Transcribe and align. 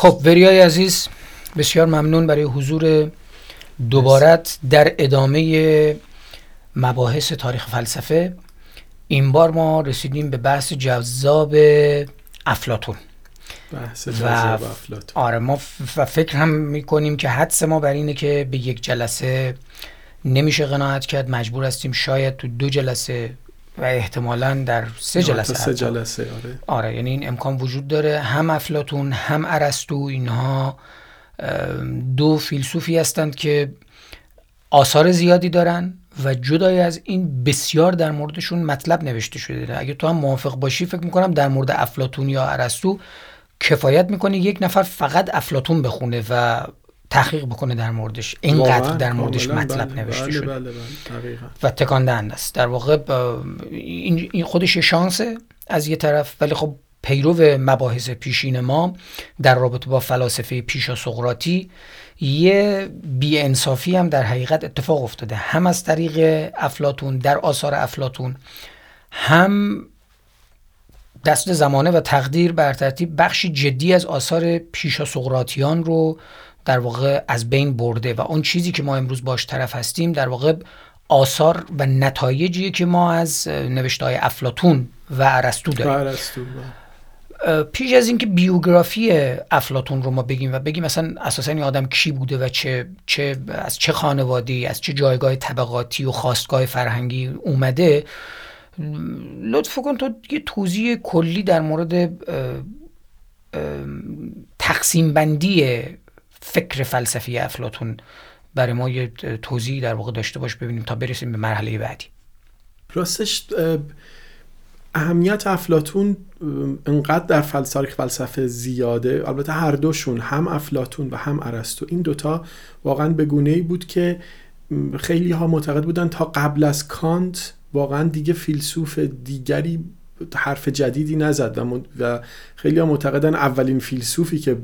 خب 0.00 0.20
وریای 0.24 0.60
عزیز 0.60 1.08
بسیار 1.56 1.86
ممنون 1.86 2.26
برای 2.26 2.42
حضور 2.42 3.10
دوبارت 3.90 4.58
در 4.70 4.94
ادامه 4.98 5.96
مباحث 6.76 7.32
تاریخ 7.32 7.68
فلسفه. 7.68 8.36
این 9.08 9.32
بار 9.32 9.50
ما 9.50 9.80
رسیدیم 9.80 10.30
به 10.30 10.36
بحث 10.36 10.72
جذاب 10.72 11.54
افلاتون 12.46 12.96
بحث 13.72 14.08
و 14.08 14.12
جذاب 14.12 14.62
افلاطون. 14.62 15.22
آره 15.22 15.38
ما 15.38 15.60
و 15.96 16.04
فکر 16.04 16.36
هم 16.36 16.48
می‌کنیم 16.48 17.16
که 17.16 17.28
حدس 17.28 17.62
ما 17.62 17.80
بر 17.80 17.92
اینه 17.92 18.14
که 18.14 18.48
به 18.50 18.58
یک 18.58 18.82
جلسه 18.82 19.54
نمیشه 20.24 20.66
قناعت 20.66 21.06
کرد. 21.06 21.30
مجبور 21.30 21.64
هستیم 21.64 21.92
شاید 21.92 22.36
تو 22.36 22.48
دو 22.48 22.68
جلسه 22.68 23.34
و 23.80 23.84
احتمالا 23.84 24.54
در 24.66 24.86
سه 24.98 25.22
جلسه 25.22 25.54
سه. 25.54 25.74
جلسه 25.74 26.22
آره. 26.22 26.58
آره 26.66 26.96
یعنی 26.96 27.10
این 27.10 27.28
امکان 27.28 27.56
وجود 27.56 27.88
داره. 27.88 28.18
هم 28.18 28.50
افلاتون 28.50 29.12
هم 29.12 29.44
ارسطو 29.48 29.94
اینها 29.94 30.78
دو 32.16 32.38
فیلسوفی 32.38 32.98
هستند 32.98 33.34
که 33.34 33.72
آثار 34.70 35.10
زیادی 35.10 35.48
دارن 35.48 35.94
و 36.24 36.34
جدای 36.34 36.80
از 36.80 37.00
این 37.04 37.44
بسیار 37.44 37.92
در 37.92 38.10
موردشون 38.10 38.62
مطلب 38.62 39.04
نوشته 39.04 39.38
شده. 39.38 39.78
اگه 39.78 39.94
تو 39.94 40.08
هم 40.08 40.16
موافق 40.16 40.56
باشی 40.56 40.86
فکر 40.86 41.04
می‌کنم 41.04 41.30
در 41.30 41.48
مورد 41.48 41.70
افلاتون 41.70 42.28
یا 42.28 42.44
ارسطو 42.48 42.98
کفایت 43.60 44.10
می‌کنه 44.10 44.38
یک 44.38 44.58
نفر 44.60 44.82
فقط 44.82 45.30
افلاتون 45.34 45.82
بخونه 45.82 46.24
و 46.30 46.64
تحقیق 47.10 47.44
بکنه 47.44 47.74
در 47.74 47.90
موردش. 47.90 48.36
اینقدر 48.40 48.96
در 48.96 49.12
موردش 49.12 49.48
مطلب 49.48 49.88
بله، 49.88 50.04
نوشته 50.04 50.24
بله، 50.24 50.32
شده. 50.32 50.46
بله 50.46 50.70
بله. 50.70 51.38
و 51.62 51.70
تکان 51.70 52.04
دهنده 52.04 52.34
است. 52.34 52.54
در 52.54 52.66
واقع 52.66 52.98
این 53.70 54.44
خودش 54.44 54.76
یه 54.76 54.82
شانسه 54.82 55.38
از 55.66 55.88
یه 55.88 55.96
طرف. 55.96 56.34
ولی 56.40 56.54
خب 56.54 56.74
پیرو 57.02 57.58
مباحث 57.58 58.10
پیشین 58.10 58.60
ما 58.60 58.94
در 59.42 59.54
رابطه 59.54 59.90
با 59.90 60.00
فلاسفه 60.00 60.60
پیشا 60.60 60.94
سقراطی 60.94 61.70
یه 62.20 62.88
بیانصافی 63.04 63.96
هم 63.96 64.08
در 64.08 64.22
حقیقت 64.22 64.64
اتفاق 64.64 65.02
افتاده. 65.02 65.36
هم 65.36 65.66
از 65.66 65.84
طریق 65.84 66.50
افلاتون 66.56 67.18
در 67.18 67.38
آثار 67.38 67.74
افلاتون 67.74 68.36
هم 69.10 69.84
دست 71.24 71.52
زمانه 71.52 71.90
و 71.90 72.00
تقدیر 72.00 72.52
بر 72.52 72.72
ترتیب 72.72 73.22
بخشی 73.22 73.48
جدی 73.48 73.94
از 73.94 74.06
آثار 74.06 74.58
پیشا 74.58 75.04
سقراطیان 75.04 75.84
رو 75.84 76.18
در 76.70 76.78
واقع 76.78 77.22
از 77.28 77.50
بین 77.50 77.76
برده 77.76 78.14
و 78.14 78.20
اون 78.20 78.42
چیزی 78.42 78.72
که 78.72 78.82
ما 78.82 78.96
امروز 78.96 79.24
باش 79.24 79.46
طرف 79.46 79.74
هستیم 79.74 80.12
در 80.12 80.28
واقع 80.28 80.54
آثار 81.08 81.64
و 81.78 81.86
نتایجیه 81.86 82.70
که 82.70 82.86
ما 82.86 83.12
از 83.12 83.48
نوشته 83.48 84.04
های 84.04 84.14
افلاتون 84.14 84.88
و 85.10 85.22
ارسطو 85.22 85.72
داریم 85.72 86.04
بله. 86.04 87.62
پیش 87.62 87.92
از 87.92 88.08
اینکه 88.08 88.26
بیوگرافی 88.26 89.10
افلاتون 89.50 90.02
رو 90.02 90.10
ما 90.10 90.22
بگیم 90.22 90.52
و 90.52 90.58
بگیم 90.58 90.84
مثلا 90.84 91.14
اساسا 91.20 91.52
این 91.52 91.62
آدم 91.62 91.86
کی 91.86 92.12
بوده 92.12 92.38
و 92.38 92.48
چه 92.48 92.86
چه 93.06 93.36
از 93.48 93.78
چه 93.78 93.92
خانوادی 93.92 94.66
از 94.66 94.80
چه 94.80 94.92
جایگاه 94.92 95.36
طبقاتی 95.36 96.04
و 96.04 96.12
خواستگاه 96.12 96.66
فرهنگی 96.66 97.26
اومده 97.26 98.04
لطف 99.42 99.78
کن 99.84 99.96
تو 99.96 100.10
یه 100.30 100.40
توضیح 100.46 100.96
کلی 100.96 101.42
در 101.42 101.60
مورد 101.60 102.10
تقسیم 104.58 105.12
بندی 105.12 105.82
فکر 106.42 106.82
فلسفی 106.82 107.38
افلاتون 107.38 107.96
برای 108.54 108.72
ما 108.72 108.88
یه 108.88 109.08
توضیح 109.42 109.82
در 109.82 109.94
واقع 109.94 110.12
داشته 110.12 110.38
باش 110.38 110.56
ببینیم 110.56 110.82
تا 110.82 110.94
برسیم 110.94 111.32
به 111.32 111.38
مرحله 111.38 111.78
بعدی. 111.78 112.06
راستش 112.94 113.46
اه، 113.58 113.78
اهمیت 114.94 115.46
افلاتون 115.46 116.16
انقدر 116.86 117.24
در 117.24 117.40
فلسفه 117.40 117.86
فلسفه 117.86 118.46
زیاده 118.46 119.22
البته 119.26 119.52
هر 119.52 119.72
دوشون 119.72 120.20
هم 120.20 120.48
افلاتون 120.48 121.10
و 121.10 121.16
هم 121.16 121.40
ارسطو 121.42 121.86
این 121.88 122.02
دوتا 122.02 122.44
واقعا 122.84 123.08
به 123.08 123.24
گونه 123.24 123.50
ای 123.50 123.62
بود 123.62 123.86
که 123.86 124.20
خیلی 124.98 125.32
ها 125.32 125.46
معتقد 125.46 125.84
بودن 125.84 126.08
تا 126.08 126.24
قبل 126.24 126.64
از 126.64 126.88
کانت 126.88 127.54
واقعا 127.72 128.08
دیگه 128.08 128.32
فیلسوف 128.32 128.98
دیگری 128.98 129.84
حرف 130.34 130.68
جدیدی 130.68 131.16
نزد 131.16 131.58
و, 131.58 131.82
و 131.98 132.20
خیلی 132.56 132.78
ها 132.78 132.86
معتقدن 132.86 133.34
اولین 133.34 133.78
فیلسوفی 133.78 134.38
که 134.38 134.56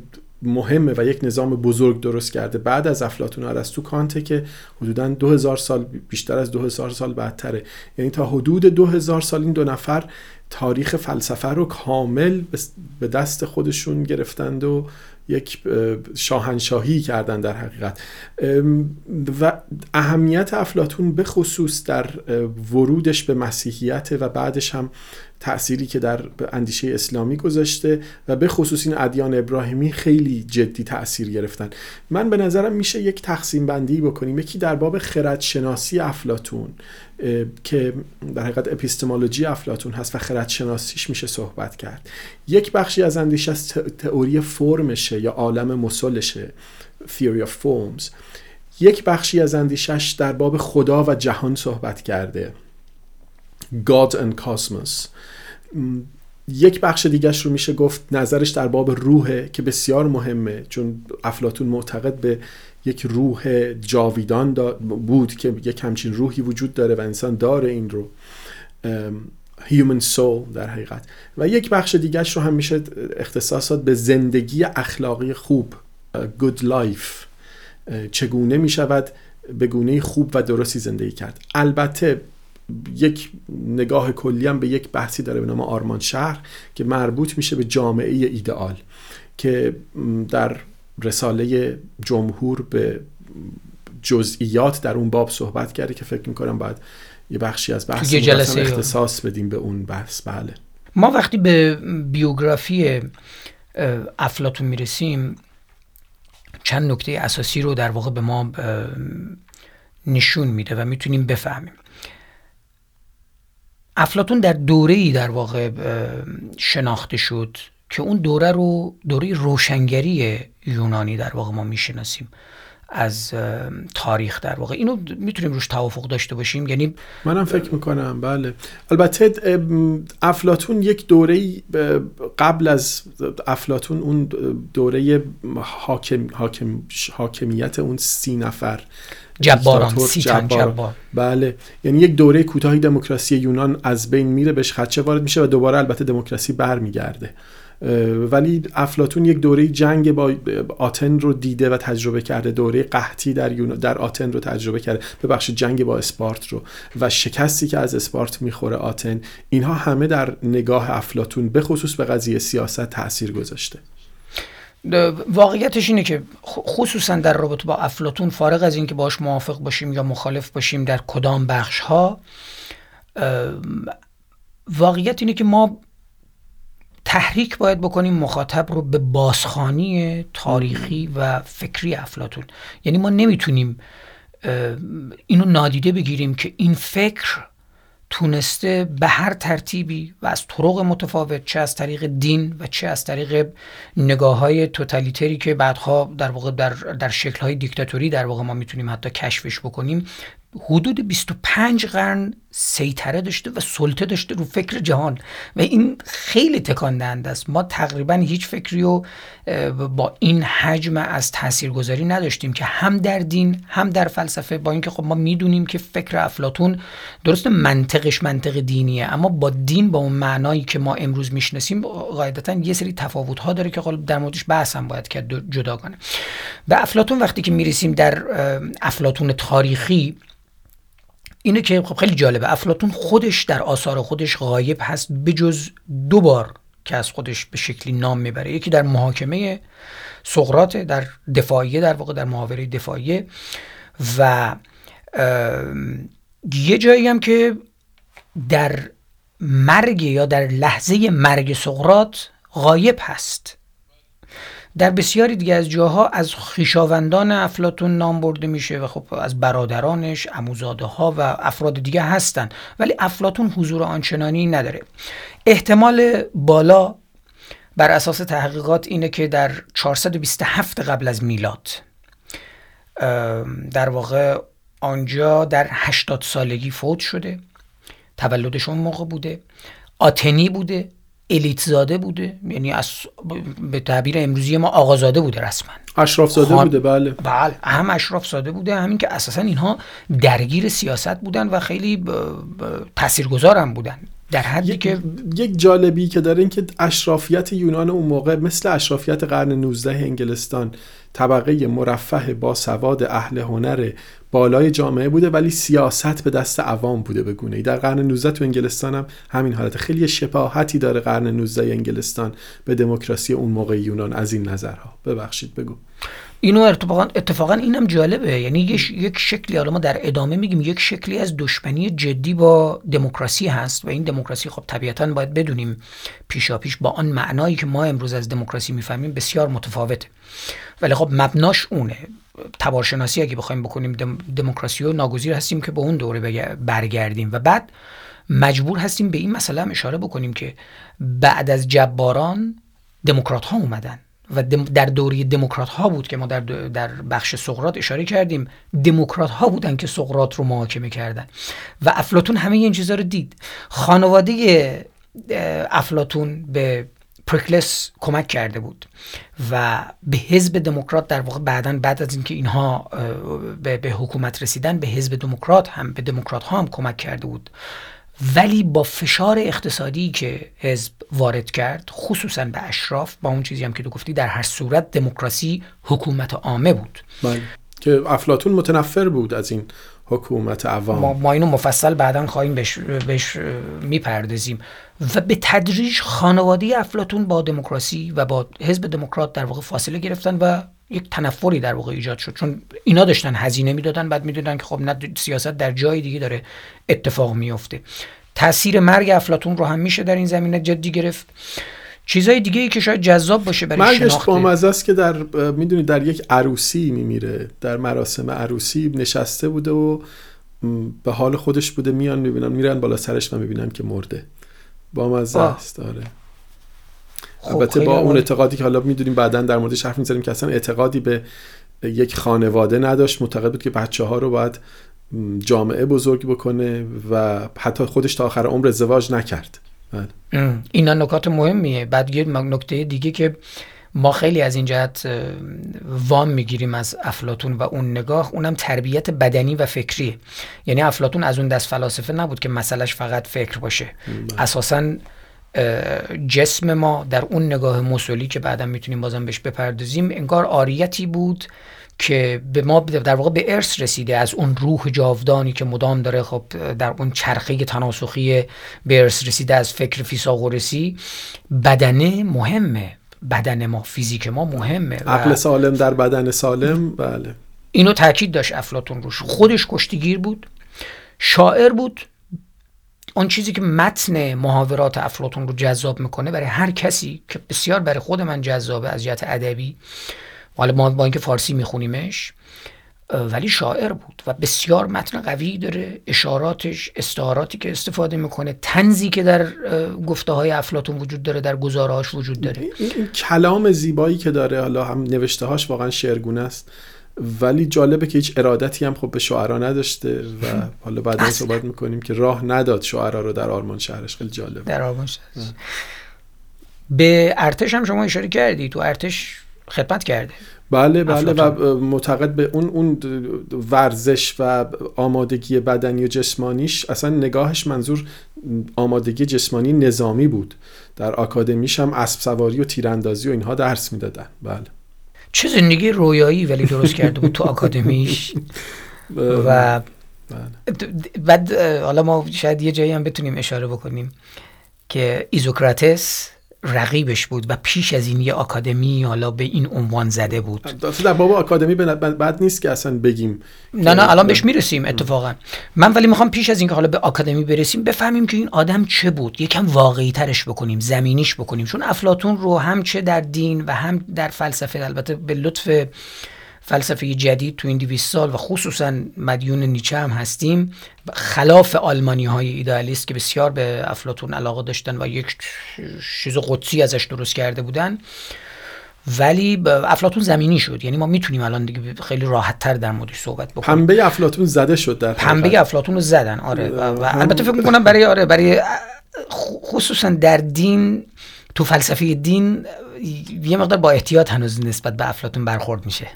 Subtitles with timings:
[0.42, 2.58] مهمه و یک نظام بزرگ درست کرده.
[2.58, 4.44] بعد از افلاطون و ارسطو کانته که
[4.82, 7.62] حدودا 2000 سال بیشتر از 2000 سال بعدتره.
[7.98, 10.04] یعنی تا حدود 2000 سال این دو نفر
[10.50, 12.42] تاریخ فلسفه رو کامل
[13.00, 14.86] به دست خودشون گرفتند و
[15.28, 18.00] یک اه، شاهنشاهی کردن در حقیقت.
[19.40, 19.52] و
[19.94, 22.06] اهمیت افلاتون به خصوص در
[22.72, 24.90] ورودش به مسیحیت و بعدش هم
[25.40, 31.30] تأثیری که در اندیشه اسلامی گذاشته و به خصوص این ادیان ابراهیمی خیلی جدی تأثیر
[31.30, 31.70] گرفتن.
[32.10, 34.38] من به نظرم میشه یک تقسیم بندی بکنیم.
[34.38, 36.68] یکی در باب خردشناسی افلاتون
[37.18, 37.92] اه، که
[38.34, 42.08] در حقیقت اپیستمولوژی افلاتون هست و خردشناسیش میشه صحبت کرد.
[42.48, 43.68] یک بخشی از اندیشه از
[43.98, 46.52] تئوری فرمشه یا عالم مسلشه
[47.04, 48.10] Theory of Forms.
[48.80, 52.52] یک بخشی از اندیشش در باب خدا و جهان صحبت کرده.
[53.84, 55.08] God and Cosmos.
[56.48, 61.66] یک بخش دیگرش رو میشه گفت نظرش در باب روحه که بسیار مهمه چون افلاتون
[61.66, 62.38] معتقد به
[62.84, 67.90] یک روح جاویدان دا- بود که یک همچین روحی وجود داره و انسان داره این
[67.90, 68.10] رو
[69.68, 71.04] human soul در حقیقت.
[71.38, 72.80] و یک بخش دیگرش رو هم میشه
[73.16, 75.74] اختصاصات به زندگی اخلاقی خوب
[76.14, 77.26] good life
[78.10, 79.10] چگونه می‌شود
[79.58, 81.40] به گونه خوب و درستی زندگی کرد.
[81.54, 82.20] البته
[82.96, 83.30] یک
[83.66, 86.38] نگاه کلی هم به یک بحثی داره به نام آرمان شهر
[86.74, 88.76] که مربوط میشه به جامعه ایدئال
[89.38, 89.76] که
[90.28, 90.56] در
[91.02, 93.00] رساله جمهور به
[94.02, 96.76] جزئیات در اون باب صحبت کرده که فکر می‌کنم باید
[97.30, 100.22] یه بخشی از بحث اختصاص بدیم به اون بحث.
[100.22, 100.54] بله.
[100.96, 101.74] ما وقتی به
[102.10, 103.00] بیوگرافی
[104.18, 105.36] افلاتون می‌رسیم
[106.64, 108.52] چند نکته اساسی رو در واقع به ما
[110.06, 111.72] نشون میده و می‌تونیم بفهمیم.
[113.96, 115.70] افلاتون در دوره ای در واقع
[116.56, 117.56] شناخته شد
[117.90, 122.28] که اون دوره رو دوره روشنگری یونانی در واقع ما می‌شناسیم
[122.88, 123.34] از
[123.94, 124.74] تاریخ در واقع.
[124.74, 126.66] اینو می‌تونیم روش توافق داشته باشیم.
[126.66, 126.94] یعنی
[127.24, 128.54] منم فکر می‌کنم بله.
[128.90, 129.32] البته
[130.22, 131.62] افلاتون یک دوره
[132.38, 133.02] قبل از
[133.46, 134.24] افلاتون اون
[134.74, 135.22] دوره
[135.62, 136.82] حاکم، حاکم،
[137.12, 138.80] حاکمیت اون سی نفر.
[139.40, 140.48] جباران سی تن.
[140.48, 140.94] جبار.
[141.14, 145.46] بله یعنی یک دوره کوتاهی دموکراسی یونان از بین میره بهش خدشه وارد میشه و
[145.46, 147.30] دوباره البته دموکراسی برمیگرده.
[148.30, 150.34] ولی افلاتون یک دوره جنگ با
[150.78, 153.68] آتن رو دیده و تجربه کرده دوره قحطی در یون...
[153.68, 155.00] در آتن رو تجربه کرده.
[155.22, 156.62] ببخشید جنگ با اسپارت رو
[157.00, 162.04] و شکستی که از اسپارت می‌خوره آتن اینها همه در نگاه افلاتون به خصوص به
[162.04, 163.78] قضیه سیاست تاثیر گذاشته.
[165.28, 170.02] واقعیتش اینه که خصوصا در رابطه با افلاتون فارغ از اینکه باش موافق باشیم یا
[170.02, 172.20] مخالف باشیم در کدام بخش ها
[174.68, 175.80] واقعیت اینه که ما
[177.04, 182.44] تحریک باید بکنیم مخاطب رو به بازخانی تاریخی و فکری افلاتون
[182.84, 183.78] یعنی ما نمی‌تونیم
[185.26, 187.46] اینو نادیده بگیریم که این فکر
[188.10, 193.04] تونسته به هر ترتیبی و از طرق متفاوت چه از طریق دین و چه از
[193.04, 193.48] طریق
[193.96, 198.54] نگاه های توتالیتری که بعدها در واقع در, در شکل های دیکتاتوری در واقع ما
[198.54, 200.06] می‌تونیم حتی کشفش بکنیم
[200.60, 205.18] حدود 25 قرن سیطره داشته و سلطه داشته رو فکر جهان
[205.56, 207.50] و این خیلی تکان دهنده است.
[207.50, 209.06] ما تقریبا هیچ فکری رو
[209.96, 214.90] با این حجم از تاثیرگذاری نداشتیم که هم در دین هم در فلسفه با اینکه
[214.90, 216.80] خب ما می‌دونیم که فکر افلاتون
[217.24, 222.52] درست منطقش منطق دینیه اما با دین با اون معنایی که ما امروز می‌شناسیم قاعدتا
[222.52, 225.96] یه سری تفاوت ها داره که خب در موردش بحث هم باید کرد جداگانه.
[226.68, 228.22] و افلاتون وقتی که می‌رسیم در
[228.82, 230.16] افلاتون تاریخی
[231.46, 232.52] اینه که خب خیلی جالبه.
[232.52, 235.68] افلاتون خودش در آثار خودش غایب هست بجز
[236.10, 236.54] دو بار
[236.84, 238.52] که از خودش به شکلی نام می‌بره.
[238.52, 239.60] یکی در محاکمه
[240.24, 243.26] سقراط در دفاعیه در واقع در محاوره دفاعیه
[244.18, 244.54] و
[246.54, 247.56] یه جایی هم که
[248.48, 248.90] در
[249.40, 252.16] مرگ یا در لحظه مرگ سقراط
[252.52, 253.58] غایب هست.
[254.78, 260.26] در بسیاری دیگه از جاها از خیشاوندان افلاتون نام برده میشه و خب از برادرانش
[260.26, 262.48] عموزاده ها و افراد دیگه هستن.
[262.78, 264.80] ولی افلاتون حضور آنچنانی نداره.
[265.46, 266.94] احتمال بالا
[267.76, 271.68] بر اساس تحقیقات اینه که در 427 قبل از میلاد
[273.70, 274.38] در واقع
[274.80, 277.38] آنجا در 80 سالگی فوت شده.
[278.16, 279.40] تولدش اون موقع بوده.
[279.98, 280.88] آتنی بوده.
[281.30, 282.38] الیت زاده بوده.
[282.48, 282.90] یعنی از
[283.70, 285.72] به تعبیر امروزی ما آقازاده بوده رسما.
[285.96, 287.10] اشراف زاده بوده بله.
[287.10, 289.78] بله هم اشراف زاده بوده همین که اساسا اینها
[290.20, 292.04] درگیر سیاست بودن و خیلی
[292.96, 293.98] تاثیرگذار هم بودن.
[294.30, 294.98] در حدی که
[295.36, 300.72] یک جالبی که داره این که اشرافیت یونان اون موقع مثل اشرافیت قرن 19 انگلستان
[301.12, 303.90] طبقه مرفه با سواد اهل هنر
[304.36, 307.62] بالای جامعه بوده ولی سیاست به دست عوام بوده به گونه ای.
[307.62, 309.76] در قرن 19 تو انگلستان هم همین حالت.
[309.76, 312.32] خیلی شباهتی داره قرن 19 انگلستان
[312.64, 314.94] به دموکراسی اون موقع یونان از این نظرها.
[315.06, 315.76] ببخشید بگو.
[316.40, 318.40] اینو اتفاقا اتفاقا اینم جالبه.
[318.40, 318.60] یعنی
[318.90, 323.84] یک شکلی حالا ما در ادامه میگیم یک شکلی از دشمنی جدی با دموکراسی هست
[323.84, 325.76] و این دموکراسی خب طبیعتا باید بدونیم
[326.28, 330.08] پیشا پیش با آن معنایی که ما امروز از دموکراسی می‌فهمیم بسیار متفاوته.
[330.82, 331.96] ولی خب مبناش اونه.
[332.58, 333.92] تبارشناسی اگه بخوایم بکنیم
[334.36, 337.28] دموکراسی و ناگزیر هستیم که به اون دوره برگردیم.
[337.32, 337.72] و بعد
[338.30, 340.54] مجبور هستیم به این مسئله هم اشاره بکنیم که
[341.00, 342.54] بعد از جباران
[343.06, 343.98] دموکرات ها اومدن.
[344.34, 348.48] و در دوره دموکرات ها بود که ما در در بخش سقراط اشاره کردیم.
[348.84, 351.26] دموکرات ها بودن که سقراط رو محاکمه کردن.
[351.82, 353.36] و افلاتون همه این چیزا رو دید.
[353.68, 354.86] خانواده
[355.70, 356.86] افلاتون به
[357.26, 358.86] پرکلس کمک کرده بود
[359.50, 362.90] و به حزب دموکرات در واقع بعدا بعد از اینکه اینها
[363.62, 367.50] به, به حکومت رسیدن به حزب دموکرات هم به دموکرات ها هم کمک کرده بود.
[368.34, 373.72] ولی با فشار اقتصادی که حزب وارد کرد خصوصا به اشراف با اون چیزی هم
[373.72, 376.98] که تو گفتی در هر صورت دموکراسی حکومت عامه بود.
[377.22, 377.42] بله.
[377.80, 379.64] که افلاتون متنفر بود از این
[380.04, 380.98] حکومت عوام.
[380.98, 383.36] ما, ما اینو مفصل بعدا خواهیم بهش, بهش
[383.82, 384.58] می‌پردازیم.
[385.14, 390.36] و به تدریج خانواده افلاتون با دموکراسی و با حزب دموکرات در واقع فاصله گرفتن
[390.36, 392.34] و یک تنفری در واقع ایجاد شد.
[392.34, 396.42] چون اینا داشتن هزینه می‌دادن بعد می‌دونن که خب نه سیاست در جای دیگه داره
[396.88, 397.80] اتفاق میفته
[398.34, 401.26] تاثیر مرگ افلاتون رو هم میشه در این زمینه جدی گرفت.
[402.06, 405.16] چیزای دیگه ای که شاید جذاب باشه برای مرگش با است که در
[405.50, 407.50] می‌دونی در یک عروسی میمیره.
[407.60, 410.00] در مراسم عروسی نشسته بوده و
[411.04, 414.24] به حال خودش بوده میان می‌بینن میرن بالا سرش و می‌بینن که مرده.
[414.94, 416.02] با مزه است داره
[417.40, 420.48] خب البته با اون اعتقادی که حالا می‌دونیم بعدا در موردش حرف می‌زنیم که اصلا
[420.48, 421.22] اعتقادی به
[421.82, 423.22] یک خانواده نداشت.
[423.22, 424.58] معتقد بود که بچه ها رو باید
[425.38, 429.58] جامعه بزرگ بکنه و حتی خودش تا آخر عمر ازدواج نکرد.
[429.92, 430.58] بله.
[430.72, 431.84] اینا نکات مهمیه.
[431.84, 433.36] بعد یه نکته دیگه که
[433.96, 435.08] ما خیلی از این جهت
[436.08, 438.30] وام می‌گیریم از افلاتون و اون نگاه.
[438.32, 440.18] اونم تربیت بدنی و فکری
[440.66, 443.88] یعنی افلاتون از اون دست فلاسفه نبود که مسئلهش فقط فکر باشه.
[444.06, 444.42] بله.
[444.42, 444.96] اساسا
[446.26, 451.44] جسم ما در اون نگاه موسولی که بعدا می‌تونیم بازم بهش بپردازیم انگار آریتی بود
[451.98, 456.22] که به ما در واقع به ارث رسیده از اون روح جاودانی که مدام داره
[456.22, 456.44] خب
[456.78, 458.44] در اون چرخه تناسخی
[458.86, 460.96] به ارث رسیده از فکر فیساغورسی
[461.64, 462.96] بدنه مهمه.
[463.30, 467.34] بدن ما فیزیک ما مهمه عقل سالم در بدن سالم؟ بله.
[467.72, 469.22] اینو تاکید داشت افلاتون روش.
[469.22, 470.46] خودش کشتیگیر بود
[471.18, 472.00] شاعر بود.
[473.14, 477.98] اون چیزی که متن محاورات افلاتون رو جذاب می‌کنه برای هر کسی که بسیار برای
[477.98, 479.76] خود من جذابه از جهت ادبی.
[480.56, 482.32] حالا ما با اینکه فارسی میخونیمش
[483.10, 486.00] ولی شاعر بود و بسیار متن قوی داره.
[486.06, 489.46] اشاراتش استعاراتی که استفاده می‌کنه تنزی که در
[490.06, 492.62] گفته های افلاتون وجود داره در گزارهاش وجود داره.
[492.78, 496.70] این کلام زیبایی که داره حالا هم نوشته هاش واقعا شعرگونه است.
[497.40, 500.46] ولی جالبه که هیچ ارادتی هم خب به شعرا نداشته و
[500.84, 504.16] حالا بعدا صحبت می‌کنیم که راه نداد شعرا رو در آرمان شهرش.
[504.16, 504.64] خیلی جالب.
[504.64, 505.46] در آرمان شهرش.
[506.90, 508.68] به ارتش هم شما اشاره کردی.
[508.68, 509.36] تو ارتش
[509.68, 510.34] خدمت کرده.
[510.70, 512.98] بله بله و معتقد به اون اون
[513.70, 518.04] ورزش و آمادگی بدنی و جسمانیش اصلا نگاهش منظور
[518.76, 520.54] آمادگی جسمانی نظامی بود.
[520.96, 524.26] در آکادمیش هم اسب سواری و تیراندازی و اینها درس می‌دادن.
[524.42, 524.64] بله.
[525.32, 528.34] چه زندگی رویایی ولی درست کرده بود تو آکادمیش؟
[529.16, 529.82] و بله.
[531.24, 534.12] بعد حالا ما شاید یه جایی هم بتونیم اشاره بکنیم
[534.88, 536.30] که ایزوکراتس
[536.66, 540.62] رقیبش بود و پیش از این یه آکادمی حالا به این عنوان زده بود.
[541.04, 543.42] در باب آکادمی بعد نیست که اصلا بگیم
[543.74, 545.34] نه نه الان بهش می‌رسیم اتفاقا.
[545.76, 549.10] من ولی می‌خوام پیش از اینکه حالا به آکادمی برسیم بفهمیم که این آدم چه
[549.10, 549.40] بود.
[549.40, 551.66] یکم واقعی ترش بکنیم زمینیش بکنیم.
[551.66, 555.86] چون افلاتون رو هم چه در دین و هم در فلسفه البته به لطف
[556.68, 560.72] فلسفه جدید تو این 200 سال و خصوصا مدیون نیچه هم هستیم.
[561.12, 565.36] خلاف آلمانی های ایدالیست که بسیار به افلاتون علاقه داشتن و یک
[566.22, 567.98] چیز قدسی ازش درست کرده بودن.
[569.18, 570.84] ولی افلاتون زمینی شد.
[570.84, 573.78] یعنی ما می‌تونیم الان دیگه خیلی راحت تر در موردش صحبت بکنیم.
[573.78, 576.40] پنبه افلاتون زده شد در پنبه افلاتون رو زدن.
[576.40, 576.68] آره.
[576.68, 578.62] و, و البته فکر می‌کنم برای آره برای
[579.62, 581.06] خصوصا در دین
[581.54, 582.66] تو فلسفه دین
[583.42, 586.08] یه مقدار با احتیاط هنوز نسبت به افلاتون برخورد میشه.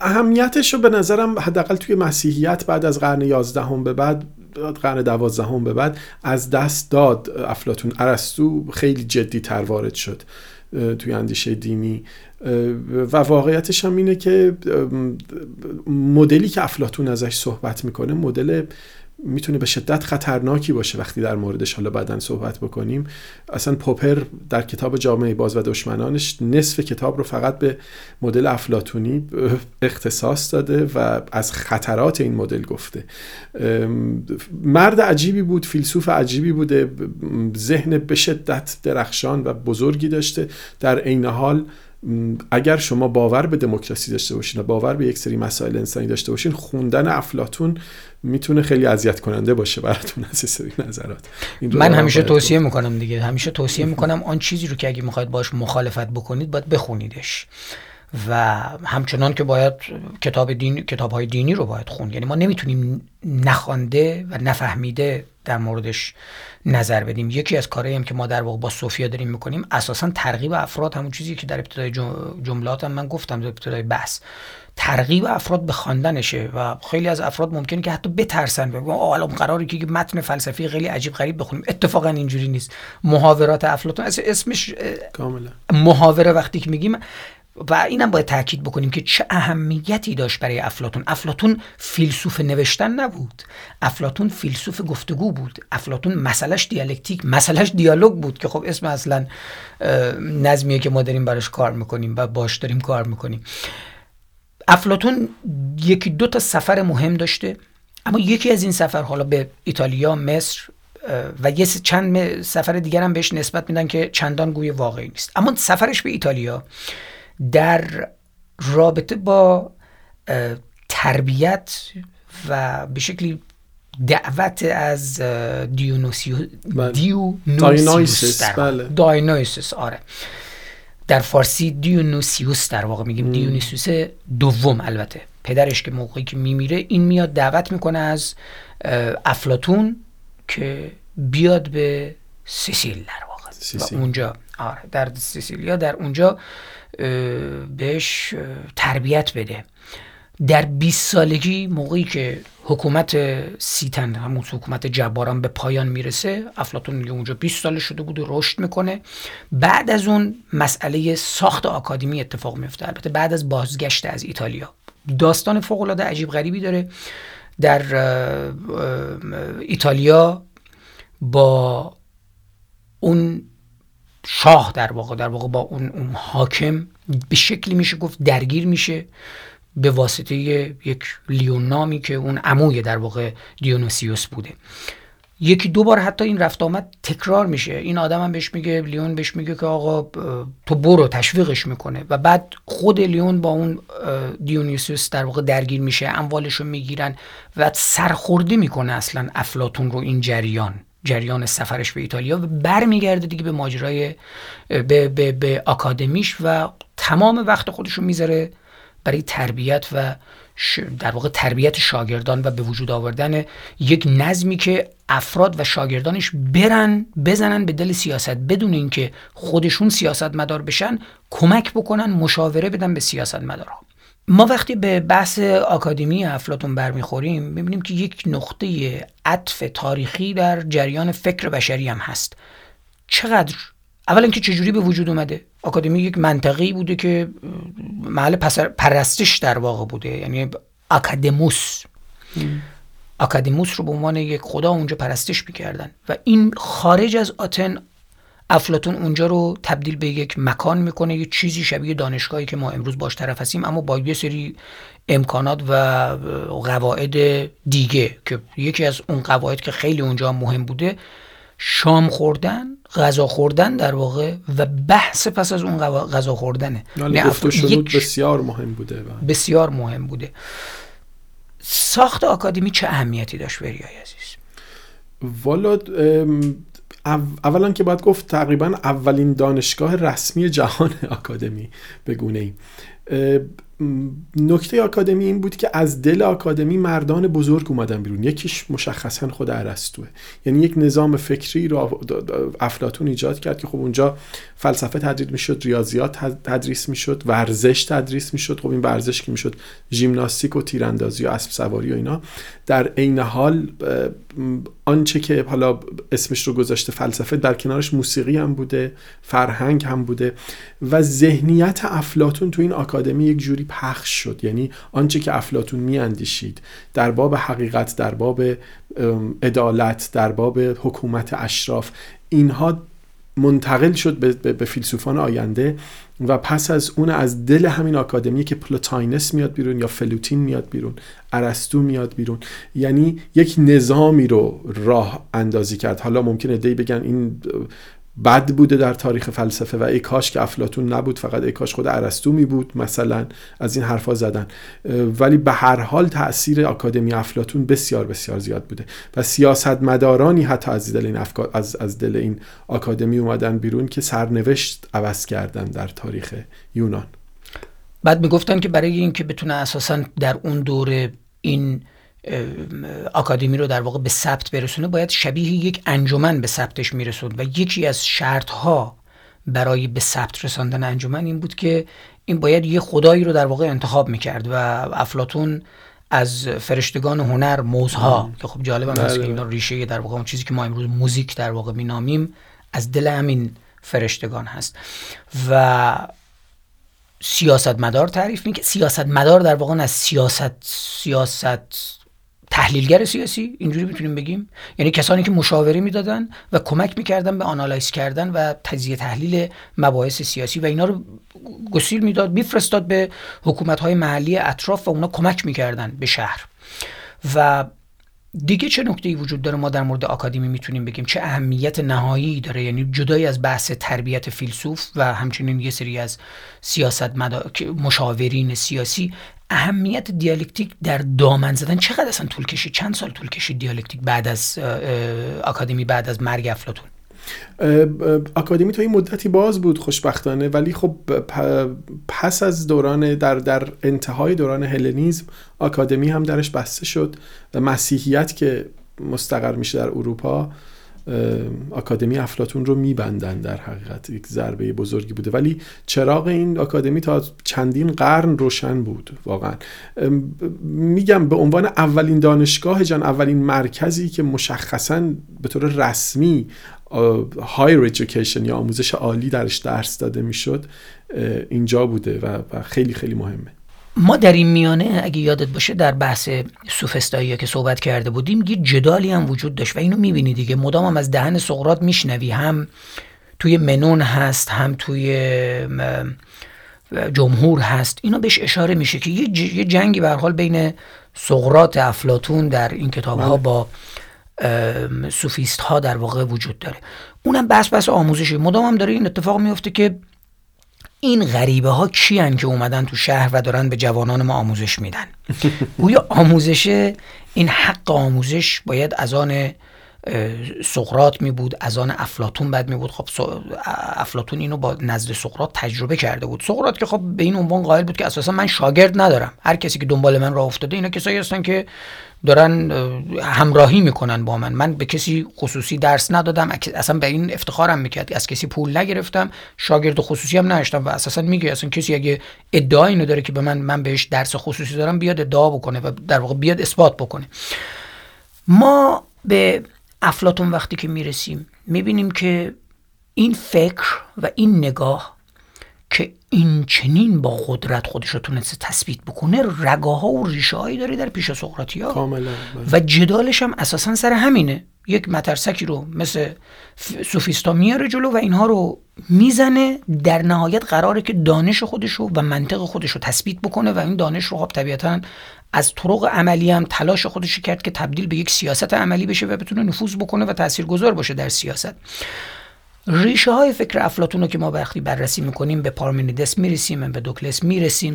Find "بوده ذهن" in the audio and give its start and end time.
36.52-37.98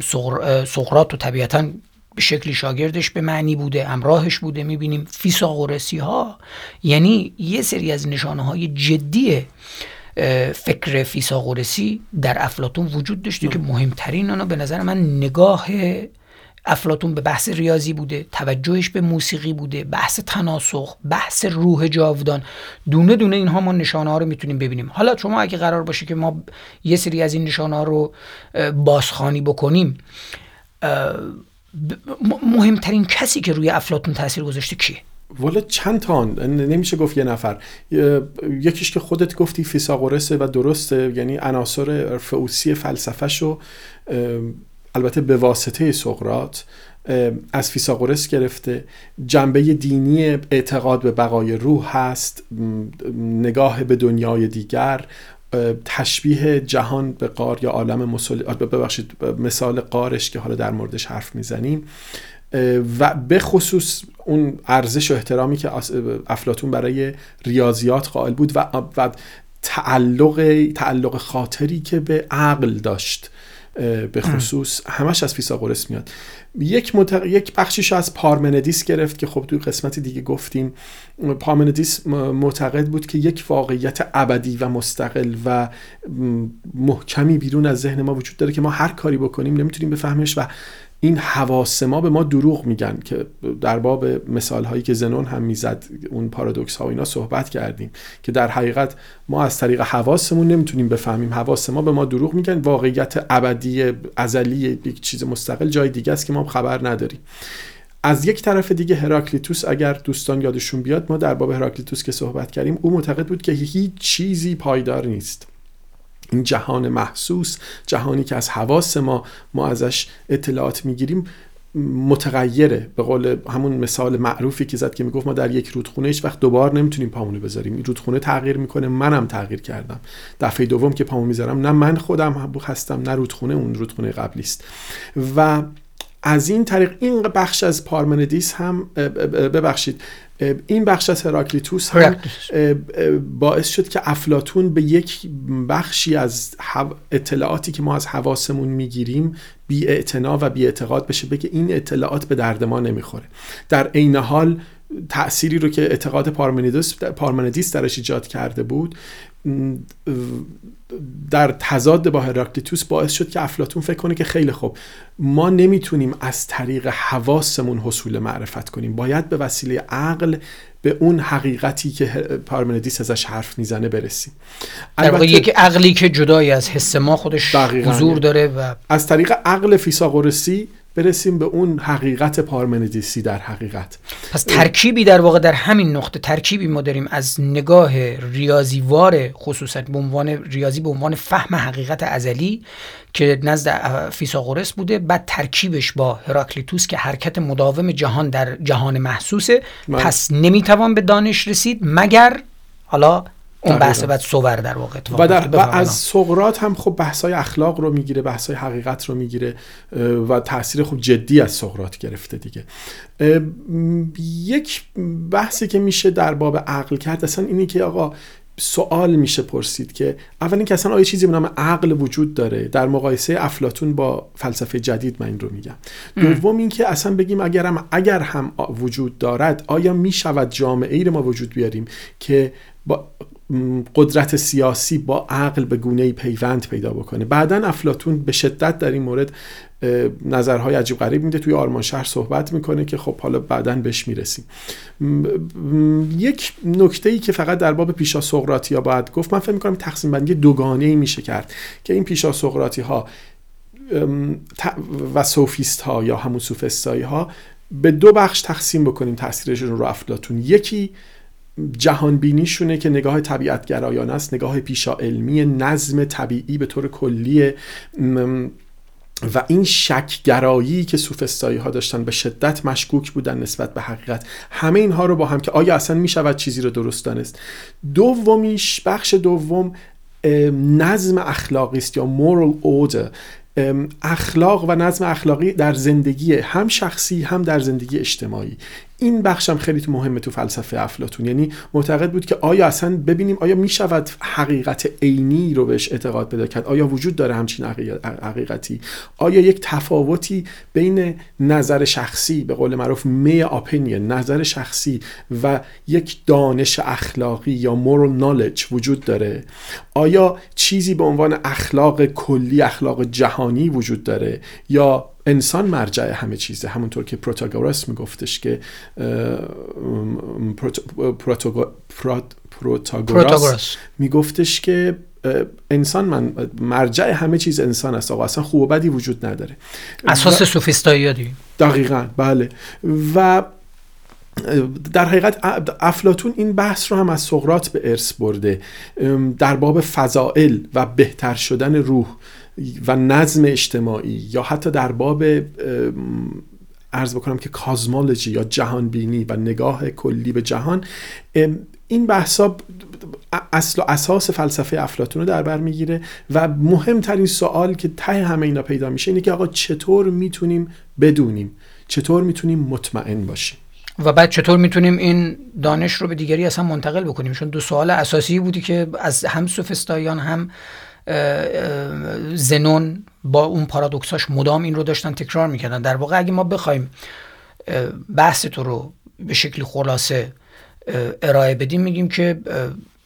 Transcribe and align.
سقراط 0.65 1.13
و 1.13 1.17
طبیعتا 1.17 1.69
به 2.17 2.23
شکلی 2.23 2.53
شاگردش 2.53 3.09
به 3.09 3.21
معنی 3.21 3.55
بوده 3.55 3.85
همراهش 3.85 4.39
بوده 4.39 4.63
می‌بینیم. 4.63 5.07
فیساغورسی 5.11 5.97
ها 5.97 6.37
یعنی 6.83 7.33
یه 7.37 7.61
سری 7.61 7.91
از 7.91 8.07
نشانه 8.07 8.43
های 8.43 8.67
جدی 8.67 9.45
فکر 10.53 11.03
فیساغورسی 11.03 12.01
در 12.21 12.37
افلاتون 12.39 12.85
وجود 12.85 13.21
داشته 13.21 13.47
که 13.47 13.59
مهمترین 13.59 14.29
آنها 14.29 14.45
به 14.45 14.55
نظر 14.55 14.81
من 14.81 15.17
نگاه 15.17 15.67
افلاتون 16.65 17.13
به 17.13 17.21
بحث 17.21 17.49
ریاضی 17.49 17.93
بوده 17.93 18.25
توجهش 18.31 18.89
به 18.89 19.01
موسیقی 19.01 19.53
بوده 19.53 19.83
بحث 19.83 20.19
تناسخ 20.19 20.95
بحث 21.09 21.45
روح 21.45 21.87
جاودان. 21.87 22.43
دونه 22.91 23.15
دونه 23.15 23.35
اینها 23.35 23.59
ما 23.59 23.71
نشانه 23.71 24.09
ها 24.09 24.17
رو 24.17 24.25
می‌تونیم 24.25 24.57
ببینیم. 24.57 24.91
حالا 24.93 25.17
شما 25.17 25.41
اگه 25.41 25.57
قرار 25.57 25.83
باشه 25.83 26.05
که 26.05 26.15
ما 26.15 26.43
یه 26.83 26.95
سری 26.95 27.21
از 27.21 27.33
این 27.33 27.43
نشانه 27.43 27.75
ها 27.75 27.83
رو 27.83 28.13
بازخانی 28.75 29.41
بکنیم 29.41 29.97
مهمترین 32.43 33.05
کسی 33.05 33.41
که 33.41 33.53
روی 33.53 33.69
افلاتون 33.69 34.13
تاثیر 34.13 34.43
گذاشته 34.43 34.75
کیه؟ 34.75 34.97
والا 35.39 35.61
چند 35.61 35.99
تا 35.99 36.25
نمیشه 36.25 36.97
گفت 36.97 37.17
یه 37.17 37.23
نفر. 37.23 37.57
یکیش 38.61 38.91
که 38.91 38.99
خودت 38.99 39.35
گفتی 39.35 39.63
فیساغورسه 39.63 40.37
و 40.37 40.47
درسته 40.47 41.13
یعنی 41.15 41.37
عناصر 41.37 42.17
فعوسی 42.17 42.73
فلسفهشو 42.73 43.59
البته 44.95 45.21
به 45.21 45.37
واسطه 45.37 45.91
سقرات 45.91 46.65
از 47.53 47.71
فیساغورس 47.71 48.27
گرفته. 48.27 48.83
جنبه 49.25 49.61
دینی 49.61 50.23
اعتقاد 50.51 51.01
به 51.01 51.11
بقای 51.11 51.55
روح 51.55 51.97
هست 51.97 52.43
نگاه 53.17 53.83
به 53.83 53.95
دنیای 53.95 54.47
دیگر. 54.47 55.05
تشبیه 55.85 56.59
جهان 56.59 57.11
به 57.11 57.27
قار 57.27 57.59
یا 57.61 57.69
عالم 57.69 58.17
ببخشید 58.59 59.11
مثال 59.39 59.81
قارش 59.81 60.29
که 60.29 60.39
حالا 60.39 60.55
در 60.55 60.71
موردش 60.71 61.05
حرف 61.05 61.35
می‌زنیم. 61.35 61.87
و 62.99 63.13
به 63.27 63.39
خصوص 63.39 64.03
اون 64.25 64.59
ارزش 64.67 65.11
و 65.11 65.13
احترامی 65.13 65.57
که 65.57 65.71
افلاتون 66.27 66.71
برای 66.71 67.13
ریاضیات 67.45 68.07
قائل 68.07 68.33
بود 68.33 68.51
و, 68.55 68.65
و 68.97 69.09
تعلق 69.61 70.67
تعلق 70.75 71.17
خاطری 71.17 71.79
که 71.79 71.99
به 71.99 72.25
عقل 72.31 72.73
داشت. 72.73 73.29
به 74.11 74.21
خصوص 74.21 74.81
همش 74.87 75.23
از 75.23 75.33
فیساغورس 75.33 75.89
میاد. 75.89 76.11
یک, 76.59 76.95
متق... 76.95 77.25
یک 77.25 77.53
بخشیش 77.53 77.93
از 77.93 78.13
پارمندیس 78.13 78.83
گرفت 78.83 79.17
که 79.17 79.27
خب 79.27 79.45
توی 79.47 79.59
قسمت 79.59 79.99
دیگه 79.99 80.21
گفتیم. 80.21 80.73
پارمندیس 81.39 82.07
معتقد 82.07 82.87
بود 82.87 83.05
که 83.05 83.17
یک 83.17 83.45
واقعیت 83.49 84.09
ابدی 84.13 84.57
و 84.57 84.69
مستقل 84.69 85.35
و 85.45 85.69
محکمی 86.73 87.37
بیرون 87.37 87.65
از 87.65 87.81
ذهن 87.81 88.01
ما 88.01 88.15
وجود 88.15 88.37
داره 88.37 88.51
که 88.51 88.61
ما 88.61 88.69
هر 88.69 88.87
کاری 88.87 89.17
بکنیم 89.17 89.57
نمی‌تونیم 89.57 89.89
بفهمش 89.89 90.37
و 90.37 90.41
این 90.99 91.17
حواس 91.17 91.83
ما 91.83 92.01
به 92.01 92.09
ما 92.09 92.23
دروغ 92.23 92.65
میگن 92.65 92.99
که 93.05 93.25
در 93.61 93.79
باب 93.79 94.29
مثال 94.29 94.65
هایی 94.65 94.81
که 94.81 94.93
زنون 94.93 95.25
هم 95.25 95.41
می‌زد 95.41 95.85
اون 96.09 96.29
پارادوکس 96.29 96.75
ها 96.75 96.85
و 96.85 96.89
اینا 96.89 97.05
صحبت 97.05 97.49
کردیم 97.49 97.91
که 98.23 98.31
در 98.31 98.47
حقیقت 98.47 98.95
ما 99.29 99.43
از 99.43 99.57
طریق 99.57 99.81
حواسمون 99.81 100.47
نمی‌تونیم 100.47 100.89
بفهمیم. 100.89 101.33
حواس 101.33 101.69
ما 101.69 101.81
به 101.81 101.91
ما 101.91 102.05
دروغ 102.05 102.33
میگن 102.33 102.59
واقعیت 102.59 103.25
ابدی 103.29 103.91
ازلی 104.15 104.79
یک 104.85 105.01
چیز 105.01 105.23
مستقل 105.23 105.69
جای 105.69 105.89
دیگه 105.89 106.13
است 106.13 106.25
که 106.25 106.33
ما 106.33 106.43
خبر 106.43 106.89
نداریم. 106.89 107.19
از 108.03 108.25
یک 108.25 108.41
طرف 108.41 108.71
دیگه 108.71 108.95
هراکلیتوس 108.95 109.65
اگر 109.65 109.93
دوستان 109.93 110.41
یادشون 110.41 110.81
بیاد 110.81 111.05
ما 111.09 111.17
در 111.17 111.33
باب 111.33 111.51
هراکلیتوس 111.51 112.03
که 112.03 112.11
صحبت 112.11 112.51
کردیم 112.51 112.79
او 112.81 112.91
معتقد 112.91 113.27
بود 113.27 113.41
که 113.41 113.51
هیچ 113.51 113.91
چیزی 113.99 114.55
پایدار 114.55 115.05
نیست. 115.05 115.47
این 116.31 116.43
جهان 116.43 116.89
محسوس 116.89 117.57
جهانی 117.87 118.23
که 118.23 118.35
از 118.35 118.49
حواس 118.49 118.97
ما 118.97 119.23
ما 119.53 119.67
ازش 119.67 120.07
اطلاعات 120.29 120.85
می‌گیریم 120.85 121.23
متغیره. 121.75 122.89
به 122.95 123.03
قول 123.03 123.37
همون 123.49 123.71
مثال 123.77 124.17
معروفی 124.17 124.65
که 124.65 124.77
زد 124.77 124.95
که 124.95 125.03
می‌گفت 125.03 125.27
ما 125.27 125.33
در 125.33 125.51
یک 125.51 125.67
رودخونه 125.67 126.07
هیچ 126.07 126.25
وقت 126.25 126.39
دوبار 126.39 126.73
نمی‌تونیم 126.73 127.09
پامونو 127.09 127.39
بذاریم. 127.39 127.73
این 127.73 127.83
رودخونه 127.85 128.19
تغییر 128.19 128.57
می‌کنه 128.57 128.87
منم 128.87 129.25
تغییر 129.27 129.61
کردم. 129.61 129.99
دفعه 130.39 130.65
دوم 130.65 130.93
که 130.93 131.03
پامو 131.03 131.25
می‌ذارم 131.25 131.61
نه 131.61 131.71
من 131.71 131.97
خودم 131.97 132.51
هستم 132.63 133.01
نه 133.01 133.15
رودخونه 133.15 133.53
اون 133.53 133.75
رودخونه 133.75 134.11
قبلی 134.11 134.43
است 134.43 134.63
و 135.35 135.63
از 136.23 136.49
این 136.49 136.65
طریق 136.65 136.91
این 136.99 137.21
بخش 137.21 137.63
از 137.63 137.85
پارمندیس 137.85 138.53
هم 138.53 138.89
ببخشید 139.53 140.01
این 140.67 140.85
بخش 140.85 141.09
از 141.09 141.21
هراکلیتوس 141.21 141.89
هم 141.89 142.15
باعث 143.39 143.67
شد 143.67 143.87
که 143.87 144.01
افلاتون 144.03 144.73
به 144.73 144.81
یک 144.81 145.27
بخشی 145.69 146.15
از 146.15 146.55
اطلاعاتی 147.11 147.71
که 147.71 147.81
ما 147.81 147.95
از 147.95 148.07
حواسمون 148.07 148.67
می‌گیریم 148.67 149.35
بی 149.67 149.87
و 150.17 150.49
بی 150.49 150.65
اعتقاد 150.65 151.07
بشه 151.07 151.27
بگه 151.27 151.49
این 151.53 151.73
اطلاعات 151.75 152.25
به 152.25 152.35
درد 152.35 152.63
ما 152.63 152.79
نمی‌خوره. 152.79 153.25
در 153.69 153.87
عین 153.87 154.15
حال 154.15 154.59
تأثیری 155.09 155.59
رو 155.59 155.69
که 155.69 155.81
اعتقاد 155.81 156.29
پارمندیس 157.15 157.75
درش 157.75 157.97
ایجاد 157.97 158.27
کرده 158.27 158.63
بود 158.63 158.95
در 161.31 161.55
تضاد 161.59 162.09
با 162.09 162.21
هراکلیتوس 162.21 162.83
باعث 162.83 163.11
شد 163.11 163.29
که 163.29 163.41
افلاتون 163.41 163.81
فکر 163.81 163.97
کنه 163.97 164.15
که 164.15 164.23
خیلی 164.23 164.51
خوب. 164.51 164.77
ما 165.19 165.49
نمی‌تونیم 165.49 166.13
از 166.19 166.47
طریق 166.47 166.87
حواسمون 166.87 167.77
حصول 167.77 168.19
معرفت 168.19 168.69
کنیم. 168.69 168.95
باید 168.95 169.29
به 169.29 169.37
وسیله 169.37 169.85
عقل 169.89 170.35
به 170.81 170.97
اون 170.99 171.19
حقیقتی 171.19 171.91
که 171.91 172.05
پارمندیس 172.45 173.01
ازش 173.01 173.25
حرف 173.25 173.57
می‌زنه 173.57 173.89
برسیم. 173.89 174.33
در 174.97 175.11
واقع 175.11 175.25
یک 175.25 175.49
عقلی 175.55 175.93
که 175.93 176.09
جدای 176.09 176.51
از 176.51 176.69
حس 176.69 176.95
ما 176.95 177.17
خودش 177.17 177.55
حضور 177.55 178.17
داره 178.17 178.47
و 178.47 178.75
از 178.89 179.07
طریق 179.07 179.33
عقل 179.45 179.77
فیساغورسی 179.77 180.67
برسیم 180.97 181.39
به 181.39 181.45
اون 181.45 181.79
حقیقت 181.79 182.39
پارمندیسی 182.39 183.21
در 183.21 183.37
حقیقت 183.37 183.97
پس 184.31 184.43
ترکیبی 184.43 185.03
در 185.03 185.21
واقع 185.21 185.39
در 185.39 185.53
همین 185.53 185.95
نقطه 185.95 186.19
ترکیبی 186.19 186.67
ما 186.67 186.81
داریم 186.81 187.07
از 187.11 187.41
نگاه 187.41 188.15
ریاضیوار 188.15 189.29
خصوصا 189.33 189.81
به 189.81 189.97
عنوان 189.99 190.27
ریاضی 190.27 190.79
به 190.81 190.89
عنوان 190.89 191.15
فهم 191.15 191.55
حقیقت 191.55 192.03
ازلی 192.03 192.63
که 193.13 193.39
نزد 193.43 194.09
فیساغورس 194.09 194.73
بوده 194.73 194.99
بعد 194.99 195.23
ترکیبش 195.27 195.91
با 195.91 196.13
هراکلیتوس 196.13 196.87
که 196.87 196.97
حرکت 196.97 197.37
مداوم 197.37 197.91
جهان 197.91 198.29
در 198.29 198.55
جهان 198.55 198.97
محسوسه 198.97 199.63
من. 199.87 199.99
پس 199.99 200.31
نمی‌توان 200.31 200.93
به 200.93 201.01
دانش 201.01 201.47
رسید 201.47 201.79
مگر 201.81 202.39
حالا 202.85 203.23
اون 203.69 203.79
بحث 203.79 204.03
بعد 204.03 204.19
صور 204.19 204.55
در 204.55 204.77
واقع 204.77 204.99
و, 205.19 205.27
در 205.27 205.47
و 205.47 205.59
از 205.59 205.91
سقرات 205.91 206.63
هم 206.63 206.75
خب 206.75 206.95
بحثای 206.97 207.33
اخلاق 207.33 207.79
رو 207.79 207.93
می‌گیره 207.93 208.21
بحثای 208.21 208.55
حقیقت 208.55 209.05
رو 209.05 209.15
می‌گیره 209.15 209.55
و 210.29 210.39
تاثیر 210.39 210.83
خب 210.83 210.97
جدی 210.97 211.41
از 211.41 211.51
سقرات 211.51 211.97
گرفته 211.97 212.37
دیگه. 212.37 212.63
یک 214.45 214.83
بحثی 215.31 215.67
که 215.67 215.79
میشه 215.79 216.09
در 216.09 216.33
باب 216.33 216.57
عقل 216.57 216.95
کرد 216.95 217.23
اصلا 217.23 217.45
اینی 217.45 217.65
که 217.65 217.83
آقا 217.83 218.13
سوال 218.59 219.15
میشه 219.15 219.41
پرسید 219.41 219.91
که 219.91 220.17
اول 220.41 220.57
اینکه 220.57 220.73
اصلا 220.73 220.93
آیا 220.93 221.03
چیزی 221.03 221.25
به 221.25 221.31
نام 221.31 221.49
عقل 221.57 221.91
وجود 221.91 222.33
داره؟ 222.33 222.67
در 222.67 222.87
مقایسه 222.87 223.35
افلاتون 223.39 223.95
با 223.95 224.29
فلسفه 224.35 224.79
جدید 224.79 225.15
من 225.19 225.27
این 225.27 225.39
رو 225.39 225.49
میگم. 225.51 225.75
دوم 226.15 226.57
اینکه 226.57 226.89
اصلا 226.89 227.15
بگیم 227.15 227.41
اگر 227.41 227.65
هم 227.65 227.85
اگر 227.91 228.19
هم 228.19 228.51
وجود 228.81 229.17
دارد 229.17 229.63
آیا 229.67 229.93
می‌شود 229.93 230.49
جامعه 230.49 230.95
ای 230.95 231.03
رو 231.03 231.11
ما 231.11 231.23
وجود 231.23 231.49
بیاریم 231.49 231.85
که 232.19 232.53
با 232.85 233.11
قدرت 233.95 234.35
سیاسی 234.35 234.97
با 234.97 235.25
عقل 235.29 235.65
به 235.65 235.77
گونه 235.77 236.11
پیوند 236.11 236.67
پیدا 236.67 236.89
بکنه. 236.89 237.25
بعدا 237.25 237.55
افلاتون 237.55 238.19
به 238.19 238.31
شدت 238.31 238.79
در 238.79 238.91
این 238.91 239.01
مورد 239.01 239.31
نظرهای 240.25 240.75
عجیب 240.75 240.97
غریب 240.97 241.23
میده. 241.23 241.39
توی 241.39 241.53
آرمان 241.53 241.81
شهر 241.81 242.03
صحبت 242.03 242.53
می‌کنه 242.53 242.85
که 242.85 242.97
خب 242.97 243.19
حالا 243.19 243.39
بعدا 243.39 243.75
بهش 243.75 244.07
می‌رسیم. 244.07 244.45
یک 246.17 246.53
نکته 246.65 247.09
ای 247.09 247.19
که 247.19 247.31
فقط 247.31 247.57
در 247.57 247.73
باب 247.73 247.91
پیشا 247.91 248.21
سقراطی 248.21 248.75
ها 248.75 248.81
باید 248.81 249.11
گفت 249.11 249.33
من 249.33 249.39
فکر 249.39 249.51
می‌کنم 249.51 249.75
تقسیم 249.75 250.11
بندی 250.11 250.33
دوگانه 250.33 250.85
ای 250.85 250.95
میشه 250.95 251.21
کرد 251.21 251.53
که 251.83 251.93
این 251.93 252.03
پیشا 252.03 252.31
سقراطی 252.31 252.81
ها 252.81 253.07
و 255.13 255.23
سوفیست 255.23 255.81
ها 255.81 256.03
یا 256.03 256.15
همون 256.15 256.39
سوفستایی 256.39 257.01
ها 257.01 257.31
به 257.71 257.91
دو 257.91 258.11
بخش 258.11 258.41
تقسیم 258.41 258.83
بکنیم 258.83 259.15
تاثیرشون 259.15 259.69
رو 259.69 259.85
افلاتون 259.85 260.37
یکی 260.37 260.89
جهان 261.77 262.17
بینیشونه 262.17 262.77
که 262.77 262.89
نگاه 262.89 263.21
طبیعت 263.21 263.65
گرایانه 263.65 264.13
است 264.13 264.33
نگاه 264.33 264.59
پیشا 264.59 264.93
علمی 264.93 265.45
نظم 265.45 266.05
طبیعی 266.05 266.57
به 266.57 266.65
طور 266.65 266.87
کلی 266.87 267.53
و 269.33 269.43
این 269.47 269.63
شکگرایی 269.63 270.85
که 270.85 270.97
سوفستایی 270.97 271.57
ها 271.57 271.69
داشتن 271.69 272.03
به 272.03 272.11
شدت 272.11 272.65
مشکوک 272.65 273.11
بودن 273.11 273.37
نسبت 273.37 273.73
به 273.73 273.81
حقیقت. 273.81 274.25
همه 274.51 274.79
اینها 274.79 275.05
رو 275.05 275.15
با 275.15 275.25
هم 275.25 275.39
که 275.39 275.51
آیا 275.51 275.75
اصلا 275.75 275.95
می 275.95 276.07
شود 276.07 276.35
چیزی 276.35 276.61
رو 276.61 276.69
درست 276.69 277.05
دانست. 277.05 277.39
دومیش 277.93 278.81
بخش 278.81 279.13
دوم 279.13 279.73
نظم 280.77 281.17
اخلاقی 281.17 281.77
است 281.77 281.97
یا 281.97 282.09
moral 282.17 282.65
order. 282.65 283.09
اخلاق 284.01 284.69
و 284.69 284.75
نظم 284.75 285.05
اخلاقی 285.05 285.53
در 285.53 285.73
زندگی 285.73 286.35
هم 286.35 286.67
شخصی 286.67 287.21
هم 287.21 287.41
در 287.41 287.59
زندگی 287.59 287.99
اجتماعی. 287.99 288.57
این 288.99 289.21
بخشم 289.21 289.57
خیلی 289.57 289.81
تو 289.81 289.91
مهمه 289.91 290.19
تو 290.19 290.31
فلسفه 290.31 290.79
افلاتون. 290.81 291.25
یعنی 291.25 291.51
معتقد 291.73 292.11
بود 292.11 292.25
که 292.25 292.37
آیا 292.41 292.67
اصلا 292.67 292.97
ببینیم 292.97 293.37
آیا 293.39 293.55
می 293.55 293.69
شود 293.69 294.09
حقیقت 294.19 294.89
عینی 295.01 295.53
رو 295.53 295.65
بهش 295.65 295.91
اعتقاد 295.91 296.29
پیدا 296.29 296.47
کرد؟ 296.47 296.65
آیا 296.65 296.87
وجود 296.87 297.15
داره 297.15 297.35
همچین 297.35 297.65
حقیقتی؟ 298.23 298.81
آیا 299.17 299.39
یک 299.39 299.59
تفاوتی 299.61 300.43
بین 300.73 301.15
نظر 301.39 301.85
شخصی 301.85 302.43
به 302.43 302.53
قول 302.53 302.75
معروف 302.75 303.05
می 303.05 303.41
اپینین 303.41 304.11
نظر 304.11 304.43
شخصی 304.43 304.99
و 305.43 305.59
یک 305.87 306.17
دانش 306.25 306.79
اخلاقی 306.79 307.51
یا 307.51 307.83
moral 307.85 308.21
knowledge 308.21 308.71
وجود 308.71 308.99
داره؟ 309.05 309.43
آیا 309.93 310.37
چیزی 310.55 310.93
به 310.93 311.03
عنوان 311.03 311.37
اخلاق 311.43 312.05
کلی 312.05 312.61
اخلاق 312.61 313.03
جهانی 313.03 313.69
وجود 313.69 314.03
داره؟ 314.03 314.41
یا 314.69 315.09
انسان 315.27 315.65
مرجع 315.65 316.11
همه 316.11 316.37
چیزه. 316.37 316.67
همونطور 316.67 317.03
که 317.03 317.15
پروتاگوراس 317.15 317.89
میگفتش 317.89 318.39
که 318.39 318.59
پروتاگوراس 322.49 323.75
میگفتش 323.99 324.61
که 324.61 324.97
انسان 325.71 326.05
من 326.05 326.33
مرجع 326.61 327.11
همه 327.11 327.37
چیز 327.37 327.59
انسان 327.59 327.95
است 327.95 328.11
آقا. 328.11 328.23
اصلا 328.25 328.43
خوب 328.43 328.61
و 328.61 328.67
بدی 328.67 328.89
وجود 328.89 329.25
نداره. 329.25 329.57
اساس 330.07 330.43
سوفیستایی 330.43 331.13
دی 331.13 331.33
دقیقا 331.59 332.07
بله. 332.17 332.49
و 333.15 333.43
در 334.93 335.05
حقیقت 335.05 335.37
افلاتون 335.79 336.33
این 336.37 336.53
بحث 336.53 336.91
رو 336.91 336.97
هم 336.97 337.09
از 337.09 337.21
سقرات 337.21 337.69
به 337.69 337.89
ارث 337.89 338.13
برده. 338.13 338.61
در 339.37 339.55
باب 339.55 339.81
فضائل 339.81 340.59
و 340.73 340.85
بهتر 340.85 341.35
شدن 341.35 341.75
روح. 341.75 342.07
و 342.87 342.95
نظم 342.95 343.45
اجتماعی 343.45 344.27
یا 344.31 344.41
حتی 344.41 344.71
در 344.71 344.91
باب 344.91 345.23
ارز 346.93 347.15
بکنم 347.15 347.37
که 347.37 347.49
کازمولوژی 347.49 348.31
یا 348.31 348.43
جهان 348.43 348.89
بینی 348.89 349.23
و 349.23 349.35
نگاه 349.35 349.89
کلی 349.89 350.31
به 350.31 350.41
جهان 350.41 350.83
این 351.87 352.07
بحثا 352.07 352.57
اصل 353.53 353.81
و 353.81 353.85
اساس 353.87 354.29
فلسفه 354.29 354.81
افلاتون 354.81 355.21
رو 355.21 355.25
در 355.25 355.43
بر 355.43 355.57
می‌گیره 355.57 356.01
و 356.33 356.47
مهمترین 356.47 357.25
سوال 357.25 357.73
که 357.73 357.91
ته 357.97 358.25
همه 358.25 358.45
اینا 358.45 358.61
پیدا 358.61 358.89
میشه 358.89 359.11
اینه 359.11 359.21
که 359.21 359.31
آقا 359.31 359.47
چطور 359.47 360.09
می‌تونیم 360.09 360.67
بدونیم؟ 361.01 361.51
چطور 361.87 362.23
می‌تونیم 362.23 362.59
مطمئن 362.59 363.25
باشیم؟ 363.25 363.57
و 363.99 364.13
بعد 364.13 364.29
چطور 364.29 364.57
می‌تونیم 364.57 364.97
این 364.97 365.37
دانش 365.63 365.93
رو 365.93 366.07
به 366.07 366.15
دیگری 366.15 366.45
اصلا 366.45 366.65
منتقل 366.65 367.03
بکنیم؟ 367.03 367.33
چون 367.33 367.49
دو 367.49 367.59
سوال 367.59 367.89
اساسی 367.89 368.39
بودی 368.39 368.61
که 368.61 368.87
از 368.99 369.25
هم 369.25 369.47
سوفستایان 369.47 370.19
هم 370.19 370.49
زنون 372.33 373.05
با 373.23 373.45
اون 373.45 373.65
پارادوکساش 373.65 374.29
مدام 374.29 374.63
این 374.63 374.75
رو 374.75 374.83
داشتن 374.83 375.13
تکرار 375.13 375.47
می‌کردن. 375.47 375.81
در 375.81 375.95
واقع 375.95 376.19
اگه 376.19 376.31
ما 376.31 376.43
بخوایم 376.43 376.89
بحث 378.15 378.45
تو 378.45 378.63
رو 378.63 378.93
به 379.19 379.33
شکلی 379.33 379.65
خلاصه 379.65 380.33
ارائه 381.21 381.55
بدیم 381.55 381.81
میگیم 381.81 382.07
که 382.07 382.39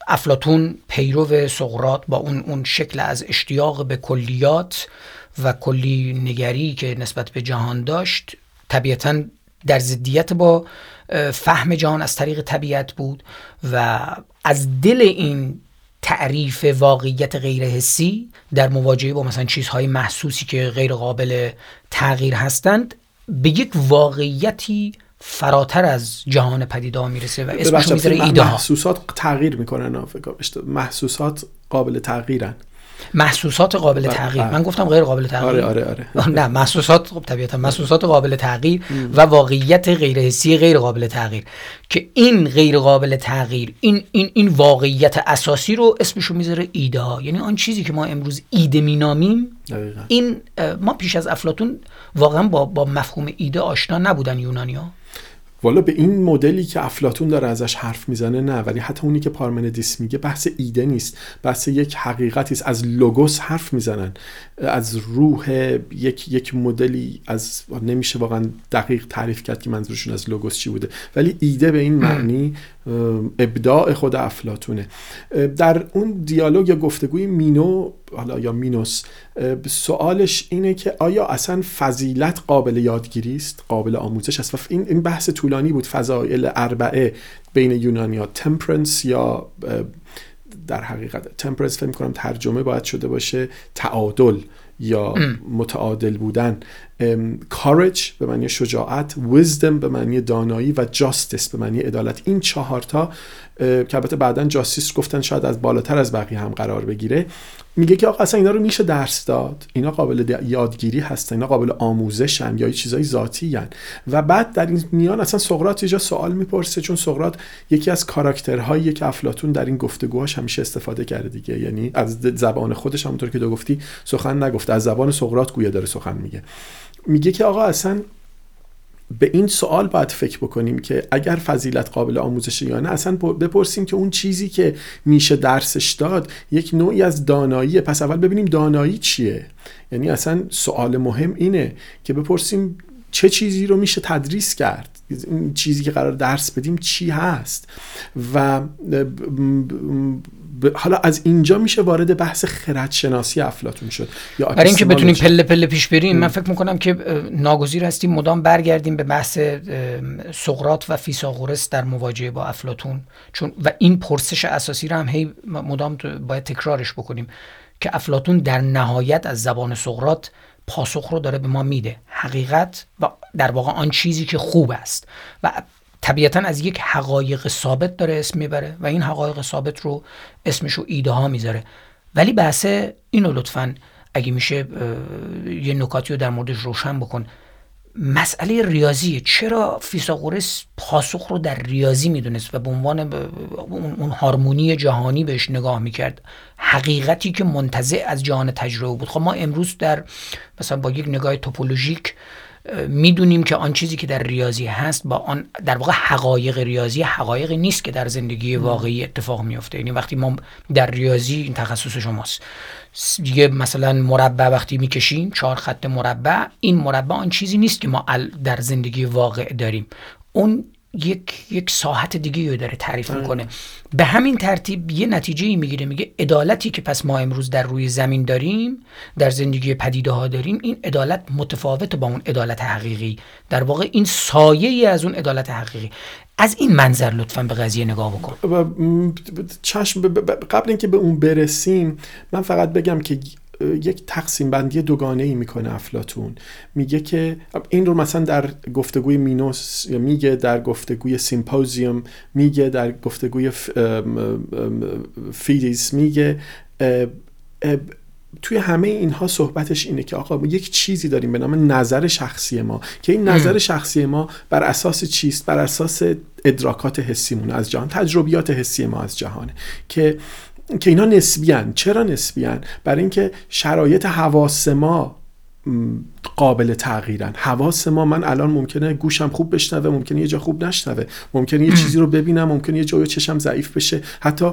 افلاتون 0.08 0.78
پیرو 0.88 1.48
سقرات 1.48 2.04
با 2.08 2.18
اون 2.18 2.40
اون 2.40 2.64
شکل 2.64 3.00
از 3.00 3.26
اشتیاق 3.28 3.86
به 3.86 3.98
کلیات 3.98 4.88
و 5.44 5.54
کلی 5.54 6.14
نگری 6.14 6.74
که 6.74 6.96
نسبت 7.00 7.30
به 7.30 7.42
جهان 7.42 7.84
داشت 7.84 8.36
طبیعتا 8.70 9.24
در 9.68 9.80
ضدیت 9.80 10.34
با 10.34 10.66
فهم 11.34 11.76
جهان 11.76 12.02
از 12.02 12.16
طریق 12.16 12.42
طبیعت 12.42 12.94
بود 12.94 13.24
و 13.72 14.08
از 14.44 14.82
دل 14.82 15.02
این 15.02 15.62
تعریف 16.02 16.66
واقعیت 16.80 17.36
غیر 17.36 17.64
حسی 17.64 18.30
در 18.54 18.70
مواجهه 18.70 19.14
با 19.14 19.24
مثلا 19.24 19.46
چیزهای 19.46 19.88
محسوسی 19.88 20.46
که 20.46 20.70
غیر 20.76 20.94
قابل 20.94 21.50
تغییر 21.92 22.36
هستند 22.36 22.96
به 23.28 23.50
یک 23.50 23.72
واقعیتی 23.76 24.94
فراتر 25.20 25.86
از 25.86 26.24
جهان 26.28 26.66
پدیده 26.66 27.08
می‌رسه 27.08 27.46
و 27.46 27.50
اسمش 27.50 27.92
می‌ذاره 27.92 28.24
ایده 28.24 28.52
محسوسات 28.52 29.00
تغییر 29.16 29.56
می‌کنن 29.56 30.04
محسوسات 30.64 31.46
قابل 31.70 32.00
تغییرن. 32.00 32.56
محسوسات 33.14 33.76
قابل 33.76 34.02
بله، 34.02 34.14
تغییر. 34.14 34.44
بله. 34.44 34.54
من 34.54 34.64
گفتم 34.64 34.86
غیر 34.86 35.04
قابل 35.04 35.28
تغییر. 35.28 35.64
آره 35.66 35.86
آره 35.86 36.08
آره. 36.16 36.30
نه 36.40 36.48
محسوسات 36.48 37.08
خب 37.08 37.24
طبیعتا 37.28 37.58
محسوسات 37.58 38.04
قابل 38.04 38.36
تغییر 38.36 38.82
و 39.14 39.22
واقعیت 39.22 39.90
غیر 39.90 40.20
حسی 40.20 40.58
غیر 40.58 40.78
قابل 40.78 41.08
تغییر. 41.08 41.44
که 41.90 42.08
این 42.14 42.50
غیر 42.50 42.78
قابل 42.78 43.16
تغییر 43.16 43.74
این 43.80 44.04
این 44.12 44.32
این 44.34 44.48
واقعیت 44.48 45.24
اساسی 45.28 45.76
رو 45.76 45.96
اسمشو 46.00 46.34
می‌ذاره 46.34 46.68
ایده 46.72 47.00
ها. 47.00 47.22
یعنی 47.22 47.40
آن 47.40 47.56
چیزی 47.56 47.84
که 47.84 47.94
ما 47.94 48.06
امروز 48.06 48.42
ایده 48.50 48.82
مینامیم 48.82 49.48
این 50.08 50.42
ما 50.82 50.94
پیش 50.94 51.16
از 51.16 51.28
افلاتون 51.28 51.80
واقعا 52.16 52.44
با 52.48 52.66
با 52.66 52.86
مفهوم 52.86 53.28
ایده 53.38 53.60
آشنا 53.60 53.98
نبودن 53.98 54.40
یونانیا 54.40 54.84
والا 55.64 55.82
به 55.82 55.92
این 55.92 56.24
مدلی 56.24 56.64
که 56.64 56.86
افلاتون 56.86 57.28
داره 57.28 57.48
ازش 57.48 57.76
حرف 57.76 58.10
می‌زنه 58.10 58.42
نه 58.42 58.60
ولی 58.60 58.80
حتی 58.80 59.08
اونی 59.08 59.20
که 59.20 59.30
پارمندیس 59.30 60.00
میگه 60.00 60.18
بحث 60.18 60.48
ایده 60.58 60.86
نیست. 60.86 61.18
بحث 61.44 61.68
یک 61.68 61.96
حقیقتی 61.96 62.54
است. 62.56 62.68
از 62.68 62.86
لوگوس 62.86 63.40
حرف 63.40 63.74
می‌زنن. 63.74 64.14
از 64.58 64.96
روح 64.96 65.52
یک 65.92 66.32
یک 66.32 66.56
مدلی 66.56 67.22
از 67.28 67.64
نمیشه 67.82 68.20
واقعا 68.20 68.46
دقیق 68.72 69.06
تعریف 69.10 69.44
کرد 69.44 69.62
که 69.62 69.70
منظورشون 69.70 70.14
از 70.14 70.30
لوگوس 70.30 70.58
چی 70.58 70.70
بوده. 70.70 70.90
ولی 71.16 71.36
ایده 71.40 71.72
به 71.72 71.80
این 71.80 71.94
معنی 71.94 72.54
ابداع 73.40 73.94
خود 73.94 74.16
افلاتونه 74.16 74.88
در 75.58 75.86
اون 75.94 76.12
دیالوگ 76.12 76.70
یا 76.70 76.76
گفتگوی 76.76 77.26
مینو 77.26 77.92
حالا 78.16 78.40
یا 78.40 78.52
مینوس 78.52 79.04
سوالش 79.68 80.48
اینه 80.50 80.74
که 80.74 80.96
آیا 81.00 81.26
اصلا 81.26 81.62
فضیلت 81.78 82.42
قابل 82.48 82.78
یادگیری 82.78 83.36
است؟ 83.36 83.64
قابل 83.68 83.96
آموزش 83.96 84.40
است. 84.40 84.56
و 84.56 84.58
این 84.70 84.86
این 84.88 85.02
بحث 85.02 85.30
طولانی 85.30 85.72
بود. 85.72 85.88
فضایل 85.88 86.50
اربعه 86.56 87.14
بین 87.54 87.72
یونانیا 87.72 88.26
تمپرنس 88.26 89.06
یا 89.06 89.48
در 90.68 90.82
حقیقت 90.82 91.38
تمپرنس 91.38 91.78
فکر 91.78 91.92
کنم 91.92 92.12
ترجمه 92.12 92.64
باید 92.64 92.84
شده 92.84 93.08
باشه 93.08 93.50
تعادل 93.76 94.38
یا 94.80 95.14
متعادل 95.50 96.18
بودن. 96.18 96.60
Courage 97.54 98.02
به 98.20 98.26
معنی 98.26 98.50
شجاعت 98.50 99.16
wisdom 99.34 99.66
به 99.66 99.88
معنی 99.88 100.22
دانایی 100.22 100.72
و 100.72 100.86
justice 100.86 101.50
به 101.52 101.58
معنی 101.58 101.80
عدالت. 101.80 102.22
این 102.26 102.40
چهارتا 102.40 103.12
که 103.58 103.96
البته 103.96 104.16
بعدا 104.16 104.44
جاستیس 104.44 104.94
گفتن 104.94 105.22
شاید 105.22 105.46
از 105.46 105.62
بالاتر 105.62 105.98
از 105.98 106.12
بقیه 106.12 106.40
هم 106.40 106.50
قرار 106.50 106.86
بگیره. 106.86 107.26
میگه 107.76 107.96
که 107.96 108.08
آقا 108.08 108.24
اصلا 108.24 108.38
اینا 108.38 108.52
رو 108.52 108.60
میشه 108.60 108.84
درس 108.84 109.26
داد. 109.26 109.66
اینا 109.74 109.92
قابل 109.92 110.36
یادگیری 110.48 111.00
هستن 111.00 111.36
اینا 111.36 111.48
قابل 111.48 111.72
آموزشن 111.80 112.58
یا 112.58 112.72
چیزای 112.72 113.04
ذاتی 113.04 113.56
هن. 113.56 113.68
و 114.08 114.22
بعد 114.22 114.54
در 114.54 114.66
این 114.66 114.84
میان 114.92 115.20
اصلا 115.20 115.40
سقراط 115.40 115.84
یه 115.84 115.98
سوال 115.98 116.32
می‌پرسه 116.32 116.82
چون 116.82 116.96
سقراط 116.96 117.36
یکی 117.70 117.92
از 117.92 118.06
کاراکترهایی 118.06 118.94
که 118.94 119.06
افلاتون 119.06 119.52
در 119.52 119.66
این 119.66 119.78
گفتگوهاش 119.78 120.38
همیشه 120.38 120.62
استفاده 120.62 121.06
کرده 121.06 121.30
دیگه. 121.30 121.60
یعنی 121.60 121.92
از 121.94 122.18
زبان 122.22 122.74
خودش 122.74 123.06
همونطور 123.06 123.30
که 123.30 123.40
دو 123.40 123.50
گفتی 123.50 123.80
سخن 124.06 124.44
نگفته. 124.44 124.74
از 124.74 124.84
زبان 124.84 125.12
سقراط 125.12 125.52
گویا 125.52 125.70
داره 125.70 125.86
سخن 125.86 126.18
میگه. 126.18 126.44
میگه 127.08 127.32
که 127.32 127.46
آقا 127.46 127.64
اصلا 127.64 128.02
به 129.20 129.30
این 129.34 129.48
سوال 129.48 129.88
باید 129.88 130.12
فکر 130.12 130.38
بکنیم 130.38 130.80
که 130.80 131.08
اگر 131.12 131.36
فضیلت 131.36 131.90
قابل 131.90 132.18
آموزش 132.18 132.62
یا 132.62 132.80
نه 132.80 132.90
اصلا 132.90 133.16
بپرسیم 133.16 133.86
که 133.86 133.96
اون 133.96 134.10
چیزی 134.10 134.50
که 134.50 134.76
میشه 135.06 135.36
درسش 135.36 135.92
داد 135.92 136.32
یک 136.52 136.70
نوعی 136.74 137.02
از 137.02 137.26
داناییه. 137.26 137.82
پس 137.82 138.02
اول 138.02 138.18
ببینیم 138.18 138.46
دانایی 138.46 138.98
چیه؟ 138.98 139.46
یعنی 139.92 140.10
اصلا 140.10 140.44
سوال 140.50 140.98
مهم 140.98 141.34
اینه 141.36 141.76
که 142.04 142.14
بپرسیم 142.14 142.78
چه 143.12 143.30
چیزی 143.30 143.68
رو 143.68 143.78
میشه 143.78 144.02
تدریس 144.02 144.56
کرد؟ 144.56 145.00
این 145.10 145.54
چیزی 145.54 145.84
که 145.84 145.92
قرار 145.92 146.12
درس 146.12 146.52
بدیم 146.52 146.78
چی 146.78 147.10
هست؟ 147.10 147.70
و 148.34 148.62
حالا 150.74 150.98
از 150.98 151.22
اینجا 151.24 151.58
میشه 151.58 151.82
وارد 151.82 152.18
بحث 152.18 152.46
خردشناسی 152.46 153.42
افلاتون 153.42 153.90
شد. 153.90 154.10
یا 154.40 154.48
برای 154.48 154.68
اینکه 154.68 154.86
بتونیم 154.86 155.16
پله 155.16 155.44
پله 155.44 155.68
پیش 155.68 155.88
بریم 155.88 156.18
من 156.18 156.28
فکر 156.28 156.50
می‌کنم 156.50 156.78
که 156.78 156.94
ناگزیر 157.32 157.86
هستیم 157.86 158.14
مدام 158.14 158.42
برگردیم 158.42 158.96
به 158.96 159.04
بحث 159.04 159.40
سقرات 160.34 160.90
و 160.90 160.98
فیساغورس 160.98 161.70
در 161.70 161.84
مواجهه 161.84 162.32
با 162.32 162.46
افلاتون. 162.46 163.02
چون 163.34 163.54
و 163.66 163.72
این 163.78 164.00
پرسش 164.00 164.46
اساسی 164.46 164.88
رو 164.88 164.96
هم 164.96 165.08
هی 165.08 165.34
مدام 165.48 165.98
باید 166.28 166.44
تکرارش 166.44 166.94
بکنیم 166.94 167.28
که 167.82 167.96
افلاتون 167.96 168.38
در 168.38 168.62
نهایت 168.62 169.26
از 169.26 169.44
زبان 169.44 169.76
سقرات 169.76 170.32
پاسخ 170.68 171.10
رو 171.10 171.20
داره 171.20 171.38
به 171.38 171.48
ما 171.48 171.64
میده. 171.64 171.96
حقیقت 172.06 172.86
و 173.00 173.10
در 173.38 173.52
واقع 173.52 173.72
آن 173.72 173.90
چیزی 173.90 174.26
که 174.26 174.38
خوب 174.38 174.72
است. 174.72 175.08
و 175.44 175.62
طبیعتا 176.02 176.40
از 176.40 176.60
یک 176.60 176.80
حقایق 176.82 177.48
ثابت 177.48 177.98
داره 177.98 178.20
اسم 178.20 178.40
می‌بره 178.40 178.78
و 178.80 178.88
این 178.88 179.02
حقایق 179.02 179.42
ثابت 179.42 179.80
رو 179.80 180.04
اسمش 180.46 180.74
رو 180.74 180.86
ایده 180.88 181.12
ها 181.12 181.28
می‌ذاره. 181.28 181.64
ولی 182.16 182.34
بحث 182.34 182.66
اینو 183.10 183.32
لطفا 183.32 183.76
اگه 184.14 184.32
میشه 184.32 184.68
یه 185.46 185.74
نکاتی 185.74 186.14
رو 186.14 186.20
در 186.20 186.30
موردش 186.30 186.58
روشن 186.58 187.00
بکن. 187.00 187.26
مسئله 187.96 188.66
ریاضیه. 188.66 189.20
چرا 189.20 189.80
فیساغورس 189.82 190.66
پاسخ 190.78 191.28
رو 191.28 191.38
در 191.38 191.56
ریاضی 191.56 192.10
می‌دونست 192.10 192.56
و 192.56 192.60
به 192.60 192.70
عنوان 192.70 193.14
اون 193.70 194.10
هارمونی 194.10 194.76
جهانی 194.76 195.24
بهش 195.24 195.50
نگاه 195.50 195.80
می‌کرد؟ 195.80 196.22
حقیقتی 196.58 197.32
که 197.32 197.44
منتزع 197.44 198.04
از 198.08 198.24
جهان 198.24 198.52
تجربه 198.52 198.98
بود. 198.98 199.10
خب 199.10 199.22
ما 199.22 199.34
امروز 199.34 199.78
در 199.78 200.04
مثلا 200.62 200.78
با 200.78 200.92
یک 200.92 201.08
نگاه 201.08 201.36
توپولوژیک 201.36 202.16
می‌دونیم 202.88 203.44
که 203.44 203.56
آن 203.56 203.74
چیزی 203.74 203.96
که 203.96 204.08
در 204.08 204.24
ریاضی 204.24 204.66
هست 204.66 205.02
با 205.08 205.16
آن 205.16 205.46
در 205.66 205.78
واقع 205.78 205.92
حقایق 205.92 206.58
ریاضی 206.58 207.02
حقایقی 207.02 207.58
نیست 207.58 207.84
که 207.84 207.92
در 207.92 208.08
زندگی 208.08 208.56
واقعی 208.56 209.04
اتفاق 209.04 209.42
میفته 209.42 209.78
یعنی 209.78 209.92
وقتی 209.92 210.16
ما 210.16 210.36
در 210.74 210.92
ریاضی 210.92 211.36
این 211.36 211.54
تخصص 211.54 211.98
شماست. 211.98 212.42
دیگه 213.24 213.48
مثلا 213.48 213.94
مربع 213.94 214.48
وقتی 214.48 214.78
می‌کشیم 214.78 215.32
چهار 215.32 215.56
خط 215.56 215.86
مربع 215.86 216.46
این 216.60 216.78
مربع 216.78 217.16
آن 217.16 217.30
چیزی 217.30 217.58
نیست 217.58 217.82
که 217.82 217.88
ما 217.88 218.06
در 218.44 218.62
زندگی 218.62 219.06
واقع 219.06 219.54
داریم. 219.54 219.88
اون 220.32 220.66
یک 220.94 221.52
یک 221.52 221.70
ساحت 221.70 222.18
دیگه 222.18 222.52
رو 222.52 222.58
داره 222.58 222.76
تعریف. 222.76 223.12
می‌کنه. 223.12 223.48
به 223.94 224.04
همین 224.04 224.38
ترتیب 224.38 224.92
یه 224.92 225.08
نتیجه 225.08 225.46
ای 225.46 225.56
می‌گیره 225.56 225.86
میگه 225.86 226.12
عدالتی 226.20 226.70
که 226.70 226.82
پس 226.82 227.06
ما 227.06 227.18
امروز 227.18 227.50
در 227.50 227.64
روی 227.64 227.88
زمین 227.88 228.26
داریم 228.26 228.78
در 229.18 229.30
زندگی 229.30 229.74
پدیده 229.74 230.12
ها 230.12 230.28
داریم 230.28 230.60
این 230.64 230.78
عدالت 230.84 231.24
متفاوت 231.38 231.96
با 231.96 232.08
اون 232.08 232.22
عدالت 232.26 232.62
حقیقی. 232.62 233.18
در 233.50 233.64
واقع 233.64 233.90
این 233.92 234.06
سایه 234.06 234.70
ای 234.70 234.86
از 234.86 235.06
اون 235.06 235.16
عدالت 235.16 235.50
حقیقی. 235.50 235.92
از 236.38 236.56
این 236.60 236.76
منظر 236.76 237.10
لطفا 237.10 237.44
به 237.44 237.54
قضیه 237.54 237.86
نگاه 237.86 238.18
بکن. 238.18 238.38
چشم 239.62 240.02
قبل 240.50 240.70
اینکه 240.70 240.88
به 240.88 240.98
اون 240.98 241.20
برسیم 241.20 241.98
من 242.32 242.42
فقط 242.42 242.74
بگم 242.74 243.02
که 243.02 243.20
یک 243.84 244.04
تقسیم 244.08 244.50
بندی 244.50 244.82
دوگانه 244.82 245.24
ای 245.24 245.36
می‌کنه 245.36 245.76
افلاطون 245.76 246.36
میگه 246.76 247.00
که 247.00 247.38
این 247.70 247.86
رو 247.86 247.94
مثلا 247.94 248.24
در 248.24 248.50
گفتگوی 248.74 249.18
منون 249.18 249.90
میگه 249.90 250.36
در 250.36 250.62
گفتگوی 250.62 251.18
سیمپوزیوم 251.18 252.04
میگه 252.34 252.70
در 252.70 252.92
گفتگوی 252.92 253.52
فیدروس 255.32 255.94
میگه. 255.94 256.40
توی 258.42 258.58
همه 258.58 258.88
اینها 258.88 259.28
صحبتش 259.28 259.86
اینه 259.86 260.04
که 260.04 260.16
آقا 260.16 260.48
یک 260.48 260.72
چیزی 260.72 261.10
داریم 261.10 261.32
به 261.32 261.40
نام 261.40 261.72
نظر 261.72 262.08
شخصی 262.08 262.62
ما 262.62 262.82
که 263.02 263.12
این 263.12 263.28
نظر 263.28 263.58
شخصی 263.58 264.06
ما 264.06 264.30
بر 264.50 264.64
اساس 264.64 265.06
چیست؟ 265.06 265.46
بر 265.46 265.60
اساس 265.60 266.02
ادراکات 266.46 267.00
حسیمون 267.00 267.52
از 267.52 267.72
جهان 267.72 267.88
تجربیات 267.88 268.50
حسی 268.50 268.86
ما 268.86 269.02
از 269.02 269.18
جهانه 269.18 269.54
که 269.90 270.18
که 270.78 270.90
اینا 270.90 271.06
نسبیان. 271.06 271.74
چرا 271.74 272.04
نسبیان؟ 272.04 272.60
برای 272.84 273.02
اینکه 273.02 273.32
شرایط 273.50 274.06
حواس 274.06 274.68
ما 274.68 275.16
قابل 276.36 276.74
تغییرن. 276.74 277.34
حواس 277.36 277.88
ما 277.88 278.06
من 278.06 278.24
الان 278.24 278.52
ممکنه 278.52 278.94
گوشم 278.94 279.28
خوب 279.28 279.56
بشنوه 279.56 279.90
ممکنه 279.90 280.22
یه 280.22 280.28
جا 280.28 280.40
خوب 280.40 280.64
نشنوه. 280.64 281.04
ممکنه 281.34 281.66
یه 281.66 281.72
چیزی 281.72 282.00
رو 282.00 282.08
ببینم 282.08 282.48
ممکنه 282.48 282.78
یه 282.78 282.84
جای 282.84 283.08
چشم 283.08 283.40
ضعیف 283.40 283.78
بشه. 283.78 284.02
حتی 284.20 284.52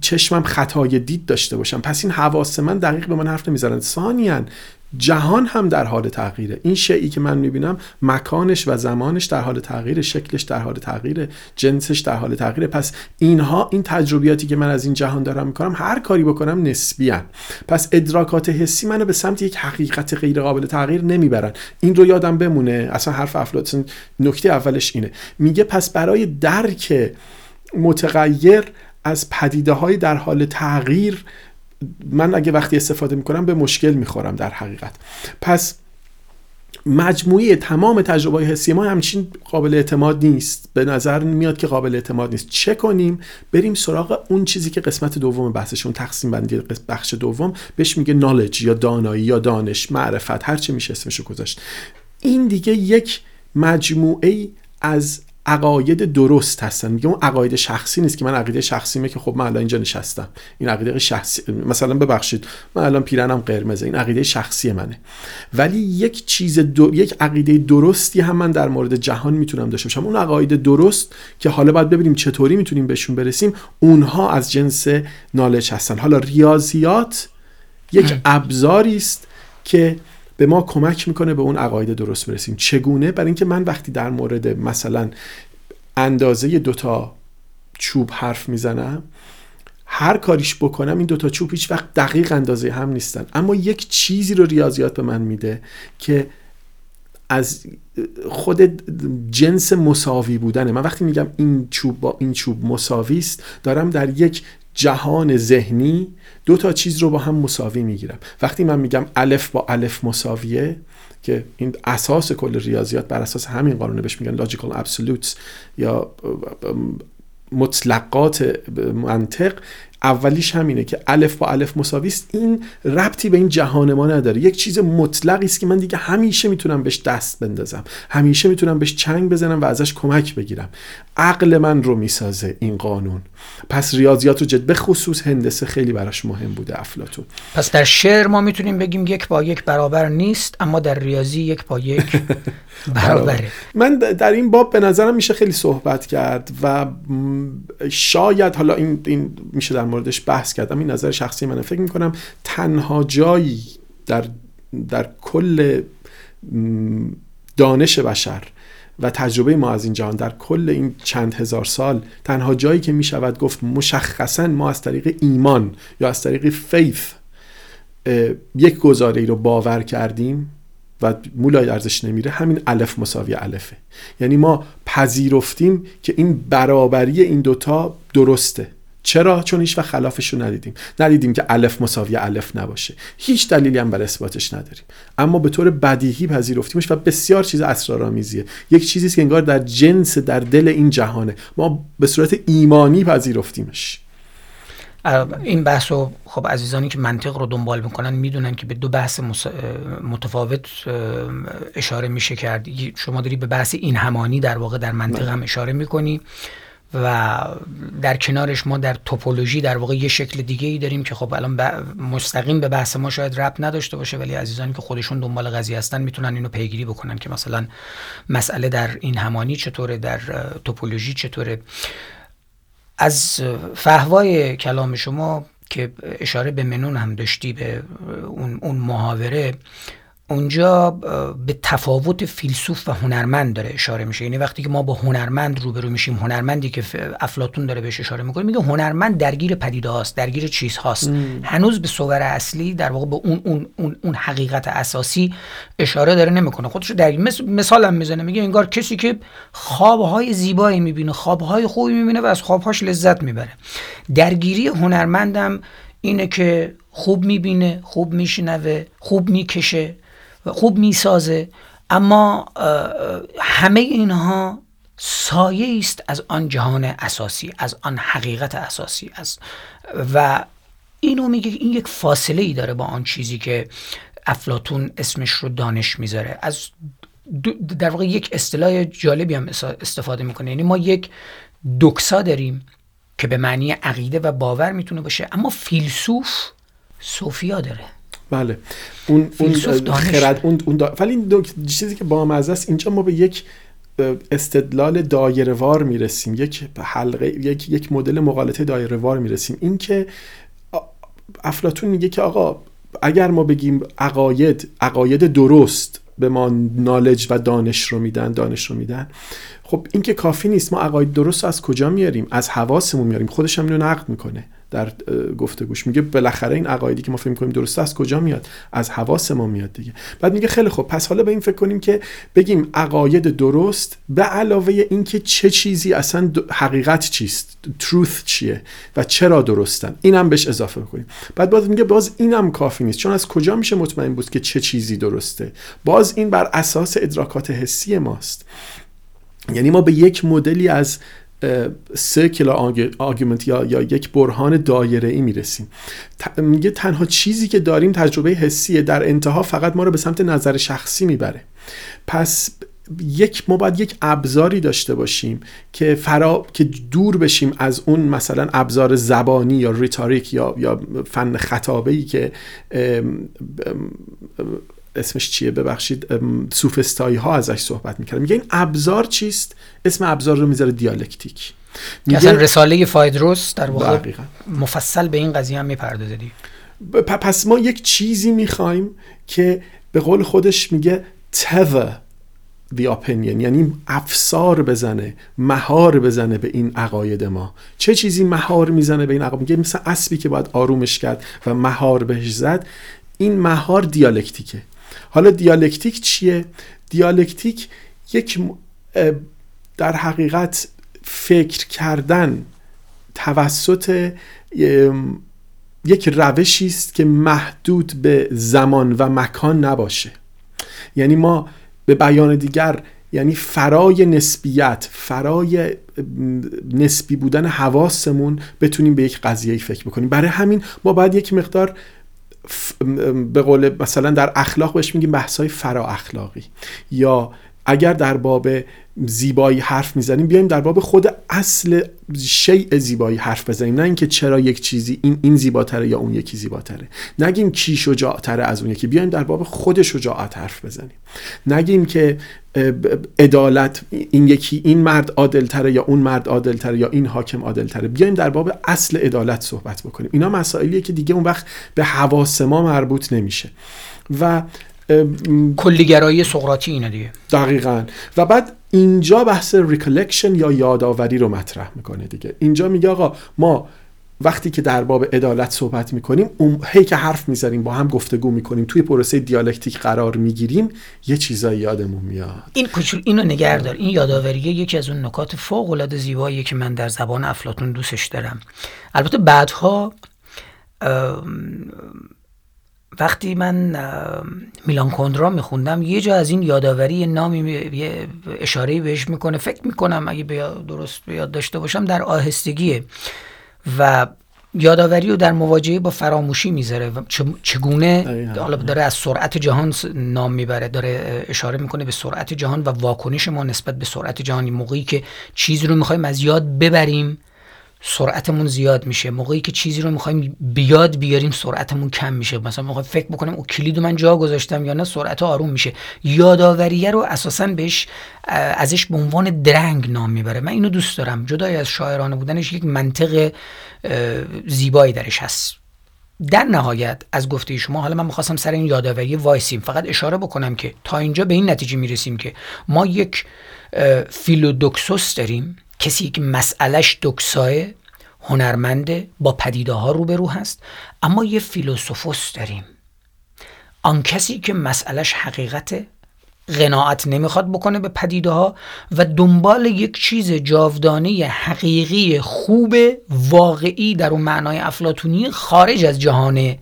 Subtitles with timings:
[0.00, 1.80] چشمم خطای دید داشته باشم.
[1.80, 3.80] پس این حواس من دقیق به من حرف نمی‌زنن.
[3.80, 4.48] ثانیان
[4.96, 6.60] جهان هم در حال تغییره.
[6.62, 11.28] این شیعی که من می‌بینم مکانش و زمانش در حال تغییر شکلش در حال تغییره
[11.56, 12.66] جنسش در حال تغییره.
[12.66, 17.12] پس اینها این تجربیاتی که من از این جهان دارم می‌کنم هر کاری بکنم نسبی
[17.68, 21.52] پس ادراکات حسی منو به سمت یک حقیقت غیر قابل تغییر نمی‌برن.
[21.80, 22.88] این رو یادم بمونه.
[22.92, 23.84] اصلا حرف افلاطون
[24.20, 25.10] نکته اولش اینه.
[25.38, 27.12] میگه پس برای درک
[27.78, 28.64] متغیر
[29.04, 31.24] از پدیده های در حال تغییر
[32.10, 34.94] من اگه وقتی استفاده می‌کنم به مشکل می‌خورم در حقیقت.
[35.40, 35.74] پس
[36.86, 40.68] مجموعه تمام تجربه حسی ما همچین قابل اعتماد نیست.
[40.74, 42.48] به نظر میاد که قابل اعتماد نیست.
[42.48, 43.20] چه کنیم؟
[43.52, 48.62] بریم سراغ اون چیزی که قسمت دوم بحثشون تقسیم بندی بخش دوم بهش میگه نالج
[48.62, 51.60] یا دانایی یا دانش معرفت هر چی میشه اسمشو گذاشت.
[52.20, 53.20] این دیگه یک
[53.54, 54.48] مجموعه
[54.80, 56.90] از عقاید درست هستن.
[56.90, 60.28] میگه اون عقاید شخصی نیست که من عقیده شخصیمه که خب من الان اینجا نشستم.
[60.58, 63.86] این عقیده شخصی مثلا ببخشید من الان پیرنم قرمزه.
[63.86, 64.98] این عقیده شخصی منه.
[65.54, 66.94] ولی یک چیز دو...
[66.94, 70.06] یک عقیده درستی هم من در مورد جهان می‌تونم داشته باشم.
[70.06, 74.86] اون عقاید درست که حالا باید ببینیم چطوری می‌تونیم بهشون برسیم اونها از جنس
[75.34, 75.98] نالج هستن.
[75.98, 77.28] حالا ریاضیات
[77.92, 79.26] یک ابزاری است
[79.64, 79.96] که
[80.40, 82.56] به ما کمک می‌کنه به اون عقاید درست برسیم.
[82.56, 85.10] چگونه؟ برای اینکه من وقتی در مورد مثلا
[85.96, 87.14] اندازه دوتا
[87.78, 89.02] چوب حرف می‌زنم
[89.86, 93.26] هر کاریش بکنم این دوتا چوب هیچ وقت دقیق اندازه هم نیستن.
[93.32, 95.62] اما یک چیزی رو ریاضیات به من میده
[95.98, 96.26] که
[97.28, 97.66] از
[98.28, 98.62] خود
[99.30, 100.72] جنس مساوی بودنه.
[100.72, 104.42] من وقتی میگم این چوب با این چوب مساوی است دارم در یک
[104.80, 106.08] جهان ذهنی
[106.46, 108.18] دو تا چیز رو با هم مساوی می‌گیرم.
[108.42, 110.76] وقتی من میگم الف با الف مساویه
[111.22, 115.36] که این اساس کل ریاضیات بر اساس همین قانون بهش میگن لاجیکال ابسولوتس
[115.78, 116.10] یا
[117.52, 118.60] مطلقات
[118.94, 119.52] منطق
[120.02, 122.28] اولیش همینه که الف با الف مساوی است.
[122.32, 124.40] این ربطی به این جهان ما نداره.
[124.40, 127.84] یک چیز مطلقی است که من دیگه همیشه می‌تونم بهش دست بندازم.
[128.10, 130.68] همیشه می‌تونم بهش چنگ بزنم و ازش کمک بگیرم.
[131.16, 133.22] عقل من رو می‌سازه این قانون.
[133.68, 137.24] پس ریاضیات و جد به خصوص هندسه خیلی براش مهم بوده افلاتون
[137.54, 141.64] پس در شعر ما می‌تونیم بگیم یک با یک برابر نیست اما در ریاضی یک
[141.64, 142.22] با یک
[142.94, 143.48] برابره.
[143.74, 146.86] من در این باب به نظرم میشه خیلی صحبت کرد و
[147.88, 150.78] شاید حالا این, این میشه در موردش بحث کردم.
[150.78, 151.62] این نظر شخصی منه.
[151.62, 152.12] فکر می‌کنم
[152.44, 153.64] تنها جایی
[154.06, 154.24] در,
[154.88, 155.82] در کل
[157.56, 158.42] دانش بشر
[158.98, 162.92] و تجربه ما از این جهان در کل این چند هزار سال تنها جایی که
[162.92, 167.10] می شود گفت مشخصا ما از طریق ایمان یا از طریق فیث
[168.54, 170.50] یک گزاره ای رو باور کردیم
[171.02, 173.76] و مولای ارزش نمیره همین الف مساوی الفه.
[174.20, 178.68] یعنی ما پذیرفتیم که این برابری این دوتا درسته.
[179.02, 180.74] چرا؟ چون هیچ و خلافش رو ندیدیم.
[181.00, 182.94] ندیدیم که الف مساوی الف نباشه.
[183.18, 184.84] هیچ دلیلی هم برای اثباتش نداریم.
[185.18, 188.44] اما به طور بدیهی پذیرفتیمش و بسیار چیز اسرارآمیزیه.
[188.70, 191.34] یک چیزی که انگار در جنس در دل این جهانه.
[191.56, 194.00] ما به صورت ایمانی پذیرفتیمش.
[195.42, 199.20] این بحث رو خب عزیزانی که منطق رو دنبال می‌کنن می‌دونن که به دو بحث
[200.02, 200.66] متفاوت
[201.74, 202.66] اشاره میشه کرد.
[202.96, 206.20] شما داری به بحث این همانی در واقع در منطق هم اشاره می‌کنی.
[206.94, 207.38] و
[208.02, 211.60] در کنارش ما در توپولوژی در واقع یه شکل دیگه ای داریم که خب الان
[211.96, 216.02] مستقیم به بحث ما شاید رب نداشته باشه ولی عزیزانی که خودشون دنبال قضیه هستن
[216.02, 217.66] می‌تونن اینو پیگیری بکنن که مثلا
[218.28, 220.20] مسئله در این همانی چطوره در
[220.64, 221.60] توپولوژی چطوره.
[222.98, 223.42] از
[223.74, 227.82] فهوای کلام شما که اشاره به منون هم داشتی به
[228.26, 229.54] اون, اون محاوره
[230.30, 230.90] اونجا
[231.46, 234.24] به تفاوت فیلسوف و هنرمند داره اشاره میشه.
[234.24, 236.82] یعنی وقتی که ما با هنرمند روبرو میشیم هنرمندی که
[237.20, 241.10] افلاتون داره بهش اشاره می‌کنه میگه هنرمند درگیر پدیده هاست درگیر چیز هاست
[241.42, 245.34] هنوز به صور اصلی در واقع به اون اون اون, اون حقیقت اساسی
[245.78, 246.68] اشاره داره نمی‌کنه.
[246.68, 249.16] خودش درگیر مثال هم می‌زنه میگه انگار کسی که
[249.52, 253.52] خوابهای زیبایی می‌بینه خوابهای خوبی می‌بینه و از خوابهاش لذت می‌بره.
[254.14, 255.60] درگیری هنرمندم
[256.00, 259.94] اینه که خوب می‌بینه خوب میشنوه خوب می‌کشه.
[260.46, 261.48] خوب می‌سازه.
[261.90, 262.46] اما
[263.40, 264.62] همه اینها
[264.96, 269.38] سایه است از آن جهان اساسی از آن حقیقت اساسی از
[270.14, 270.44] و
[271.00, 273.68] اینو میگه این یک فاصله ای داره با آن چیزی که
[274.26, 276.38] افلاتون اسمش رو دانش می‌ذاره.
[276.42, 276.68] از
[277.78, 279.48] در واقع یک اصطلاح جالبی هم
[279.80, 280.50] استفاده می‌کنه.
[280.50, 281.10] یعنی ما یک
[281.80, 282.66] دکسا داریم
[283.18, 286.28] که به معنی عقیده و باور می‌تونه باشه اما فیلسوف
[287.00, 287.84] صوفیا داره.
[288.30, 288.58] بله.
[289.06, 289.52] اون اون
[289.92, 293.44] خرد اون, اون ولی این دو چیزی که با مزه است اینجا ما به یک
[294.30, 296.34] استدلال دایره وار می‌رسیم.
[296.34, 299.56] یک حلقه یک یک مدل مقالطه دایره وار می‌رسیم.
[299.60, 300.06] این که
[301.44, 302.62] افلاتون میگه که آقا
[303.02, 308.76] اگر ما بگیم عقاید عقاید درست به ما نالج و دانش رو میدن دانش رو
[308.76, 309.08] میدن
[309.62, 310.72] خب این که کافی نیست.
[310.72, 313.26] ما عقاید درست از کجا میاریم؟ از حواسمون میاریم.
[313.26, 314.44] خودش هم اینو نقد می‌کنه.
[314.70, 314.92] در
[315.38, 319.30] گفتگوش میگه بالاخره این عقایدی که ما فکر کنیم درسته از کجا میاد؟ از حواس
[319.30, 319.92] ما میاد دیگه.
[320.20, 322.00] بعد میگه خیلی خوب پس حالا به این فکر کنیم که
[322.34, 328.62] بگیم عقاید درست به علاوه اینکه چه چیزی اصلا حقیقت چیست؟ truth چیه؟
[328.96, 331.06] و چرا درستن؟ اینم بهش اضافه کنیم
[331.36, 334.60] بعد باز میگه باز اینم کافی نیست چون از کجا میشه مطمئن بود که چه
[334.60, 335.52] چیزی درسته؟
[335.84, 338.44] باز این بر اساس ادراکات حسی ماست.
[339.54, 340.98] یعنی ما به یک مدلی از
[341.94, 345.68] circular argument یا, یا یک برهان دایره ای می‌رسیم
[346.36, 348.82] میگه تنها چیزی که داریم تجربه حسیه.
[348.82, 351.40] در انتها فقط ما رو به سمت نظر شخصی می‌بره.
[352.06, 352.50] پس
[353.06, 355.40] یک ما باید یک ابزاری داشته باشیم
[355.72, 360.80] که فرا که دور بشیم از اون مثلا ابزار زبانی یا ریتاریک یا یا
[361.10, 362.32] فن خطابه ای که
[364.96, 366.06] اسمش چیه؟ ببخشید
[366.52, 371.52] سوفستایی ها ازش صحبت می‌کردن میگه این ابزار چیست؟ اسم ابزار رو می‌ذاره دیالکتیک.
[372.06, 374.12] میگه اصلا رساله فایدروس در واقع
[374.46, 376.18] مفصل به این قضیه هم می‌پردازه
[377.06, 378.90] پس ما یک چیزی می‌خوایم
[379.26, 379.62] که
[379.92, 381.04] به قول خودش میگه
[381.36, 381.88] tether
[382.74, 387.54] the opinion یعنی افسار بزنه مهار بزنه به این عقاید ما.
[387.78, 391.54] چه چیزی مهار می‌زنه به این عقاید؟ میگه مثل اسبی که باید آرومش کرد و
[391.54, 392.66] مهار بهش زد
[393.18, 394.62] این مهار دیالکتیکه.
[395.10, 396.44] حالا دیالکتیک چیه؟
[396.90, 397.68] دیالکتیک
[398.12, 398.38] یک
[399.76, 400.68] در حقیقت
[401.02, 402.44] فکر کردن
[403.14, 404.12] توسط
[405.84, 410.12] یک روشی است که محدود به زمان و مکان نباشه.
[410.96, 411.48] یعنی ما
[411.86, 412.82] به بیان دیگر
[413.12, 415.76] یعنی فرای نسبیت فرای
[416.72, 420.08] نسبی بودن حواسمون بتونیم به یک قضیه فکر بکنیم.
[420.08, 421.74] برای همین ما باید یک مقدار
[423.32, 426.44] به قول مثلا در اخلاق بهش میگیم بحثای فرا اخلاقی.
[426.90, 427.32] یا
[427.66, 428.48] اگر در باب
[429.06, 431.80] زیبایی حرف می‌زنیم بیایم در باب خود اصل
[432.18, 433.74] شیء زیبایی حرف بزنیم.
[433.74, 436.88] نه اینکه چرا یک چیزی این این زیباتره یا اون یکی زیباتره.
[437.18, 438.86] نگیم کی شجاعتره از اون یکی.
[438.86, 440.96] بیایم در باب خود شجاعت حرف بزنیم.
[441.46, 442.18] نگیم که
[443.18, 447.88] عدالت این یکی این مرد عادلتره یا اون مرد عادلتره یا این حاکم عادلتره.
[447.88, 450.10] بیایم در باب اصل عدالت صحبت بکنیم.
[450.12, 453.50] اینا مسائلیه که دیگه اون وقت به حواس ما مربوط نمیشه.
[454.20, 454.42] و
[455.56, 457.12] کلیگرایی سقراطی اینه دیگه.
[457.30, 457.84] دقیقا.
[458.16, 462.36] و بعد اینجا بحث recollection یا یادآوری رو مطرح می‌کنه دیگه.
[462.38, 463.68] اینجا میگه آقا ما
[464.20, 468.30] وقتی که در باب عدالت صحبت می‌کنیم اون هی که حرف می‌زنیم با هم گفتگو
[468.30, 470.68] می‌کنیم توی پروسه دیالکتیک قرار می‌گیریم
[471.06, 472.42] یه چیزایی یادمون میاد.
[472.54, 476.74] این کوچول اینو نگردار این یادآوریه یکی از اون نکات فوق العاده زیباییه که من
[476.74, 478.40] در زبان افلاطون دوستش دارم.
[478.94, 479.92] البته بعدها
[482.98, 483.76] وقتی من
[484.66, 488.06] میلان کندرا میخوندم یه جا از این یادآوری نامی یه
[488.40, 489.38] اشاره بهش می‌کنه.
[489.38, 490.24] فکر می‌کنم اگه
[490.68, 492.84] درست بیاد داشته باشم در آهستگیه
[493.78, 494.06] و
[494.54, 497.02] یادآوری رو در مواجهه با فراموشی می‌ذاره و
[497.42, 498.04] چگونه
[498.38, 503.28] حالا داره از سرعت جهان نام می‌بره داره اشاره می‌کنه به سرعت جهان و واکنش
[503.28, 505.02] ما نسبت به سرعت جهانی موقعی که
[505.34, 507.18] چیزی رو می‌خوایم از یاد ببریم.
[507.82, 509.10] سرعتمون زیاد میشه.
[509.10, 512.38] موقعی که چیزی رو می‌خوایم بیاد بیاریم سرعتمون کم میشه.
[512.38, 515.72] مثلا می‌خوایم فکر بکنیم او کلید من جا گذاشتم یا نه سرعت آروم میشه.
[516.04, 517.86] یادآوریه رو اساسا بهش
[518.24, 520.40] ازش به عنوان درنگ نام می‌بره.
[520.40, 521.26] من اینو دوست دارم.
[521.26, 523.32] جدای از شاعرانه بودنش یک منطق
[524.46, 525.56] زیبایی درش هست.
[526.30, 529.60] در نهایت از گفته شما حالا من می‌خواستم سر این یادآوری وایسیم.
[529.60, 532.32] فقط اشاره بکنم که تا اینجا به این نتیجه می‌رسیم که
[532.68, 533.24] ما یک
[534.10, 535.56] فیلودوکسوس داریم.
[535.80, 537.50] کسی که مسئلش دکساه
[538.22, 540.62] هنرمنده با پدیده ها روبرو هست
[541.02, 542.64] اما یه فیلوسوفوس داریم.
[543.82, 545.86] آن کسی که مسئلش حقیقت
[546.58, 548.54] قناعت نمی‌خواد بکنه به پدیده ها
[548.92, 552.76] و دنبال یک چیز جاودانه حقیقی خوب
[553.08, 556.58] واقعی در اون معنای افلاتونی خارج از جهان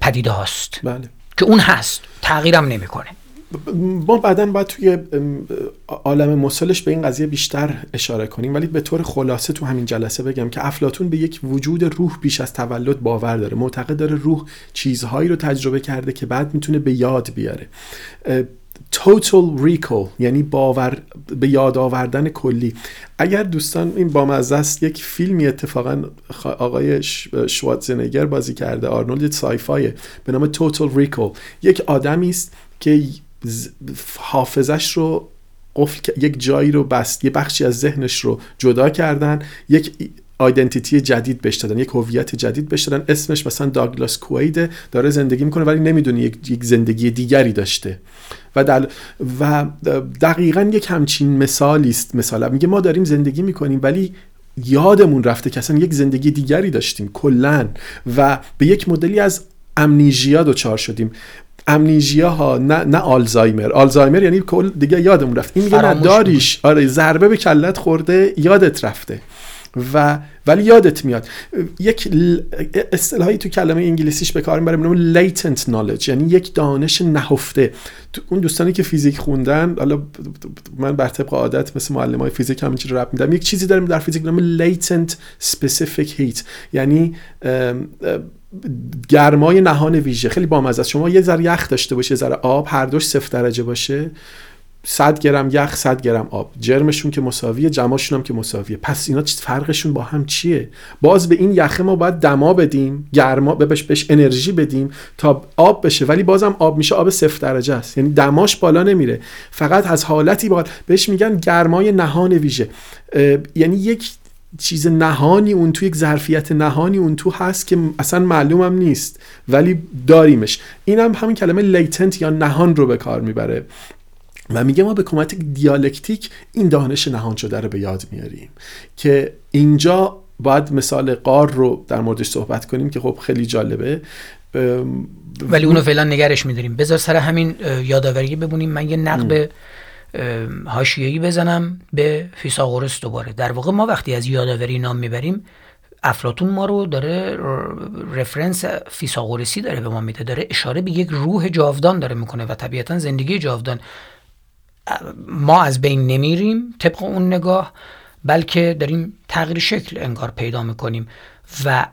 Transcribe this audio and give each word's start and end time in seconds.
پدیده 0.00 0.30
هاست 0.30 0.80
بله. 0.82 1.08
که 1.36 1.44
اون 1.44 1.60
هست. 1.60 2.00
تغییرم 2.22 2.68
نمی‌کنه. 2.68 3.08
ما 4.06 4.18
بعدا 4.18 4.46
باید 4.46 4.66
توی 4.66 4.98
عالم 5.88 6.38
مسلش 6.38 6.82
به 6.82 6.90
این 6.90 7.02
قضیه 7.02 7.26
بیشتر 7.26 7.74
اشاره 7.94 8.26
کنیم. 8.26 8.54
ولی 8.54 8.66
به 8.66 8.80
طور 8.80 9.02
خلاصه 9.02 9.52
تو 9.52 9.66
همین 9.66 9.84
جلسه 9.84 10.22
بگم 10.22 10.48
که 10.48 10.66
افلاتون 10.66 11.08
به 11.08 11.16
یک 11.16 11.40
وجود 11.44 11.84
روح 11.84 12.18
بیش 12.20 12.40
از 12.40 12.52
تولد 12.52 13.00
باور 13.00 13.36
داره. 13.36 13.56
معتقد 13.56 13.96
داره 13.96 14.14
روح 14.14 14.44
چیزهایی 14.72 15.28
رو 15.28 15.36
تجربه 15.36 15.80
کرده 15.80 16.12
که 16.12 16.26
بعد 16.26 16.54
می‌تونه 16.54 16.78
به 16.78 16.92
یاد 16.92 17.30
بیاره. 17.34 17.68
total 18.94 19.60
recall 19.66 20.08
یعنی 20.18 20.42
باور 20.42 20.98
به 21.40 21.48
یاد 21.48 21.78
آوردن 21.78 22.28
کلی. 22.28 22.74
اگر 23.18 23.42
دوستان 23.42 23.92
این 23.96 24.08
با 24.08 24.34
است 24.34 24.82
یک 24.82 25.04
فیلمی 25.04 25.46
اتفاقا 25.46 26.02
آقای 26.44 27.02
شواتزنگر 27.46 28.26
بازی 28.26 28.54
کرده 28.54 28.88
آرنولد 28.88 29.32
سایفای 29.32 29.92
به 30.24 30.32
نام 30.32 30.52
total 30.52 30.88
recall. 30.96 31.36
یک 31.62 31.82
آدمی 31.86 32.28
است 32.28 32.52
که 32.80 33.02
حافظش 34.18 34.92
رو 34.92 35.28
قفل 35.76 36.12
یک 36.16 36.40
جایی 36.40 36.70
رو 36.70 36.84
بست 36.84 37.24
یه 37.24 37.30
بخشی 37.30 37.64
از 37.64 37.78
ذهنش 37.78 38.20
رو 38.20 38.40
جدا 38.58 38.90
کردن 38.90 39.38
یک 39.68 39.92
آیدنتیتی 40.38 41.00
جدید 41.00 41.40
بهش 41.40 41.56
دادن 41.56 41.78
یک 41.78 41.88
هویت 41.88 42.34
جدید 42.34 42.68
بهش 42.68 42.82
دادن. 42.82 43.04
اسمش 43.08 43.46
مثلا 43.46 43.66
داگلاس 43.66 44.18
کویده 44.18 44.70
داره 44.92 45.10
زندگی 45.10 45.44
می‌کنه 45.44 45.64
ولی 45.64 45.80
نمی‌دونه 45.80 46.20
یک،, 46.20 46.64
زندگی 46.64 47.10
دیگری 47.10 47.52
داشته. 47.52 48.00
و 48.56 48.64
در 48.64 48.88
و 49.40 49.66
دقیقا 50.20 50.70
یک 50.72 50.86
همچین 50.88 51.36
مثالی 51.36 51.90
است. 51.90 52.14
مثلا 52.14 52.48
میگه 52.48 52.68
ما 52.68 52.80
داریم 52.80 53.04
زندگی 53.04 53.42
می‌کنیم 53.42 53.80
ولی 53.82 54.14
یادمون 54.64 55.22
رفته 55.22 55.50
که 55.50 55.58
اصلا 55.58 55.78
یک 55.78 55.94
زندگی 55.94 56.30
دیگری 56.30 56.70
داشتیم 56.70 57.10
کلا. 57.12 57.68
و 58.16 58.38
به 58.58 58.66
یک 58.66 58.88
مدلی 58.88 59.20
از 59.20 59.40
امنیژیا 59.76 60.42
دچار 60.42 60.76
شدیم. 60.78 61.10
امنیژیا 61.66 62.30
ها 62.30 62.58
نه 62.58 62.84
نه 62.84 62.98
آلزایمر. 62.98 63.72
آلزایمر 63.72 64.22
یعنی 64.22 64.40
کل 64.40 64.68
دیگه 64.68 65.00
یادمون 65.00 65.36
رفت. 65.36 65.52
این 65.54 65.64
میگه 65.64 65.94
داریش 65.94 66.60
آره 66.62 66.86
ضربه 66.86 67.28
به 67.28 67.36
کلت 67.36 67.78
خورده 67.78 68.34
یادت 68.36 68.84
رفته. 68.84 69.20
و 69.94 70.18
ولی 70.46 70.62
یادت 70.62 71.04
میاد. 71.04 71.28
یک 71.78 72.08
اصطلاحی 72.92 73.38
تو 73.38 73.48
کلمه 73.48 73.82
انگلیسیش 73.82 74.32
به 74.32 74.40
کار 74.40 74.60
می‌بریم 74.60 74.82
نام 74.82 75.14
latent 75.14 75.58
knowledge. 75.58 76.08
یعنی 76.08 76.28
یک 76.28 76.54
دانش 76.54 77.02
نهفته. 77.02 77.72
تو 78.12 78.22
اون 78.28 78.40
دوستانی 78.40 78.72
که 78.72 78.82
فیزیک 78.82 79.18
خوندن 79.18 79.74
حالا 79.78 80.02
من 80.78 80.96
بر 80.96 81.08
طبق 81.08 81.34
عادت 81.34 81.76
مثل 81.76 81.94
معلم 81.94 82.18
های 82.18 82.30
فیزیک 82.30 82.62
همینجوری 82.62 82.94
رب 82.94 83.08
میدم. 83.12 83.32
یک 83.32 83.44
چیزی 83.44 83.66
داریم 83.66 83.84
در 83.84 83.98
فیزیک 83.98 84.24
نام 84.24 84.58
latent 84.58 85.12
specific 85.42 86.08
heat. 86.18 86.42
یعنی 86.72 87.14
گرمای 89.08 89.60
نهان 89.60 89.94
ویژه. 89.94 90.28
خیلی 90.28 90.46
بامزه 90.46 90.80
است. 90.80 90.90
شما 90.90 91.08
یه 91.08 91.20
ذره 91.20 91.44
یخ 91.44 91.68
داشته 91.68 91.94
باشه 91.94 92.12
یه 92.12 92.16
ذره 92.16 92.34
آب 92.34 92.66
هر 92.70 92.86
دوش 92.86 93.06
صفر 93.06 93.28
درجه 93.42 93.62
باشه. 93.62 94.10
100 94.88 95.18
گرم 95.18 95.48
یخ 95.52 95.76
100 95.76 96.00
گرم 96.00 96.28
آب. 96.30 96.50
جرمشون 96.60 97.10
که 97.10 97.20
مساویه 97.20 97.70
جمعشون 97.70 98.18
هم 98.18 98.22
که 98.22 98.34
مساویه. 98.34 98.76
پس 98.76 99.08
اینا 99.08 99.22
فرقشون 99.26 99.92
با 99.92 100.02
هم 100.02 100.24
چیه؟ 100.24 100.68
باز 101.02 101.28
به 101.28 101.34
این 101.34 101.52
یخه 101.52 101.82
ما 101.82 101.96
باید 101.96 102.14
دما 102.14 102.54
بدیم 102.54 103.08
گرما 103.12 103.54
بهش 103.54 103.82
بهش 103.82 104.06
انرژی 104.10 104.52
بدیم 104.52 104.90
تا 105.18 105.42
آب 105.56 105.86
بشه. 105.86 106.04
ولی 106.04 106.22
بازم 106.22 106.56
آب 106.58 106.76
میشه 106.76 106.94
آب 106.94 107.10
صفر 107.10 107.38
درجه 107.38 107.74
است. 107.74 107.98
یعنی 107.98 108.10
دماش 108.10 108.56
بالا 108.56 108.82
نمیره. 108.82 109.20
فقط 109.50 109.86
از 109.86 110.04
حالتی 110.04 110.48
باید 110.48 110.66
بهش 110.86 111.08
میگن 111.08 111.36
گرمای 111.36 111.92
نهان 111.92 112.32
ویژه. 112.32 112.68
یعنی 113.54 113.76
یک 113.76 114.10
چیز 114.58 114.86
نهانی 114.86 115.52
اون 115.52 115.72
تو 115.72 115.86
یک 115.86 115.96
ظرفیت 115.96 116.52
نهانی 116.52 116.98
اون 116.98 117.16
تو 117.16 117.30
هست 117.30 117.66
که 117.66 117.78
اصلا 117.98 118.20
معلومم 118.20 118.78
نیست 118.78 119.20
ولی 119.48 119.82
داریمش. 120.06 120.60
این 120.84 120.98
هم 120.98 121.12
همین 121.14 121.36
کلمه 121.36 121.62
لیتنت 121.62 122.22
یا 122.22 122.30
نهان 122.30 122.76
رو 122.76 122.86
به 122.86 122.96
کار 122.96 123.20
می‌بره. 123.20 123.64
و 124.50 124.64
میگه 124.64 124.84
ما 124.84 124.94
به 124.94 125.02
کمک 125.02 125.34
دیالکتیک 125.34 126.30
این 126.52 126.68
دانش 126.68 127.08
نهان 127.08 127.36
شده 127.36 127.60
رو 127.60 127.68
به 127.68 127.78
یاد 127.78 128.06
میاریم 128.12 128.48
که 128.96 129.32
اینجا 129.50 130.16
باید 130.40 130.72
مثال 130.72 131.14
قار 131.14 131.50
رو 131.50 131.84
در 131.88 132.00
موردش 132.00 132.28
صحبت 132.28 132.66
کنیم 132.66 132.90
که 132.90 133.00
خب 133.00 133.18
خیلی 133.22 133.46
جالبه. 133.46 134.00
ولی 135.42 135.66
اونو 135.66 135.80
فعلا 135.80 136.04
نگرش 136.04 136.46
میداریم. 136.46 136.76
بذار 136.76 136.98
سر 136.98 137.16
همین 137.16 137.54
یادآوری 137.84 138.36
ببونیم 138.36 138.70
من 138.70 138.90
یه 138.90 138.96
نقب 138.96 139.48
حاشیه‌ای 140.66 141.18
بزنم 141.18 141.80
به 141.92 142.28
فیثاغورس 142.34 143.00
دوباره. 143.00 143.32
در 143.32 143.52
واقع 143.52 143.72
ما 143.72 143.86
وقتی 143.86 144.14
از 144.14 144.26
یادآوری 144.26 144.78
نام 144.78 144.96
می‌بریم 144.96 145.44
افلاتون 146.02 146.50
ما 146.50 146.66
رو 146.66 146.86
داره 146.86 147.38
رفرنس 148.14 148.64
فیثاغورسی 148.90 149.60
داره 149.60 149.80
به 149.80 149.88
ما 149.88 150.00
میده. 150.00 150.24
داره 150.24 150.46
اشاره 150.50 150.80
به 150.80 150.90
یک 150.90 151.08
روح 151.10 151.48
جاودان 151.48 151.98
داره 151.98 152.14
می‌کنه 152.14 152.44
و 152.44 152.54
طبیعتا 152.54 152.98
زندگی 152.98 153.38
جاودان. 153.38 153.80
ما 155.28 155.62
از 155.62 155.80
بین 155.80 156.06
نمیریم 156.06 156.74
طبق 156.78 157.02
اون 157.02 157.26
نگاه 157.26 157.72
بلکه 158.24 158.76
داریم 158.80 159.18
تغییر 159.28 159.58
شکل 159.58 159.98
انگار 159.98 160.30
پیدا 160.30 160.62
می‌کنیم. 160.62 161.08
و 161.64 161.86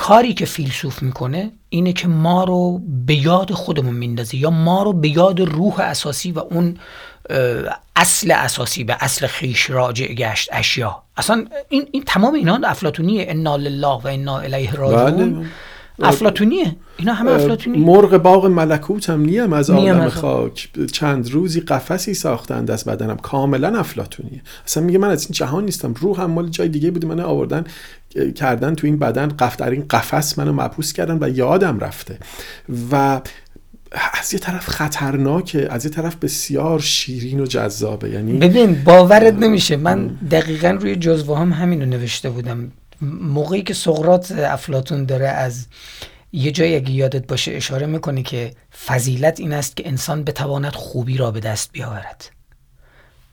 کاری 0.00 0.34
که 0.34 0.46
فیلسوف 0.46 1.02
می‌کنه 1.02 1.50
اینه 1.68 1.92
که 1.92 2.08
ما 2.08 2.44
رو 2.44 2.80
به 3.06 3.14
یاد 3.14 3.52
خودمون 3.52 3.94
میندازه 3.94 4.36
یا 4.36 4.50
ما 4.50 4.82
رو 4.82 4.92
به 4.92 5.08
یاد 5.08 5.40
روح 5.40 5.80
اساسی 5.80 6.32
و 6.32 6.38
اون 6.38 6.76
اصل 7.96 8.30
اساسی 8.30 8.84
به 8.84 8.96
اصل 9.00 9.26
خیش 9.26 9.70
راجع 9.70 10.06
گشت 10.06 10.48
اشیا 10.52 11.02
اصلا 11.16 11.44
این, 11.68 11.88
این 11.92 12.02
تمام 12.06 12.34
اینا 12.34 12.60
افلاتونیه 12.64 13.26
انا 13.28 13.56
لله 13.56 13.86
و 13.86 14.06
انا 14.06 14.38
الیه 14.38 14.74
راجعون. 14.74 15.34
بله. 15.34 15.46
افلاتونیه 16.02 16.76
اینا 16.96 17.14
همه 17.14 17.30
افلاتونی 17.30 17.78
مرغ 17.78 18.16
باغ 18.16 18.46
ملکوت 18.46 19.10
هم 19.10 19.20
نیم 19.20 19.52
از 19.52 19.70
آدم 19.70 20.08
خاک. 20.08 20.68
چند 20.92 21.30
روزی 21.30 21.60
قفسی 21.60 22.14
ساختند 22.14 22.70
از 22.70 22.84
بدنم. 22.84 23.16
کاملا 23.16 23.78
افلاتونیه 23.78 24.42
اصلا 24.66 24.82
میگه 24.82 24.98
من 24.98 25.10
از 25.10 25.22
این 25.22 25.32
جهان 25.32 25.64
نیستم. 25.64 25.94
روح 26.00 26.20
هم 26.20 26.30
مال 26.30 26.48
جای 26.48 26.68
دیگه 26.68 26.90
بوده. 26.90 27.06
من 27.06 27.20
آوردن 27.20 27.64
کردن 28.36 28.74
تو 28.74 28.86
این 28.86 28.98
بدن 28.98 29.28
قف 29.28 29.56
در 29.56 29.70
این 29.70 29.84
قفس 29.90 30.38
منو 30.38 30.52
مبهوس 30.52 30.92
کردن 30.92 31.18
و 31.20 31.28
یادم 31.28 31.78
رفته. 31.78 32.18
و 32.92 33.20
از 34.20 34.32
یه 34.32 34.40
طرف 34.40 34.68
خطرناکه 34.68 35.72
از 35.72 35.84
یه 35.84 35.90
طرف 35.90 36.16
بسیار 36.16 36.80
شیرین 36.80 37.40
و 37.40 37.46
جذابه. 37.46 38.10
یعنی 38.10 38.32
ببین 38.32 38.82
باورت 38.84 39.34
نمیشه. 39.34 39.76
من 39.76 40.06
دقیقا 40.06 40.68
روی 40.80 40.96
جزوه 40.96 41.38
هم 41.38 41.52
همین 41.52 41.80
رو 41.80 41.86
نوشته 41.86 42.30
بودم. 42.30 42.72
موقعی 43.02 43.62
که 43.62 43.74
سقرات 43.74 44.32
افلاتون 44.32 45.04
داره 45.04 45.28
از 45.28 45.66
یه 46.32 46.50
جایی 46.50 46.76
اگه 46.76 46.90
یادت 46.90 47.26
باشه 47.26 47.52
اشاره 47.52 47.86
می‌کنه 47.86 48.22
که 48.22 48.54
فضیلت 48.86 49.40
این 49.40 49.52
است 49.52 49.76
که 49.76 49.88
انسان 49.88 50.24
بتواند 50.24 50.72
خوبی 50.72 51.16
را 51.16 51.30
به 51.30 51.40
دست 51.40 51.72
بیاورد. 51.72 52.30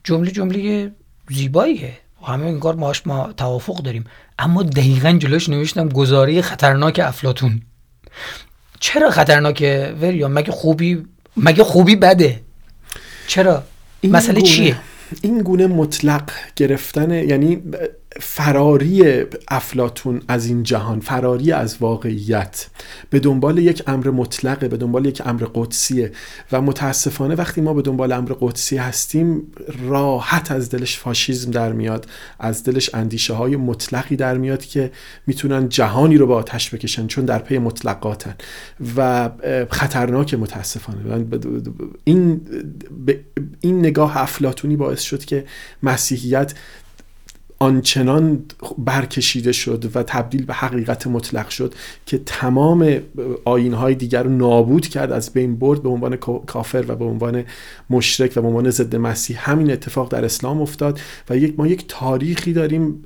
جمله 0.03 0.31
جمله 0.31 0.91
زیباییه. 1.29 1.93
همه 2.23 2.45
انگار 2.45 2.75
ماش 2.75 3.07
ما 3.07 3.33
توافق 3.33 3.77
داریم. 3.77 4.03
اما 4.39 4.63
دقیقا 4.63 5.11
جلوش 5.11 5.49
نوشتم 5.49 5.89
گزاری 5.89 6.41
خطرناک 6.41 7.01
افلاتون 7.03 7.61
چرا 8.79 9.09
خطرناکه؟ 9.09 9.95
وریا 10.01 10.27
مگه 10.27 10.51
خوبی 10.51 11.05
مگه 11.37 11.63
خوبی 11.63 11.95
بده؟ 11.95 12.41
چرا؟ 13.27 13.63
مسئله 14.03 14.41
چیه؟ 14.41 14.77
این 15.21 15.41
گونه 15.41 15.67
مطلق 15.67 16.31
گرفتن 16.55 17.11
یعنی 17.11 17.61
فراری 18.19 19.23
افلاتون 19.47 20.21
از 20.27 20.45
این 20.45 20.63
جهان 20.63 20.99
فراری 20.99 21.51
از 21.51 21.77
واقعیت 21.79 22.67
به 23.09 23.19
دنبال 23.19 23.57
یک 23.57 23.83
امر 23.87 24.09
مطلقه 24.09 24.67
به 24.67 24.77
دنبال 24.77 25.05
یک 25.05 25.21
امر 25.25 25.47
قدسیه. 25.53 26.11
و 26.51 26.61
متاسفانه 26.61 27.35
وقتی 27.35 27.61
ما 27.61 27.73
به 27.73 27.81
دنبال 27.81 28.11
امر 28.11 28.33
قدسی 28.39 28.77
هستیم 28.77 29.51
راحت 29.87 30.51
از 30.51 30.69
دلش 30.69 30.97
فاشیزم 30.97 31.51
در 31.51 31.71
میاد 31.71 32.05
از 32.39 32.63
دلش 32.63 32.95
اندیشه 32.95 33.33
های 33.33 33.55
مطلقی 33.55 34.15
در 34.15 34.37
میاد 34.37 34.65
که 34.65 34.91
می‌تونن 35.27 35.69
جهانی 35.69 36.17
رو 36.17 36.27
با 36.27 36.35
آتش 36.35 36.73
بکشن 36.73 37.07
چون 37.07 37.25
در 37.25 37.39
پی 37.39 37.57
مطلقاتن. 37.57 38.35
و 38.97 39.29
خطرناک 39.69 40.33
متاسفانه. 40.33 41.25
این 42.03 42.41
این 43.61 43.79
نگاه 43.79 44.17
افلاتونی 44.17 44.75
باعث 44.75 45.01
شد 45.01 45.25
که 45.25 45.45
مسیحیت 45.83 46.53
آنچنان 47.59 48.43
برکشیده 48.77 49.51
شد 49.51 49.91
و 49.95 50.03
تبدیل 50.03 50.45
به 50.45 50.53
حقیقت 50.53 51.07
مطلق 51.07 51.49
شد 51.49 51.73
که 52.05 52.17
تمام 52.25 52.99
آینهای 53.45 53.95
دیگر 53.95 54.23
رو 54.23 54.29
نابود 54.29 54.87
کرد 54.87 55.11
از 55.11 55.33
بین 55.33 55.55
برد 55.55 55.83
به 55.83 55.89
عنوان 55.89 56.15
کافر 56.45 56.85
و 56.87 56.95
به 56.95 57.05
عنوان 57.05 57.43
مشرک 57.89 58.33
و 58.35 58.41
به 58.41 58.47
عنوان 58.47 58.69
ضد 58.69 58.95
مسیح. 58.95 59.49
همین 59.49 59.71
اتفاق 59.71 60.11
در 60.11 60.25
اسلام 60.25 60.61
افتاد 60.61 60.99
و 61.29 61.37
یک 61.37 61.53
ما 61.57 61.67
یک 61.67 61.85
تاریخی 61.87 62.53
داریم 62.53 63.03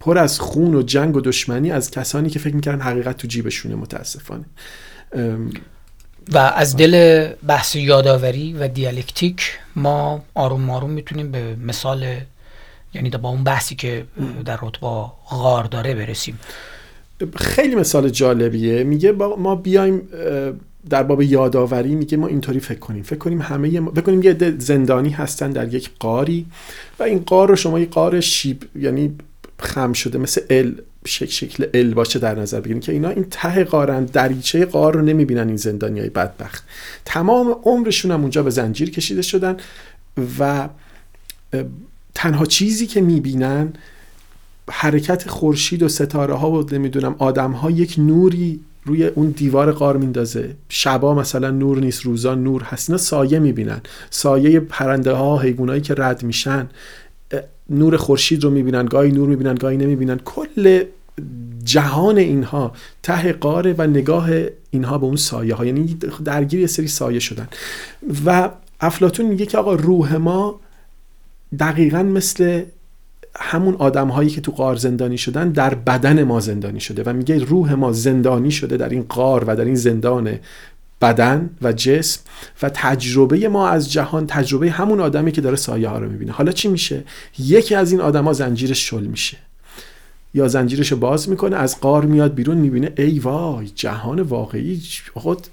پر 0.00 0.18
از 0.18 0.40
خون 0.40 0.74
و 0.74 0.82
جنگ 0.82 1.16
و 1.16 1.20
دشمنی 1.20 1.70
از 1.70 1.90
کسانی 1.90 2.30
که 2.30 2.38
فکر 2.38 2.54
می‌کردن 2.54 2.80
حقیقت 2.80 3.16
تو 3.16 3.28
جیبشونه 3.28 3.74
متاسفانه. 3.74 4.44
و 6.32 6.38
از 6.38 6.76
دل 6.76 7.26
بحث 7.46 7.76
یادآوری 7.76 8.52
و 8.52 8.68
دیالکتیک 8.68 9.58
ما 9.76 10.24
آروم 10.34 10.70
آروم 10.70 10.90
می‌تونیم 10.90 11.30
به 11.30 11.56
مثال 11.56 12.16
یعنی 12.94 13.10
با 13.10 13.28
اون 13.28 13.44
بحثی 13.44 13.74
که 13.74 14.04
در 14.44 14.58
رتبه 14.62 14.86
غار 15.30 15.64
داره 15.64 15.94
برسیم. 15.94 16.38
خیلی 17.36 17.74
مثال 17.74 18.08
جالبیه. 18.08 18.84
میگه 18.84 19.12
ما 19.12 19.54
بیایم 19.54 20.08
در 20.90 21.02
باب 21.02 21.22
یادآوری 21.22 21.94
میگه 21.94 22.16
ما 22.16 22.26
اینطوری 22.26 22.60
فکر 22.60 22.78
کنیم. 22.78 23.02
فکر 23.02 23.18
کنیم 23.18 23.42
همه 23.42 23.80
ما... 23.80 23.90
فکر 23.90 24.00
کنیم 24.00 24.22
یه 24.22 24.54
زندانی 24.58 25.10
هستن 25.10 25.50
در 25.50 25.74
یک 25.74 25.90
قاری 25.98 26.46
و 26.98 27.02
این 27.02 27.18
قار 27.18 27.48
رو 27.48 27.56
شما 27.56 27.80
یه 27.80 27.86
قار 27.86 28.20
شیب 28.20 28.62
یعنی 28.76 29.16
خم 29.58 29.92
شده 29.92 30.18
مثل 30.18 30.40
ال 30.50 30.74
شکل 31.06 31.30
شکل 31.30 31.66
ال 31.74 31.94
باشه 31.94 32.18
در 32.18 32.38
نظر 32.38 32.60
بگیریم 32.60 32.80
که 32.80 32.92
اینا 32.92 33.08
این 33.08 33.26
ته 33.30 33.64
قارن 33.64 34.04
دریچه 34.04 34.64
قار 34.64 34.94
رو 34.94 35.02
نمی‌بینن 35.02 35.48
این 35.48 35.56
زندانی 35.56 36.00
های 36.00 36.08
بدبخت. 36.08 36.64
تمام 37.04 37.56
عمرشون 37.64 38.10
هم 38.10 38.20
اونجا 38.20 38.42
به 38.42 38.50
زنجیر 38.50 38.90
کشیده 38.90 39.22
شدن 39.22 39.56
و 40.38 40.68
تنها 42.14 42.46
چیزی 42.46 42.86
که 42.86 43.00
می‌بینن 43.00 43.72
حرکت 44.70 45.28
خورشید 45.28 45.82
و 45.82 45.88
ستاره 45.88 46.34
ها 46.34 46.50
و 46.50 46.66
نمی‌دونم 46.72 47.14
آدم 47.18 47.50
ها 47.50 47.70
یک 47.70 47.94
نوری 47.98 48.60
روی 48.84 49.06
اون 49.06 49.30
دیوار 49.30 49.72
قار 49.72 49.96
میندازه. 49.96 50.56
شبا 50.68 51.14
مثلا 51.14 51.50
نور 51.50 51.80
نیست 51.80 52.02
روزا 52.02 52.34
نور 52.34 52.62
هست. 52.62 52.90
اینا 52.90 52.98
سایه 52.98 53.38
می‌بینن. 53.38 53.80
سایه 54.10 54.60
پرنده 54.60 55.12
ها 55.12 55.38
حیوانایی 55.38 55.80
که 55.80 55.94
رد 55.98 56.22
میشن 56.22 56.68
نور 57.70 57.96
خورشید 57.96 58.44
رو 58.44 58.50
می‌بینن 58.50 58.86
گاهی 58.86 59.12
نور 59.12 59.28
می‌بینن 59.28 59.54
گاهی 59.54 59.76
نمی‌بینن. 59.76 60.18
کل 60.24 60.84
جهان 61.64 62.18
اینها 62.18 62.72
ته 63.02 63.32
قاره 63.32 63.74
و 63.78 63.86
نگاه 63.86 64.28
اینها 64.70 64.98
به 64.98 65.06
اون 65.06 65.16
سایه 65.16 65.54
ها 65.54 65.64
یعنی 65.64 65.98
درگیر 66.24 66.60
یه 66.60 66.66
سری 66.66 66.88
سایه 66.88 67.18
شدن. 67.18 67.48
و 68.26 68.50
افلاتون 68.80 69.26
میگه 69.26 69.46
که 69.46 69.58
آقا 69.58 69.74
روح 69.74 70.16
ما 70.16 70.60
دقیقا 71.60 72.02
مثل 72.02 72.62
همون 73.36 73.74
آدم 73.74 74.08
هایی 74.08 74.30
که 74.30 74.40
تو 74.40 74.52
قار 74.52 74.76
زندانی 74.76 75.18
شدن 75.18 75.50
در 75.50 75.74
بدن 75.74 76.22
ما 76.22 76.40
زندانی 76.40 76.80
شده 76.80 77.02
و 77.02 77.12
میگه 77.12 77.38
روح 77.44 77.74
ما 77.74 77.92
زندانی 77.92 78.50
شده 78.50 78.76
در 78.76 78.88
این 78.88 79.02
قار 79.08 79.44
و 79.44 79.56
در 79.56 79.64
این 79.64 79.74
زندان 79.74 80.38
بدن 81.00 81.50
و 81.62 81.72
جسم 81.72 82.20
و 82.62 82.70
تجربه 82.74 83.48
ما 83.48 83.68
از 83.68 83.92
جهان 83.92 84.26
تجربه 84.26 84.70
همون 84.70 85.00
آدمی 85.00 85.32
که 85.32 85.40
داره 85.40 85.56
سایه 85.56 85.88
ها 85.88 85.98
رو 85.98 86.10
می‌بینه. 86.10 86.32
حالا 86.32 86.52
چی 86.52 86.68
میشه؟ 86.68 87.04
یکی 87.38 87.74
از 87.74 87.92
این 87.92 88.00
آدما 88.00 88.32
زنجیرش 88.32 88.90
شل 88.90 89.04
میشه. 89.04 89.36
یا 90.34 90.48
زنجیرش 90.48 90.92
رو 90.92 90.98
باز 90.98 91.28
می‌کنه 91.28 91.56
از 91.56 91.80
قار 91.80 92.04
میاد 92.04 92.34
بیرون 92.34 92.56
می‌بینه 92.56 92.92
ای 92.98 93.18
وای 93.18 93.68
جهان 93.74 94.20
واقعی 94.20 94.80
خود 95.14 95.46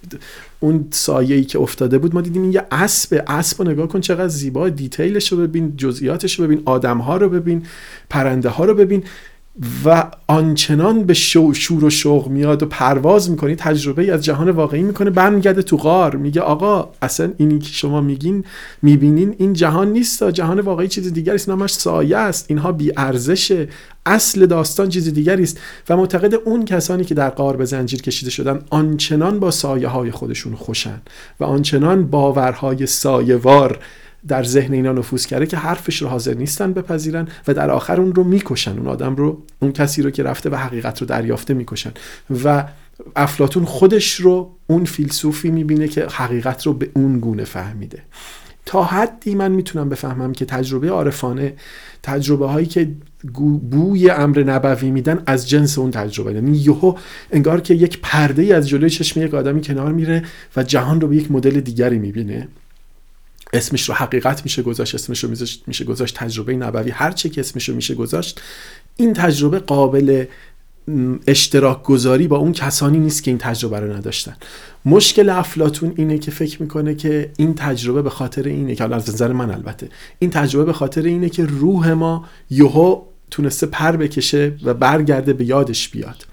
اون 0.60 0.88
سایه 0.92 1.36
ای 1.36 1.44
که 1.44 1.60
افتاده 1.60 1.98
بود 1.98 2.16
ما 2.16 2.22
دیدیم 2.22 2.42
این 2.42 2.54
یه 2.54 2.66
اسب 2.72 3.24
اسب 3.28 3.62
رو 3.62 3.72
نگاه 3.72 3.88
کن 3.88 4.02
چقدر 4.02 4.28
زیبا 4.28 4.70
دیتیلش 4.70 5.32
رو 5.32 5.38
ببین 5.38 5.74
جزئیاتش 5.78 6.40
رو 6.40 6.46
ببین 6.46 6.62
آدم 6.66 6.98
ها 6.98 7.18
رو 7.18 7.30
ببین 7.30 7.66
پرنده 8.10 8.50
ها 8.50 8.66
رو 8.66 8.74
ببین. 8.74 9.04
و 9.86 10.12
آنچنان 10.28 11.04
به 11.04 11.14
شور 11.14 11.86
و 11.86 11.90
شوق 11.90 12.28
میاد 12.28 12.64
و 12.64 12.66
پرواز 12.66 13.30
می‌کنی 13.30 13.56
تجربه 13.56 14.02
ای 14.02 14.12
از 14.12 14.26
جهان 14.26 14.50
واقعی 14.50 14.84
می‌کنه. 14.84 15.10
برمیگرده 15.10 15.62
تو 15.62 15.78
غار 15.78 16.16
میگه 16.16 16.42
آقا 16.42 16.90
اصلا 17.02 17.32
اینی 17.38 17.60
که 17.60 17.70
شما 17.70 18.02
میگین 18.02 18.44
می‌بینین 18.82 19.36
این 19.38 19.54
جهان 19.54 19.92
نیست 19.92 20.32
جهان 20.32 20.60
واقعی 20.60 20.88
چیز 20.88 21.14
دیگری 21.14 21.36
است. 21.36 21.50
نامش 21.50 21.74
سایه 21.74 22.18
است. 22.18 22.46
اینها 22.50 22.72
بی 22.72 22.92
ارزشه. 22.98 23.68
اصل 24.06 24.46
داستان 24.46 24.90
چیز 24.90 25.14
دیگری 25.14 25.44
است. 25.44 25.60
و 25.90 25.98
معتقد 25.98 26.34
اون 26.46 26.66
کسانی 26.66 27.04
که 27.04 27.16
در 27.16 27.30
قار 27.30 27.58
به 27.58 27.66
زنجیر 27.66 28.02
کشیده 28.02 28.32
شدن 28.32 28.60
آنچنان 28.70 29.40
با 29.40 29.52
سایه 29.52 29.88
های 29.88 30.12
خودشون 30.12 30.56
خوشن 30.56 31.02
و 31.40 31.44
آنچنان 31.44 32.08
باورهای 32.08 32.86
سایهوار 32.86 33.80
در 34.28 34.44
ذهن 34.44 34.74
اینا 34.74 34.92
نفوذ 34.92 35.26
کرده 35.26 35.46
که 35.46 35.58
حرفش 35.58 36.02
رو 36.02 36.08
حاضر 36.08 36.34
نیستن 36.34 36.74
بپذیرن 36.74 37.28
و 37.48 37.54
در 37.54 37.72
آخر 37.72 38.02
اون 38.02 38.16
رو 38.16 38.24
می‌کشن. 38.24 38.78
اون 38.78 38.88
آدم 38.88 39.16
رو 39.16 39.44
اون 39.60 39.72
کسی 39.72 40.02
رو 40.02 40.10
که 40.10 40.24
رفته 40.24 40.50
و 40.50 40.56
حقیقت 40.56 41.02
رو 41.02 41.08
دریافته 41.08 41.54
می‌کشن. 41.54 41.92
و 42.44 42.66
افلاتون 43.16 43.66
خودش 43.66 44.16
رو 44.16 44.56
اون 44.68 44.86
فیلسوفی 44.86 45.52
می‌بینه 45.52 45.88
که 45.88 46.06
حقیقت 46.06 46.66
رو 46.66 46.74
به 46.74 46.90
اون 46.94 47.20
گونه 47.20 47.44
فهمیده. 47.44 48.00
تا 48.66 48.84
حدی 48.84 49.36
من 49.36 49.52
می‌تونم 49.52 49.90
بفهمم 49.90 50.34
که 50.34 50.46
تجربه 50.46 50.90
عارفانه 50.90 51.54
تجربه 52.04 52.48
هایی 52.48 52.66
که 52.66 52.92
بوی 53.72 54.10
امر 54.10 54.44
نبوی 54.44 54.92
میدن 54.92 55.24
از 55.26 55.50
جنس 55.50 55.78
اون 55.78 55.92
تجربه. 55.92 56.34
یعنی 56.34 56.58
یهو 56.58 56.96
انگار 57.32 57.62
که 57.62 57.74
یک 57.74 58.00
پرده 58.02 58.56
از 58.56 58.70
جلوی 58.70 58.90
چشم 58.90 59.22
یک 59.22 59.34
آدمی 59.34 59.62
کنار 59.62 59.92
میره 59.92 60.24
و 60.56 60.64
جهان 60.64 61.02
رو 61.02 61.08
به 61.08 61.16
یک 61.16 61.32
مدل 61.32 61.60
دیگری 61.60 62.00
می‌بینه. 62.00 62.48
اسمش 63.54 63.90
رو 63.90 63.96
حقیقت 63.96 64.44
میشه 64.44 64.62
گذاشت 64.62 64.96
اسمش 64.96 65.24
رو 65.24 65.30
میشه 65.68 65.86
گذاشت 65.86 66.16
تجربه 66.16 66.56
نبوی. 66.56 66.92
هر 66.92 67.12
چه 67.12 67.30
که 67.30 67.42
اسمش 67.42 67.70
رو 67.70 67.76
میشه 67.76 67.96
گذاشت 67.96 68.42
این 68.96 69.14
تجربه 69.14 69.60
قابل 69.60 70.26
اشتراک 71.28 71.84
گذاری 71.84 72.28
با 72.28 72.38
اون 72.38 72.52
کسانی 72.52 73.00
نیست 73.00 73.24
که 73.24 73.32
این 73.32 73.38
تجربه 73.38 73.80
رو 73.80 73.94
نداشتن. 73.94 74.36
مشکل 74.86 75.30
افلاتون 75.30 75.94
اینه 75.96 76.18
که 76.18 76.32
فکر 76.32 76.62
می‌کنه 76.62 76.96
که 76.96 77.32
این 77.38 77.56
تجربه 77.56 78.02
به 78.02 78.10
خاطر 78.10 78.44
اینه 78.44 78.76
که 78.76 78.84
از 78.84 79.10
نظر 79.10 79.32
من 79.32 79.52
البته. 79.52 79.90
این 80.20 80.30
تجربه 80.30 80.66
به 80.66 80.74
خاطر 80.74 81.02
اینه 81.02 81.30
که 81.30 81.46
روح 81.46 81.92
ما 81.92 82.26
یهو 82.50 83.02
تونسته 83.32 83.68
پر 83.68 83.92
بکشه 83.92 84.54
و 84.64 84.74
برگرده 84.74 85.34
به 85.34 85.46
یادش 85.46 85.90
بیاد. 85.90 86.26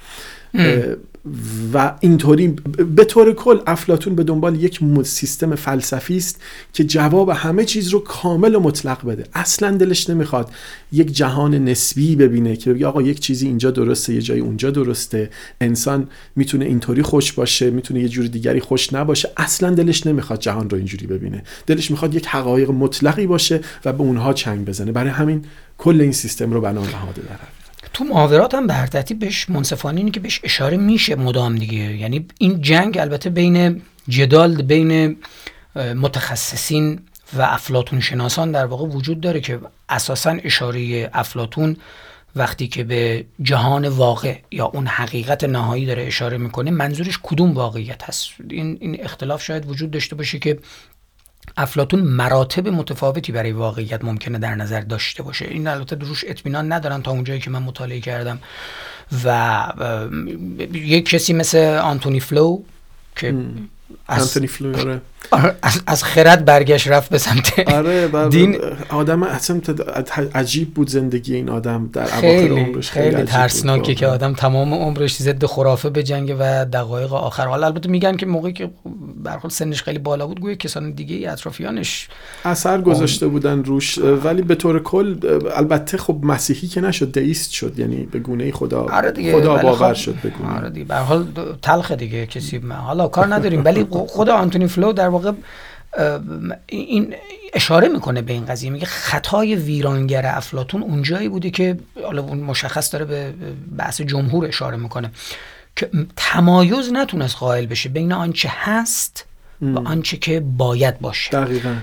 و 1.75 1.95
اینطوری 2.01 2.49
به 2.97 3.05
طور 3.05 3.33
کل 3.33 3.59
افلاتون 3.67 4.15
به 4.15 4.25
دنبال 4.25 4.63
یک 4.63 4.81
سیستم 5.05 5.55
فلسفی 5.55 6.17
است 6.17 6.43
که 6.73 6.85
جواب 6.85 7.31
همه 7.31 7.65
چیز 7.65 7.89
رو 7.89 7.99
کامل 7.99 8.55
و 8.55 8.61
مطلق 8.61 9.07
بده. 9.07 9.25
اصلا 9.35 9.71
دلش 9.71 10.11
نمی‌خواد 10.11 10.51
یک 10.93 11.13
جهان 11.13 11.55
نسبی 11.55 12.17
ببینه 12.17 12.57
که 12.57 12.73
بگه 12.73 12.87
آقا 12.87 13.03
یک 13.03 13.21
چیزی 13.21 13.47
اینجا 13.47 13.71
درسته 13.71 14.15
یه 14.15 14.23
جایی 14.23 14.41
اونجا 14.41 14.71
درسته. 14.71 15.31
انسان 15.61 16.09
می‌تونه 16.37 16.65
اینطوری 16.65 17.03
خوش 17.03 17.33
باشه 17.33 17.71
می‌تونه 17.71 18.01
یه 18.01 18.09
جور 18.09 18.27
دیگری 18.27 18.61
خوش 18.61 18.93
نباشه. 18.93 19.31
اصلا 19.37 19.71
دلش 19.71 20.07
نمی‌خواد 20.07 20.41
جهان 20.41 20.71
رو 20.71 20.77
اینجوری 20.77 21.07
ببینه. 21.07 21.43
دلش 21.67 21.91
می‌خواد 21.91 22.15
یک 22.15 22.27
حقایق 22.27 22.71
مطلقی 22.71 23.27
باشه 23.27 23.61
و 23.85 23.93
به 23.93 24.03
اونها 24.03 24.33
چنگ 24.33 24.65
بزنه. 24.65 24.93
برای 24.93 25.11
همین 25.11 25.45
کل 25.79 26.01
این 26.01 26.13
سیستم 26.13 26.53
رو 26.53 26.61
بنا 26.61 26.81
نهاده 26.81 27.23
در 27.23 27.58
تو 27.93 28.05
محاورات 28.05 28.55
هم 28.55 28.67
به 28.67 28.87
ترتیب 28.87 29.19
بهش 29.19 29.51
منصفانه 29.51 29.99
اینه 29.99 30.11
که 30.11 30.21
بهش 30.21 30.41
اشاره 30.45 30.77
میشه 30.77 31.15
مدام 31.15 31.57
دیگه. 31.57 31.97
یعنی 31.97 32.27
این 32.39 32.63
جنگ 32.63 32.99
البته 32.99 33.31
بین 33.31 33.83
جدال 34.09 34.63
بین 34.63 35.17
متخصصین 35.77 37.01
و 37.33 37.43
افلاتون 37.43 38.01
شناسان 38.01 38.53
در 38.53 38.67
واقع 38.67 38.87
وجود 38.87 39.21
داره 39.21 39.41
که 39.41 39.61
اساسا 39.89 40.31
اشاره 40.31 41.11
افلاتون 41.13 41.77
وقتی 42.37 42.69
که 42.69 42.85
به 42.85 43.25
جهان 43.43 43.89
واقع 43.89 44.39
یا 44.51 44.65
اون 44.67 44.87
حقیقت 44.87 45.45
نهایی 45.45 45.87
داره 45.87 46.07
اشاره 46.07 46.39
می‌کنه 46.39 46.71
منظورش 46.71 47.19
کدوم 47.23 47.53
واقعیت 47.53 48.03
هست؟ 48.03 48.31
این, 48.51 48.79
این 48.81 49.05
اختلاف 49.05 49.43
شاید 49.43 49.67
وجود 49.71 49.91
داشته 49.91 50.17
باشه 50.17 50.39
که 50.39 50.59
افلاتون 51.57 52.01
مراتب 52.01 52.69
متفاوتی 52.69 53.33
برای 53.33 53.53
واقعیت 53.53 54.05
ممکنه 54.05 54.39
در 54.39 54.55
نظر 54.55 54.81
داشته 54.81 55.23
باشه. 55.23 55.45
این 55.45 55.67
البته 55.67 55.97
روش 55.97 56.25
اطمینان 56.29 56.73
ندارن 56.73 57.03
تا 57.03 57.11
اونجایی 57.11 57.41
که 57.41 57.51
من 57.51 57.63
مطالعه 57.63 58.01
کردم. 58.01 58.39
و 59.25 59.73
یک 60.73 61.09
کسی 61.09 61.33
مثل 61.33 61.59
آنتونی 61.59 62.21
فلو 62.21 62.63
که 63.17 63.35
از 64.09 64.39
آره. 64.39 64.81
آره، 64.81 65.01
از, 65.87 66.05
خرد 66.05 66.45
برگشت 66.45 66.89
رفت 66.89 67.11
به 67.11 67.19
سمت 67.19 67.69
آره 67.69 68.09
دین. 68.29 68.59
آدم 68.89 69.23
اصلا 69.23 69.61
عجیب 70.35 70.75
بود 70.75 70.89
زندگی 70.89 71.35
این 71.35 71.49
آدم 71.49 71.91
در 71.93 72.05
خیلی 72.05 72.61
عمرش 72.61 72.91
خیلی, 72.91 73.17
خیلی 73.17 73.23
ترسناکه 73.23 73.95
که 73.95 74.07
آدم 74.07 74.33
تمام 74.33 74.75
عمرش 74.75 75.17
ضد 75.17 75.45
خرافه 75.45 75.91
به 75.91 76.03
جنگ 76.03 76.37
و 76.39 76.65
دقایق 76.65 77.13
آخر. 77.13 77.47
حالا 77.47 77.67
البته 77.67 77.89
میگن 77.89 78.17
که 78.17 78.27
موقعی 78.27 78.53
که 78.53 78.71
برخورد 79.17 79.55
سنش 79.55 79.83
خیلی 79.83 79.99
بالا 79.99 80.27
بود 80.27 80.41
گویا 80.41 80.55
کسان 80.55 80.91
دیگه 80.91 81.33
اطرافیانش 81.33 82.09
اثر 82.45 82.81
گذاشته 82.81 83.27
بودن 83.27 83.65
روش. 83.65 83.99
ولی 83.99 84.43
به 84.43 84.55
طور 84.55 84.83
کل 84.83 85.17
البته 85.57 85.99
خب 85.99 86.19
مسیحی 86.23 86.69
که 86.69 86.81
نشد 86.81 87.19
دیست 87.19 87.51
شد. 87.51 87.79
یعنی 87.79 87.97
به 87.97 88.19
گونه 88.19 88.53
خدا 88.53 88.87
آره 88.93 89.13
دیگه 89.13 89.41
خدا 89.41 89.57
باور 89.57 89.95
خب 89.95 90.01
شد 90.01 90.15
به 90.23 90.29
گونه. 90.29 90.57
آره 90.59 90.71
دیگه. 90.71 90.85
به 90.85 90.97
حال 90.97 91.27
تلخ 91.63 91.93
دیگه 91.93 92.27
کسی 92.27 92.61
حالا 92.87 93.09
کار 93.09 93.35
نداریم. 93.35 93.65
ولی 93.65 93.87
خود 93.91 94.29
آنتونی 94.29 94.67
فلو 94.67 94.93
در 94.93 95.08
واقع 95.09 95.33
این 96.67 97.15
اشاره 97.55 97.89
می‌کنه 97.89 98.23
به 98.23 98.33
این 98.33 98.45
قضیه. 98.45 98.71
میگه 98.71 98.87
خطای 98.87 99.55
ویرانگر 99.55 100.27
افلاتون 100.27 100.83
اونجایی 100.83 101.29
بوده 101.29 101.51
که 101.51 101.79
حالا 102.05 102.23
اون 102.23 102.39
مشخص 102.39 102.93
داره 102.93 103.05
به 103.05 103.33
بحث 103.79 104.01
جمهور 104.01 104.47
اشاره 104.47 104.77
می‌کنه 104.77 105.11
که 105.77 105.91
تمایز 106.17 106.93
نتونست 106.93 107.37
قائل 107.37 107.67
بشه 107.67 107.89
بین 107.89 108.13
آنچه 108.13 108.49
هست 108.53 109.25
و 109.63 109.79
آنچه 109.79 110.17
که 110.17 110.41
باید 110.41 111.01
باشه. 111.01 111.31
دقیقا. 111.31 111.75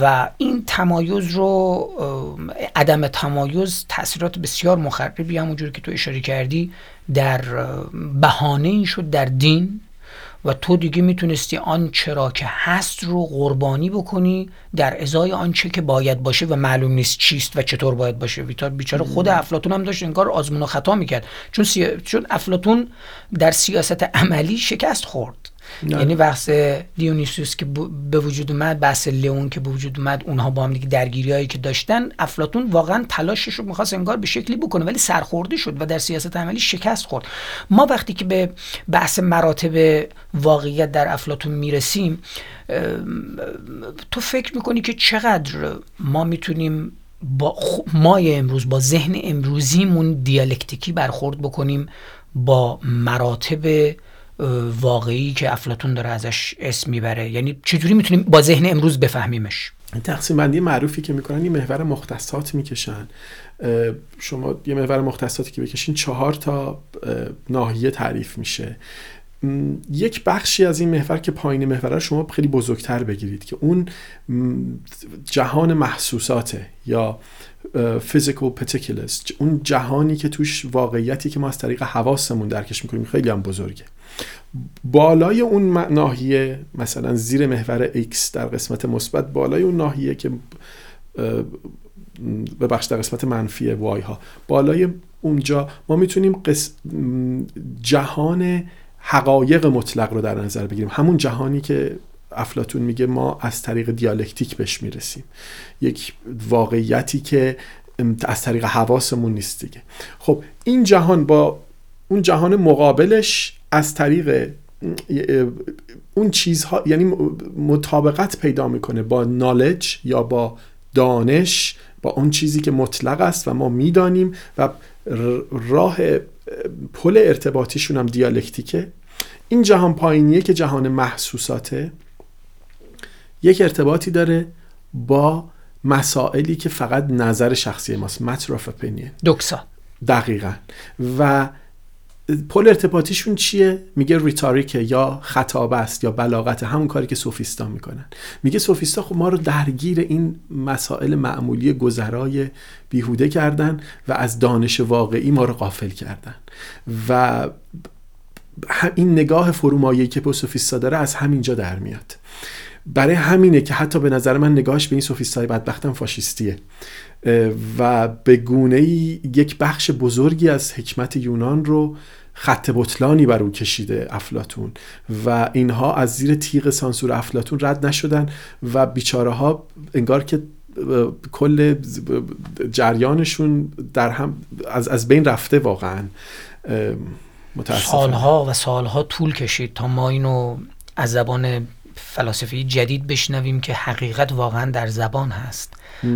و 0.00 0.30
این 0.36 0.64
تمایز 0.66 1.30
رو 1.30 1.88
عدم 2.76 3.08
تمایز 3.08 3.84
تاثیرات 3.88 4.38
بسیار 4.38 4.78
مخربی 4.78 5.38
همونجور 5.38 5.70
که 5.70 5.80
تو 5.80 5.90
اشاره 5.90 6.20
کردی 6.20 6.72
در 7.14 7.40
بهانه 8.20 8.68
این 8.68 8.84
شد 8.84 9.10
در 9.10 9.24
دین. 9.24 9.80
و 10.46 10.52
تو 10.52 10.76
دیگه 10.76 11.02
می‌تونستی 11.02 11.56
آن 11.56 11.90
چرا 11.90 12.30
که 12.30 12.44
هست 12.48 13.04
رو 13.04 13.26
قربانی 13.26 13.90
بکنی 13.90 14.50
در 14.76 15.02
ازای 15.02 15.32
آنچه 15.32 15.68
که 15.68 15.80
باید 15.80 16.22
باشه 16.22 16.46
و 16.46 16.56
معلوم 16.56 16.92
نیست 16.92 17.18
چیست 17.18 17.56
و 17.56 17.62
چطور 17.62 17.94
باید 17.94 18.18
باشه. 18.18 18.42
ویتار 18.42 18.70
بیچاره 18.70 19.04
خود 19.04 19.28
افلاتون 19.28 19.72
هم 19.72 19.84
داشت 19.84 20.02
انگار 20.02 20.30
آزمون 20.30 20.62
و 20.62 20.66
خطا 20.66 20.94
می‌کرد. 20.94 21.26
چون, 21.52 21.64
چون 22.04 22.26
افلاتون 22.30 22.88
در 23.38 23.50
سیاست 23.50 24.02
عملی 24.02 24.58
شکست 24.58 25.04
خورد. 25.04 25.50
نه. 25.82 25.98
یعنی 25.98 26.14
بحث 26.14 26.50
دیونیسوس 26.96 27.56
که 27.56 27.64
به 28.10 28.18
وجود 28.18 28.50
اومد 28.50 28.80
بحث 28.80 29.08
لئون 29.08 29.48
که 29.48 29.60
به 29.60 29.70
وجود 29.70 29.98
اومد 29.98 30.24
اونها 30.26 30.50
با 30.50 30.64
هم 30.64 30.72
دیگه 30.72 30.86
درگیری 30.86 31.32
هایی 31.32 31.46
که 31.46 31.58
داشتن 31.58 32.08
افلاتون 32.18 32.70
واقعا 32.70 33.04
تلاشش 33.08 33.54
رو 33.54 33.64
می‌خواست 33.64 33.94
انگار 33.94 34.16
به 34.16 34.26
شکلی 34.26 34.56
بکنه 34.56 34.84
ولی 34.84 34.98
سرخورده 34.98 35.56
شد 35.56 35.82
و 35.82 35.86
در 35.86 35.98
سیاست 35.98 36.36
عملی 36.36 36.60
شکست 36.60 37.06
خورد 37.06 37.24
ما 37.70 37.86
وقتی 37.90 38.12
که 38.12 38.24
به 38.24 38.50
بحث 38.90 39.18
مراتب 39.18 40.06
واقعیت 40.34 40.92
در 40.92 41.12
افلاتون 41.12 41.52
می‌رسیم 41.52 42.22
تو 44.10 44.20
فکر 44.20 44.54
می‌کنی 44.54 44.80
که 44.80 44.94
چقدر 44.94 45.76
ما 46.00 46.24
می‌تونیم 46.24 46.92
با 47.22 47.56
ما 47.92 48.16
امروز 48.16 48.68
با 48.68 48.80
ذهن 48.80 49.20
امروزیمون 49.24 50.12
دیالکتیکی 50.22 50.92
برخورد 50.92 51.38
بکنیم 51.38 51.86
با 52.34 52.78
مراتب 52.82 53.94
واقعی 54.80 55.32
که 55.32 55.52
افلاتون 55.52 55.94
داره 55.94 56.08
ازش 56.08 56.54
اسم 56.58 56.90
می‌بره. 56.90 57.30
یعنی 57.30 57.60
چجوری 57.64 57.94
می‌تونیم 57.94 58.22
با 58.22 58.42
ذهن 58.42 58.66
امروز 58.66 59.00
بفهمیمش؟ 59.00 59.72
تقسیم 60.04 60.36
بندی 60.36 60.60
معروفی 60.60 61.02
که 61.02 61.12
می‌کنن 61.12 61.42
این 61.42 61.52
محور 61.52 61.82
مختصات 61.82 62.54
می‌کشن. 62.54 63.08
شما 64.18 64.60
یه 64.66 64.74
محور 64.74 65.00
مختصاتی 65.00 65.50
که 65.50 65.62
بکشین 65.62 65.94
چهار 65.94 66.34
تا 66.34 66.82
ناحیه 67.48 67.90
تعریف 67.90 68.38
میشه. 68.38 68.76
یک 69.90 70.24
بخشی 70.24 70.64
از 70.64 70.80
این 70.80 70.88
محور 70.88 71.18
که 71.18 71.32
پایین 71.32 71.64
محور 71.64 71.98
شما 71.98 72.26
خیلی 72.26 72.48
بزرگتر 72.48 73.04
بگیرید 73.04 73.44
که 73.44 73.56
اون 73.60 73.88
جهان 75.24 75.74
محسوساته 75.74 76.66
یا 76.86 77.18
physical 78.12 78.60
particulars 78.60 79.32
اون 79.38 79.60
جهانی 79.62 80.16
که 80.16 80.28
توش 80.28 80.66
واقعیتی 80.72 81.30
که 81.30 81.40
ما 81.40 81.48
از 81.48 81.58
طریق 81.58 81.82
حواسمون 81.82 82.48
درکش 82.48 82.84
می‌کنیم 82.84 83.04
خیلی 83.04 83.30
هم 83.30 83.42
بزرگه. 83.42 83.84
بالای 84.84 85.40
اون 85.40 85.78
ناحیه 85.78 86.58
مثلا 86.74 87.14
زیر 87.14 87.46
محور 87.46 87.88
X 87.88 88.16
در 88.32 88.46
قسمت 88.46 88.84
مثبت 88.84 89.32
بالای 89.32 89.62
اون 89.62 89.76
ناحیه 89.76 90.14
که 90.14 90.30
به 92.58 92.66
بخش 92.66 92.86
در 92.86 92.96
قسمت 92.96 93.24
منفی 93.24 93.72
وای 93.72 94.00
ها 94.00 94.20
بالای 94.48 94.88
اونجا 95.20 95.68
ما 95.88 95.96
می‌تونیم 95.96 96.42
جهان 97.82 98.64
حقایق 99.08 99.66
مطلق 99.66 100.12
رو 100.12 100.20
در 100.20 100.34
نظر 100.34 100.66
بگیریم. 100.66 100.88
همون 100.92 101.16
جهانی 101.16 101.60
که 101.60 101.96
افلاتون 102.32 102.82
میگه 102.82 103.06
ما 103.06 103.38
از 103.40 103.62
طریق 103.62 103.90
دیالکتیک 103.90 104.56
بهش 104.56 104.82
می‌رسیم. 104.82 105.24
یک 105.80 106.12
واقعیتی 106.48 107.20
که 107.20 107.56
از 108.24 108.42
طریق 108.42 108.64
حواسمون 108.64 109.34
نیست 109.34 109.60
دیگه. 109.60 109.82
خب 110.18 110.42
این 110.64 110.84
جهان 110.84 111.26
با 111.26 111.58
اون 112.08 112.22
جهان 112.22 112.56
مقابلش 112.56 113.56
از 113.70 113.94
طریق 113.94 114.50
اون 116.14 116.30
چیزها 116.30 116.82
یعنی 116.86 117.04
مطابقت 117.56 118.38
پیدا 118.38 118.68
می‌کنه 118.68 119.02
با 119.02 119.24
نالج 119.24 119.98
یا 120.04 120.22
با 120.22 120.58
دانش 120.94 121.76
با 122.02 122.10
اون 122.10 122.30
چیزی 122.30 122.60
که 122.60 122.70
مطلق 122.70 123.20
است 123.20 123.48
و 123.48 123.54
ما 123.54 123.68
می‌دانیم 123.68 124.34
و 124.58 124.68
راه 125.68 125.96
پل 126.92 127.22
ارتباطیشون 127.26 127.96
هم 127.96 128.06
دیالکتیکه. 128.06 128.92
این 129.48 129.62
جهان 129.62 129.94
پایینیه 129.94 130.42
که 130.42 130.54
جهان 130.54 130.88
محسوساته. 130.88 131.92
یک 133.42 133.60
ارتباطی 133.60 134.10
داره 134.10 134.46
با 134.94 135.48
مسائلی 135.84 136.56
که 136.56 136.68
فقط 136.68 137.10
نظر 137.10 137.54
شخصی 137.54 137.96
ماست. 137.96 138.22
Matter 138.22 138.50
of 138.50 138.68
opinion. 138.68 139.08
دوکسا 139.24 139.64
دقیقا. 140.08 140.52
و 141.18 141.48
پل 142.48 142.68
ارتباطیشون 142.68 143.34
چیه؟ 143.34 143.82
میگه 143.96 144.18
ریتاریکه 144.18 144.82
یا 144.82 145.18
خطاب 145.22 145.72
است 145.72 146.04
یا 146.04 146.10
بلاغت 146.10 146.62
همون 146.62 146.88
کاری 146.88 147.06
که 147.06 147.14
سوفیستا 147.14 147.68
می‌کنن. 147.68 148.04
میگه 148.42 148.58
سوفیستا 148.58 149.02
خب 149.02 149.16
ما 149.16 149.28
رو 149.28 149.38
درگیر 149.38 150.00
این 150.00 150.36
مسائل 150.50 151.14
معمولی 151.14 151.72
گذرای 151.72 152.48
بیهوده 152.90 153.28
کردن 153.28 153.80
و 154.08 154.12
از 154.12 154.38
دانش 154.38 154.80
واقعی 154.80 155.30
ما 155.30 155.44
رو 155.44 155.54
قافل 155.54 155.88
کردن. 155.88 156.34
و 157.08 157.48
این 158.94 159.12
نگاه 159.12 159.50
فرومایه‌ای 159.50 160.08
که 160.08 160.32
سوفیستا 160.32 160.78
داره 160.78 160.96
از 160.96 161.14
همینجا 161.14 161.54
در 161.54 161.78
میاد. 161.78 162.16
برای 162.86 163.14
همینه 163.14 163.60
که 163.60 163.74
حتی 163.74 163.98
به 163.98 164.10
نظر 164.10 164.38
من 164.38 164.52
نگاهش 164.52 164.88
به 164.88 164.94
این 164.94 165.00
سوفیستای 165.00 165.46
بدبختم 165.46 165.92
فاشیستیه. 165.92 166.56
و 167.78 168.08
به 168.08 168.36
گونه 168.36 168.76
ای 168.76 169.20
یک 169.34 169.58
بخش 169.58 169.90
بزرگی 169.90 170.48
از 170.48 170.72
حکمت 170.72 171.16
یونان 171.16 171.64
رو 171.64 171.96
خط 172.32 172.70
بطلانی 172.74 173.26
بر 173.26 173.42
او 173.42 173.50
کشیده 173.50 174.06
افلاتون. 174.10 174.72
و 175.26 175.50
اینها 175.52 175.94
از 175.94 176.16
زیر 176.16 176.34
تیغ 176.34 176.70
سانسور 176.70 177.12
افلاتون 177.12 177.58
رد 177.62 177.86
نشدن 177.86 178.28
و 178.72 178.86
بیچاره 178.86 179.30
ها 179.30 179.66
انگار 179.94 180.24
که 180.24 180.42
کل 181.32 181.74
جریانشون 182.70 183.72
در 183.94 184.10
هم 184.10 184.36
از, 184.70 184.88
از 184.88 185.08
بین 185.08 185.24
رفته 185.24 185.58
واقعا. 185.58 186.04
سالها 187.72 188.44
و 188.44 188.52
سالها 188.52 189.02
طول 189.02 189.32
کشید 189.32 189.74
تا 189.74 189.86
ما 189.86 190.08
اینو 190.08 190.56
از 190.96 191.10
زبان 191.10 191.66
فلاسفه 191.96 192.62
جدید 192.62 193.06
بشنویم 193.06 193.60
که 193.60 193.74
حقیقت 193.74 194.32
واقعا 194.32 194.70
در 194.70 194.86
زبان 194.86 195.30
هست. 195.30 195.74